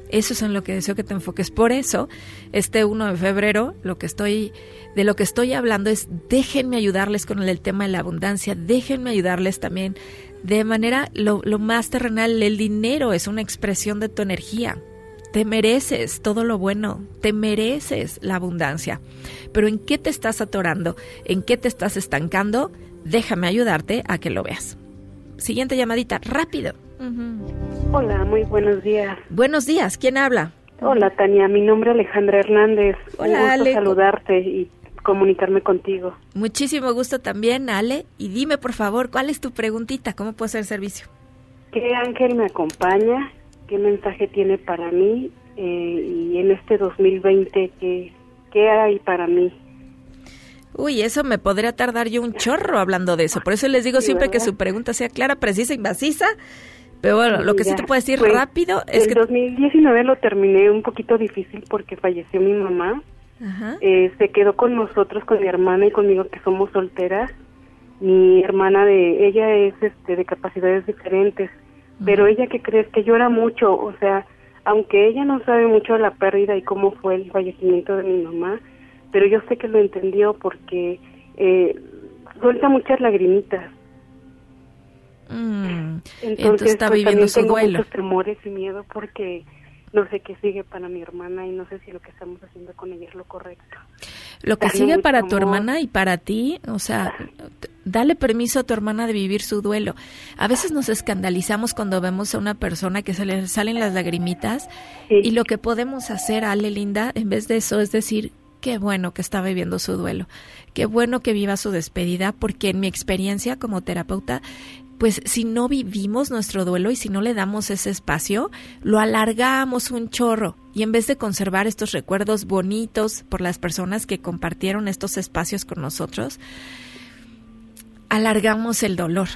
Eso 0.09 0.35
es 0.35 0.43
en 0.43 0.53
lo 0.53 0.63
que 0.63 0.75
deseo 0.75 0.95
que 0.95 1.03
te 1.03 1.15
enfoques. 1.15 1.51
Por 1.51 1.73
eso, 1.73 2.09
este 2.53 2.85
1 2.85 3.07
de 3.07 3.17
febrero, 3.17 3.75
lo 3.83 3.99
que 3.99 4.07
estoy, 4.07 4.53
de 4.95 5.05
lo 5.05 5.17
que 5.17 5.25
estoy 5.25 5.53
hablando 5.53 5.91
es 5.91 6.09
déjenme 6.29 6.77
ayudarles 6.77 7.27
con 7.27 7.43
el 7.43 7.61
tema 7.61 7.85
de 7.85 7.91
la 7.91 8.01
abundancia, 8.01 8.55
déjenme 8.55 9.11
ayudarles 9.11 9.59
también 9.59 9.97
de 10.43 10.63
manera 10.63 11.11
lo, 11.13 11.41
lo 11.45 11.59
más 11.59 11.91
terrenal. 11.91 12.41
El 12.43 12.57
dinero 12.57 13.13
es 13.13 13.27
una 13.27 13.43
expresión 13.43 13.99
de 13.99 14.09
tu 14.09 14.23
energía. 14.23 14.79
Te 15.37 15.45
mereces 15.45 16.23
todo 16.23 16.45
lo 16.45 16.57
bueno, 16.57 17.01
te 17.21 17.35
mereces 17.35 18.19
la 18.23 18.37
abundancia. 18.37 19.03
Pero 19.53 19.69
¿en 19.69 19.79
qué 19.79 19.99
te 19.99 20.09
estás 20.09 20.41
atorando? 20.41 20.97
¿En 21.27 21.43
qué 21.43 21.59
te 21.59 21.69
estás 21.69 21.99
estancando? 21.99 22.71
Déjame 23.05 23.47
ayudarte 23.47 24.03
a 24.09 24.17
que 24.17 24.31
lo 24.31 24.43
veas. 24.43 24.79
Siguiente 25.37 25.77
llamadita, 25.77 26.23
rápido. 26.25 26.73
Hola, 27.93 28.25
muy 28.25 28.45
buenos 28.45 28.83
días. 28.83 29.19
Buenos 29.29 29.67
días, 29.67 29.99
¿quién 29.99 30.17
habla? 30.17 30.53
Hola, 30.81 31.11
Tania. 31.11 31.49
Mi 31.49 31.61
nombre 31.61 31.91
es 31.91 31.97
Alejandra 31.97 32.39
Hernández. 32.41 32.97
Hola, 33.19 33.39
Un 33.39 33.45
gusto 33.45 33.61
Ale. 33.61 33.73
saludarte 33.75 34.39
y 34.39 34.71
comunicarme 35.03 35.61
contigo. 35.61 36.15
Muchísimo 36.33 36.95
gusto 36.95 37.19
también, 37.19 37.69
Ale. 37.69 38.07
Y 38.17 38.29
dime, 38.29 38.57
por 38.57 38.73
favor, 38.73 39.11
¿cuál 39.11 39.29
es 39.29 39.43
tu 39.43 39.51
preguntita? 39.51 40.15
¿Cómo 40.15 40.33
puedo 40.33 40.47
hacer 40.47 40.65
servicio? 40.65 41.09
¿Qué 41.73 41.95
ángel 41.95 42.37
me 42.37 42.47
acompaña? 42.47 43.31
¿Qué 43.69 43.79
mensaje 43.79 44.29
tiene 44.29 44.59
para 44.59 44.91
mí? 44.91 45.31
Eh, 45.57 46.31
y 46.33 46.39
en 46.39 46.51
este 46.51 46.79
2020, 46.79 47.71
¿qué, 47.81 48.13
¿qué 48.53 48.69
hay 48.71 48.99
para 48.99 49.27
mí? 49.27 49.53
Uy, 50.75 51.01
eso 51.01 51.25
me 51.25 51.39
podría 51.39 51.75
tardar 51.75 52.09
yo 52.09 52.23
un 52.23 52.35
chorro 52.35 52.79
hablando 52.79 53.17
de 53.17 53.25
eso. 53.25 53.41
Por 53.41 53.55
eso 53.55 53.67
les 53.69 53.85
digo 53.85 54.01
Sí, 54.01 54.07
siempre 54.07 54.31
que 54.31 54.41
su 54.41 54.57
pregunta 54.57 54.93
sea 54.93 55.09
clara, 55.09 55.37
precisa 55.37 55.73
y 55.73 55.79
macisa. 55.79 56.27
Pero 57.01 57.17
bueno, 57.17 57.43
lo 57.43 57.55
que 57.55 57.65
sí 57.65 57.75
te 57.75 57.83
puedo 57.83 57.99
decir 57.99 58.19
Pues, 58.19 58.33
rápido 58.33 58.83
es 58.87 59.07
el 59.07 59.15
que... 59.15 59.21
2019 59.21 60.05
lo 60.05 60.17
terminé 60.17 60.71
un 60.71 60.83
poquito 60.83 61.17
difícil 61.17 61.65
porque 61.69 61.97
falleció 61.97 62.41
mi 62.41 62.53
mamá. 62.53 63.03
Ajá. 63.43 63.77
Eh, 63.81 64.13
se 64.19 64.29
quedó 64.31 64.55
con 64.57 64.75
nosotros, 64.77 65.25
con 65.25 65.41
mi 65.41 65.47
hermana 65.47 65.87
y 65.87 65.91
conmigo 65.91 66.29
que 66.29 66.41
somos 66.41 66.71
solteras. 66.73 67.31
Mi 68.01 68.43
hermana 68.43 68.85
de 68.85 69.27
ella 69.27 69.55
es 69.55 69.75
este, 69.81 70.17
de 70.17 70.25
capacidades 70.27 70.85
diferentes, 70.87 71.51
pero 72.05 72.27
ella 72.27 72.47
que 72.47 72.61
crees 72.63 72.87
que 72.89 73.05
llora 73.05 73.29
mucho, 73.29 73.73
o 73.75 73.93
sea, 73.99 74.27
aunque 74.65 75.09
ella 75.09 75.25
no 75.25 75.43
sabe 75.45 75.67
mucho 75.67 75.95
de 75.95 76.01
la 76.01 76.11
pérdida 76.13 76.57
y 76.57 76.63
cómo 76.63 76.93
fue 76.93 77.15
el 77.15 77.31
fallecimiento 77.31 77.97
de 77.97 78.03
mi 78.03 78.23
mamá, 78.25 78.61
pero 79.13 79.27
yo 79.27 79.41
sé 79.49 79.57
que 79.57 79.69
lo 79.69 79.79
entendió 79.79 80.35
porque 80.35 80.99
eh, 81.37 81.81
suelta 82.41 82.69
muchas 82.69 83.01
lagrimitas. 83.01 83.71
Mm, 85.29 85.99
Entonces, 86.23 86.39
entonces 86.39 86.69
está 86.73 86.89
pues, 86.89 87.01
viviendo 87.01 87.27
su 87.29 87.41
tengo 87.41 87.55
duelo. 87.55 87.79
muchos 87.79 87.91
temores 87.91 88.39
y 88.45 88.49
miedo 88.51 88.85
porque 88.93 89.45
no 89.93 90.09
sé 90.11 90.21
qué 90.21 90.37
sigue 90.37 90.63
para 90.65 90.89
mi 90.89 91.03
hermana 91.03 91.47
y 91.47 91.51
no 91.51 91.67
sé 91.69 91.79
si 91.81 91.93
lo 91.93 92.01
que 92.01 92.11
estamos 92.11 92.43
haciendo 92.43 92.73
con 92.75 92.93
ella 92.93 93.09
es 93.09 93.15
lo 93.15 93.25
correcto. 93.25 93.77
Lo 94.47 94.59
que 94.59 94.71
sigue 94.71 95.01
para 95.01 95.25
tu 95.25 95.37
hermana 95.37 95.81
y 95.81 95.89
para 95.89 96.19
ti, 96.19 96.61
o 96.69 96.79
sea, 96.79 97.13
dale 97.85 98.15
permiso 98.15 98.61
a 98.61 98.63
tu 98.63 98.75
hermana 98.75 99.09
de 99.09 99.13
vivir 99.13 99.43
su 99.43 99.61
duelo. 99.61 99.97
A 100.37 100.47
veces 100.47 100.71
nos 100.71 100.89
escandalizamos 100.89 101.75
cuando 101.75 102.01
vemos 102.01 102.33
a 102.33 102.39
una 102.39 102.55
persona 102.55 103.03
que 103.03 103.13
se 103.13 103.27
le 103.27 103.49
salen 103.49 103.81
las 103.81 103.93
lagrimitas 103.93 104.69
y 105.11 105.33
lo 105.33 105.43
que 105.43 105.59
podemos 105.59 106.11
hacer, 106.11 106.45
Ale 106.45 106.71
Linda, 106.71 107.11
en 107.17 107.29
vez 107.29 107.49
de 107.49 107.57
eso 107.57 107.81
es 107.81 107.91
decir, 107.91 108.31
qué 108.61 108.79
bueno 108.79 109.13
que 109.13 109.21
está 109.21 109.43
viviendo 109.43 109.81
su 109.81 109.97
duelo, 109.97 110.29
qué 110.75 110.87
bueno 110.87 111.21
que 111.21 111.33
viva 111.33 111.57
su 111.57 111.73
despedida, 111.73 112.31
porque 112.31 112.71
en 112.71 112.79
mi 112.79 112.87
experiencia 112.87 113.57
como 113.59 113.81
terapeuta, 113.81 114.43
pues 114.99 115.21
si 115.25 115.45
no 115.45 115.69
vivimos 115.69 116.31
nuestro 116.31 116.65
duelo 116.65 116.91
y 116.91 116.97
si 116.97 117.09
no 117.09 117.21
le 117.21 117.35
damos 117.35 117.71
ese 117.71 117.91
espacio, 117.91 118.51
lo 118.83 118.99
alargamos 118.99 119.91
un 119.91 120.09
chorro. 120.11 120.57
Y 120.75 120.83
en 120.83 120.93
vez 120.93 121.07
de 121.07 121.17
conservar 121.17 121.67
estos 121.67 121.93
recuerdos 121.93 122.47
bonitos 122.47 123.25
por 123.29 123.41
las 123.41 123.59
personas 123.59 124.07
que 124.07 124.21
compartieron 124.21 124.89
estos 124.89 125.17
espacios 125.17 125.65
con 125.65 125.81
nosotros, 125.81 126.39
alargamos 128.09 128.83
el 128.83 128.97
dolor. 128.97 129.29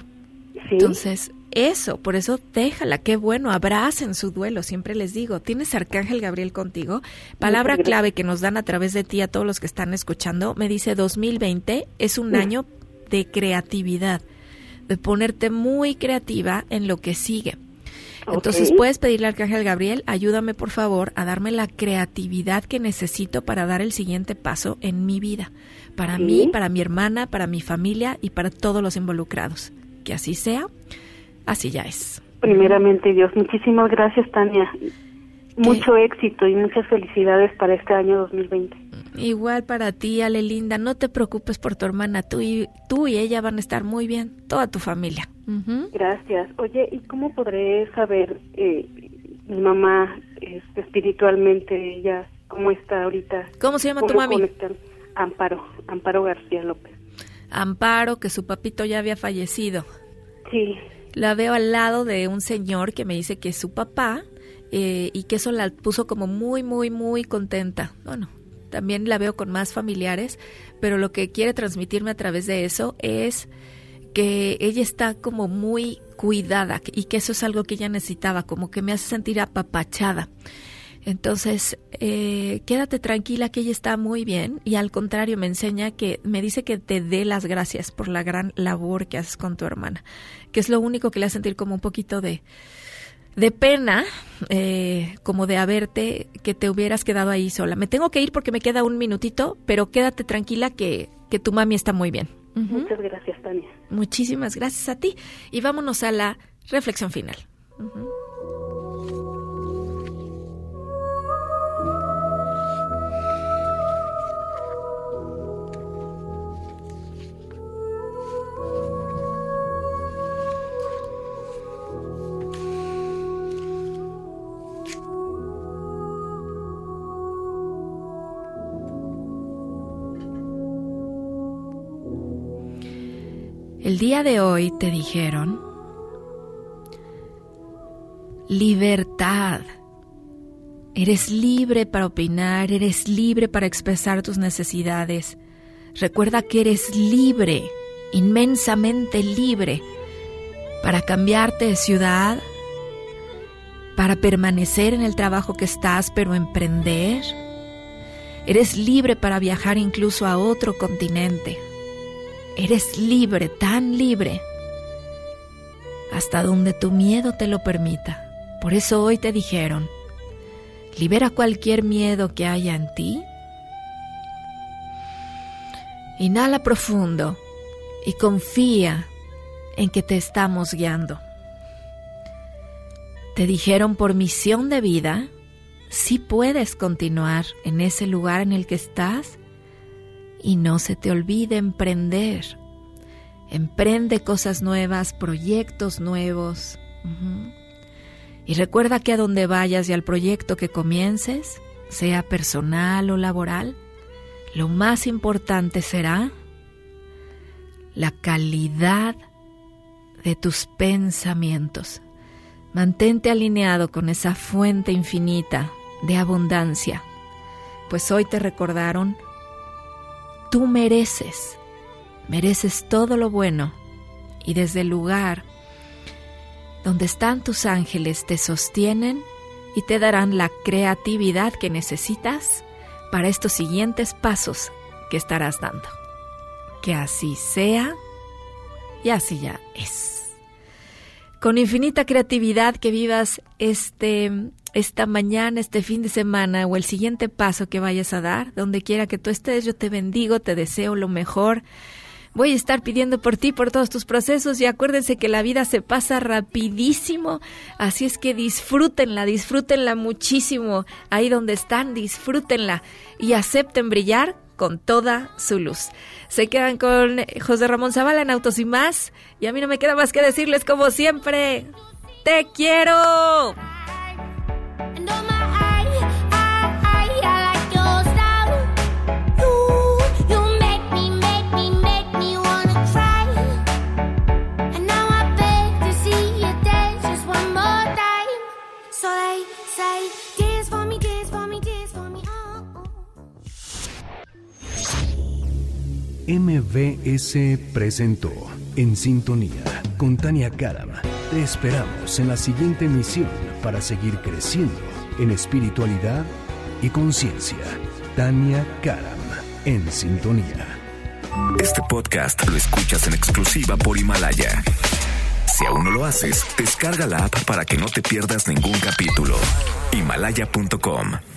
Entonces, 0.70 1.32
eso, 1.50 1.98
por 1.98 2.14
eso 2.14 2.38
déjala, 2.54 2.98
qué 2.98 3.16
bueno, 3.16 3.50
abracen 3.50 4.14
su 4.14 4.30
duelo, 4.30 4.62
siempre 4.62 4.94
les 4.94 5.12
digo, 5.12 5.40
tienes 5.40 5.74
Arcángel 5.74 6.20
Gabriel 6.20 6.52
contigo, 6.52 7.02
palabra 7.38 7.76
clave 7.76 8.12
que 8.12 8.22
nos 8.22 8.40
dan 8.40 8.56
a 8.56 8.62
través 8.62 8.92
de 8.92 9.02
ti 9.02 9.20
a 9.20 9.28
todos 9.28 9.44
los 9.44 9.58
que 9.58 9.66
están 9.66 9.92
escuchando, 9.92 10.54
me 10.54 10.68
dice 10.68 10.94
2020 10.94 11.88
es 11.98 12.18
un 12.18 12.36
año 12.36 12.66
de 13.10 13.26
creatividad, 13.26 14.22
ponerte 14.96 15.50
muy 15.50 15.94
creativa 15.94 16.64
en 16.70 16.88
lo 16.88 16.96
que 16.98 17.14
sigue. 17.14 17.56
Entonces 18.32 18.72
puedes 18.76 18.98
pedirle 18.98 19.26
al 19.26 19.32
Arcángel 19.32 19.64
Gabriel, 19.64 20.04
ayúdame 20.06 20.54
por 20.54 20.70
favor 20.70 21.12
a 21.16 21.24
darme 21.24 21.50
la 21.50 21.66
creatividad 21.66 22.64
que 22.64 22.78
necesito 22.78 23.42
para 23.42 23.66
dar 23.66 23.80
el 23.80 23.92
siguiente 23.92 24.34
paso 24.34 24.78
en 24.82 25.06
mi 25.06 25.20
vida, 25.20 25.50
para 25.96 26.16
Sí. 26.16 26.22
mí, 26.22 26.48
para 26.52 26.68
mi 26.68 26.80
hermana, 26.80 27.26
para 27.26 27.46
mi 27.46 27.60
familia 27.60 28.18
y 28.20 28.30
para 28.30 28.50
todos 28.50 28.82
los 28.82 28.96
involucrados. 28.96 29.72
Que 30.04 30.12
así 30.12 30.34
sea, 30.34 30.66
así 31.46 31.70
ya 31.70 31.82
es. 31.82 32.22
Primeramente, 32.40 33.12
Dios, 33.12 33.34
muchísimas 33.34 33.90
gracias, 33.90 34.30
Tania. 34.30 34.70
Mucho 35.56 35.96
éxito 35.96 36.46
y 36.46 36.54
muchas 36.54 36.86
felicidades 36.86 37.52
para 37.56 37.74
este 37.74 37.92
año 37.92 38.18
2020. 38.18 38.76
Igual 39.16 39.64
para 39.64 39.92
ti, 39.92 40.22
Ale 40.22 40.42
Linda, 40.42 40.78
no 40.78 40.94
te 40.96 41.08
preocupes 41.08 41.58
por 41.58 41.76
tu 41.76 41.86
hermana, 41.86 42.22
tú 42.22 42.40
y, 42.40 42.68
tú 42.88 43.08
y 43.08 43.18
ella 43.18 43.40
van 43.40 43.56
a 43.56 43.60
estar 43.60 43.84
muy 43.84 44.06
bien, 44.06 44.36
toda 44.48 44.68
tu 44.68 44.78
familia. 44.78 45.28
Ujú. 45.46 45.90
Gracias. 45.92 46.48
Oye, 46.58 46.88
¿y 46.92 46.98
cómo 47.00 47.34
podré 47.34 47.90
saber 47.92 48.40
eh, 48.54 48.88
mi 49.46 49.60
mamá 49.60 50.20
este, 50.40 50.80
espiritualmente, 50.80 51.96
ella, 51.96 52.28
cómo 52.48 52.70
está 52.70 53.04
ahorita? 53.04 53.46
¿Cómo 53.60 53.78
se 53.78 53.88
llama 53.88 54.02
tu 54.02 54.14
¿Cómo 54.14 54.20
mami? 54.20 54.48
Amparo, 55.16 55.64
Amparo 55.88 56.22
García 56.22 56.62
López. 56.62 56.92
Amparo, 57.50 58.18
que 58.20 58.30
su 58.30 58.46
papito 58.46 58.84
ya 58.84 59.00
había 59.00 59.16
fallecido. 59.16 59.84
Sí. 60.50 60.76
La 61.14 61.34
veo 61.34 61.52
al 61.52 61.72
lado 61.72 62.04
de 62.04 62.28
un 62.28 62.40
señor 62.40 62.92
que 62.92 63.04
me 63.04 63.14
dice 63.14 63.38
que 63.38 63.48
es 63.48 63.56
su 63.56 63.74
papá 63.74 64.22
eh, 64.70 65.10
y 65.12 65.24
que 65.24 65.36
eso 65.36 65.50
la 65.50 65.68
puso 65.70 66.06
como 66.06 66.28
muy, 66.28 66.62
muy, 66.62 66.90
muy 66.90 67.24
contenta. 67.24 67.92
Bueno, 68.04 68.28
también 68.70 69.08
la 69.08 69.18
veo 69.18 69.36
con 69.36 69.50
más 69.50 69.72
familiares, 69.72 70.38
pero 70.80 70.98
lo 70.98 71.12
que 71.12 71.30
quiere 71.30 71.54
transmitirme 71.54 72.10
a 72.10 72.16
través 72.16 72.46
de 72.46 72.64
eso 72.64 72.96
es 72.98 73.48
que 74.14 74.56
ella 74.60 74.82
está 74.82 75.14
como 75.14 75.48
muy 75.48 76.00
cuidada 76.16 76.80
y 76.92 77.04
que 77.04 77.18
eso 77.18 77.32
es 77.32 77.42
algo 77.42 77.64
que 77.64 77.74
ella 77.74 77.88
necesitaba, 77.88 78.42
como 78.44 78.70
que 78.70 78.82
me 78.82 78.92
hace 78.92 79.08
sentir 79.08 79.40
apapachada. 79.40 80.28
Entonces, 81.04 81.78
eh, 81.92 82.60
quédate 82.66 82.98
tranquila 82.98 83.48
que 83.48 83.60
ella 83.60 83.70
está 83.70 83.96
muy 83.96 84.24
bien 84.24 84.60
y 84.64 84.74
al 84.74 84.90
contrario 84.90 85.38
me 85.38 85.46
enseña 85.46 85.92
que, 85.92 86.20
me 86.24 86.42
dice 86.42 86.62
que 86.62 86.78
te 86.78 87.00
dé 87.00 87.24
las 87.24 87.46
gracias 87.46 87.90
por 87.90 88.08
la 88.08 88.22
gran 88.22 88.52
labor 88.54 89.06
que 89.06 89.16
haces 89.16 89.38
con 89.38 89.56
tu 89.56 89.64
hermana, 89.64 90.04
que 90.52 90.60
es 90.60 90.68
lo 90.68 90.78
único 90.78 91.10
que 91.10 91.20
le 91.20 91.26
hace 91.26 91.34
sentir 91.34 91.56
como 91.56 91.74
un 91.74 91.80
poquito 91.80 92.20
de, 92.20 92.42
de 93.36 93.50
pena, 93.50 94.04
eh, 94.48 95.14
como 95.22 95.46
de 95.46 95.56
haberte, 95.56 96.28
que 96.42 96.54
te 96.54 96.70
hubieras 96.70 97.04
quedado 97.04 97.30
ahí 97.30 97.50
sola. 97.50 97.76
Me 97.76 97.86
tengo 97.86 98.10
que 98.10 98.20
ir 98.20 98.32
porque 98.32 98.52
me 98.52 98.60
queda 98.60 98.84
un 98.84 98.98
minutito, 98.98 99.56
pero 99.66 99.90
quédate 99.90 100.24
tranquila 100.24 100.70
que, 100.70 101.08
que 101.30 101.38
tu 101.38 101.52
mami 101.52 101.74
está 101.74 101.92
muy 101.92 102.10
bien. 102.10 102.28
Muchas 102.54 103.00
gracias, 103.00 103.40
Tania. 103.42 103.68
Muchísimas 103.90 104.56
gracias 104.56 104.88
a 104.88 104.98
ti. 104.98 105.16
Y 105.50 105.60
vámonos 105.60 106.02
a 106.02 106.12
la 106.12 106.38
reflexión 106.70 107.10
final. 107.10 107.36
El 133.90 133.98
día 133.98 134.22
de 134.22 134.40
hoy 134.40 134.72
te 134.78 134.88
dijeron 134.88 135.60
libertad. 138.48 139.62
Eres 140.94 141.28
libre 141.28 141.86
para 141.86 142.06
opinar, 142.06 142.70
eres 142.70 143.08
libre 143.08 143.48
para 143.48 143.66
expresar 143.66 144.22
tus 144.22 144.38
necesidades. 144.38 145.38
Recuerda 145.96 146.42
que 146.42 146.60
eres 146.60 146.94
libre, 146.94 147.64
inmensamente 148.12 149.24
libre, 149.24 149.82
para 150.84 151.02
cambiarte 151.02 151.64
de 151.64 151.74
ciudad, 151.74 152.38
para 153.96 154.14
permanecer 154.14 154.94
en 154.94 155.02
el 155.02 155.16
trabajo 155.16 155.54
que 155.54 155.64
estás, 155.64 156.12
pero 156.12 156.36
emprender. 156.36 157.24
Eres 158.46 158.76
libre 158.76 159.16
para 159.16 159.40
viajar 159.40 159.78
incluso 159.78 160.26
a 160.26 160.38
otro 160.38 160.78
continente. 160.78 161.58
Eres 162.62 162.98
libre, 162.98 163.48
tan 163.48 163.96
libre, 163.96 164.42
hasta 166.12 166.42
donde 166.42 166.74
tu 166.74 166.90
miedo 166.90 167.32
te 167.32 167.46
lo 167.46 167.62
permita. 167.62 168.22
Por 168.60 168.74
eso 168.74 169.02
hoy 169.02 169.16
te 169.16 169.32
dijeron, 169.32 169.88
libera 170.98 171.30
cualquier 171.30 171.82
miedo 171.82 172.34
que 172.34 172.44
haya 172.44 172.74
en 172.74 172.86
ti. 172.94 173.24
Inhala 176.18 176.62
profundo 176.62 177.38
y 178.04 178.12
confía 178.12 179.06
en 179.78 179.88
que 179.88 180.02
te 180.02 180.18
estamos 180.18 180.74
guiando. 180.74 181.18
Te 183.36 183.46
dijeron 183.46 183.96
por 183.96 184.12
misión 184.12 184.68
de 184.68 184.82
vida, 184.82 185.28
si 185.88 186.18
puedes 186.18 186.76
continuar 186.76 187.46
en 187.64 187.80
ese 187.80 188.06
lugar 188.06 188.42
en 188.42 188.52
el 188.52 188.66
que 188.66 188.74
estás 188.74 189.38
y 190.42 190.56
no 190.56 190.78
se 190.78 190.96
te 190.96 191.10
olvide 191.10 191.56
emprender. 191.56 192.58
Emprende 193.48 194.20
cosas 194.20 194.62
nuevas, 194.62 195.12
proyectos 195.12 196.00
nuevos. 196.00 196.78
Y 198.46 198.54
recuerda 198.54 199.00
que 199.00 199.12
a 199.12 199.16
donde 199.16 199.46
vayas 199.46 199.88
y 199.88 199.92
al 199.92 200.04
proyecto 200.04 200.56
que 200.56 200.68
comiences, 200.68 201.60
sea 201.88 202.22
personal 202.22 203.10
o 203.10 203.16
laboral, 203.16 203.76
lo 204.54 204.68
más 204.68 205.06
importante 205.06 205.82
será 205.82 206.30
la 207.94 208.10
calidad 208.10 209.16
de 210.24 210.36
tus 210.36 210.66
pensamientos. 210.78 212.02
Mantente 212.72 213.30
alineado 213.30 213.90
con 213.90 214.08
esa 214.08 214.34
fuente 214.34 214.92
infinita 214.92 215.70
de 216.02 216.16
abundancia, 216.16 217.02
pues 217.88 218.10
hoy 218.12 218.24
te 218.24 218.38
recordaron, 218.38 219.16
tú 220.50 220.66
mereces, 220.66 221.56
mereces 222.28 222.88
todo 222.88 223.16
lo 223.16 223.30
bueno 223.30 223.72
y 224.44 224.54
desde 224.54 224.82
el 224.82 224.88
lugar 224.88 225.44
donde 226.84 227.04
están 227.04 227.42
tus 227.42 227.66
ángeles 227.66 228.26
te 228.26 228.38
sostienen 228.38 229.22
y 229.76 229.82
te 229.82 229.98
darán 229.98 230.36
la 230.36 230.50
creatividad 230.64 231.52
que 231.52 231.70
necesitas 231.70 232.64
para 233.12 233.28
estos 233.28 233.52
siguientes 233.52 234.14
pasos 234.14 234.72
que 235.10 235.16
estarás 235.16 235.60
dando. 235.60 235.88
Que 236.82 236.94
así 236.94 237.36
sea 237.36 237.94
y 239.04 239.10
así 239.10 239.38
ya 239.40 239.60
es. 239.74 240.30
Con 241.40 241.58
infinita 241.58 242.06
creatividad 242.06 242.76
que 242.76 242.90
vivas 242.90 243.40
este 243.58 244.50
esta 244.74 245.06
mañana, 245.06 245.60
este 245.60 245.82
fin 245.82 246.02
de 246.02 246.08
semana 246.08 246.66
o 246.66 246.76
el 246.76 246.84
siguiente 246.84 247.28
paso 247.28 247.68
que 247.68 247.80
vayas 247.80 248.12
a 248.12 248.20
dar, 248.20 248.52
donde 248.54 248.82
quiera 248.82 249.06
que 249.06 249.18
tú 249.18 249.30
estés, 249.30 249.64
yo 249.64 249.74
te 249.74 249.88
bendigo, 249.88 250.40
te 250.40 250.54
deseo 250.54 250.96
lo 250.96 251.08
mejor. 251.08 251.62
Voy 252.32 252.52
a 252.52 252.54
estar 252.54 252.82
pidiendo 252.82 253.20
por 253.20 253.36
ti, 253.36 253.50
por 253.50 253.72
todos 253.72 253.90
tus 253.90 254.04
procesos 254.04 254.60
y 254.60 254.66
acuérdense 254.66 255.16
que 255.16 255.28
la 255.28 255.42
vida 255.42 255.64
se 255.64 255.82
pasa 255.82 256.20
rapidísimo, 256.20 257.40
así 257.76 258.04
es 258.04 258.18
que 258.18 258.34
disfrútenla, 258.34 259.24
disfrútenla 259.24 259.96
muchísimo. 259.96 260.86
Ahí 261.10 261.28
donde 261.28 261.54
están, 261.54 261.92
disfrútenla 261.92 262.84
y 263.18 263.32
acepten 263.32 263.90
brillar 263.90 264.36
con 264.54 264.78
toda 264.78 265.30
su 265.38 265.58
luz. 265.58 265.88
Se 266.28 266.46
quedan 266.46 266.76
con 266.76 267.24
José 267.40 267.66
Ramón 267.66 267.92
Zavala 267.92 268.22
en 268.22 268.30
Autos 268.30 268.60
y 268.60 268.64
más 268.64 269.12
y 269.40 269.46
a 269.46 269.52
mí 269.52 269.60
no 269.60 269.66
me 269.66 269.78
queda 269.78 269.96
más 269.96 270.12
que 270.12 270.22
decirles 270.22 270.64
como 270.64 270.90
siempre, 270.90 271.66
te 272.24 272.46
quiero. 272.54 273.56
MBS 296.30 297.58
presentó 297.72 298.30
En 298.76 298.96
Sintonía 298.96 299.64
con 299.96 300.16
Tania 300.16 300.48
Karam. 300.48 300.90
Te 301.32 301.42
esperamos 301.42 302.20
en 302.20 302.28
la 302.28 302.36
siguiente 302.36 302.84
emisión 302.84 303.49
para 303.62 303.80
seguir 303.80 304.18
creciendo 304.20 304.80
en 305.18 305.30
espiritualidad 305.30 306.24
y 306.82 306.90
conciencia. 306.90 307.58
Tania 308.16 308.66
Karam 308.82 309.18
en 309.64 309.90
Sintonía. 309.90 310.66
Este 311.58 311.80
podcast 311.88 312.46
lo 312.48 312.56
escuchas 312.56 313.06
en 313.06 313.14
exclusiva 313.14 313.76
por 313.76 313.98
Himalaya. 313.98 314.62
Si 315.46 315.66
aún 315.66 315.84
no 315.84 315.90
lo 315.90 316.04
haces, 316.04 316.44
descarga 316.56 317.06
la 317.06 317.24
app 317.24 317.44
para 317.44 317.64
que 317.64 317.76
no 317.76 317.86
te 317.86 318.02
pierdas 318.02 318.48
ningún 318.48 318.78
capítulo. 318.80 319.36
Himalaya.com 319.92 321.29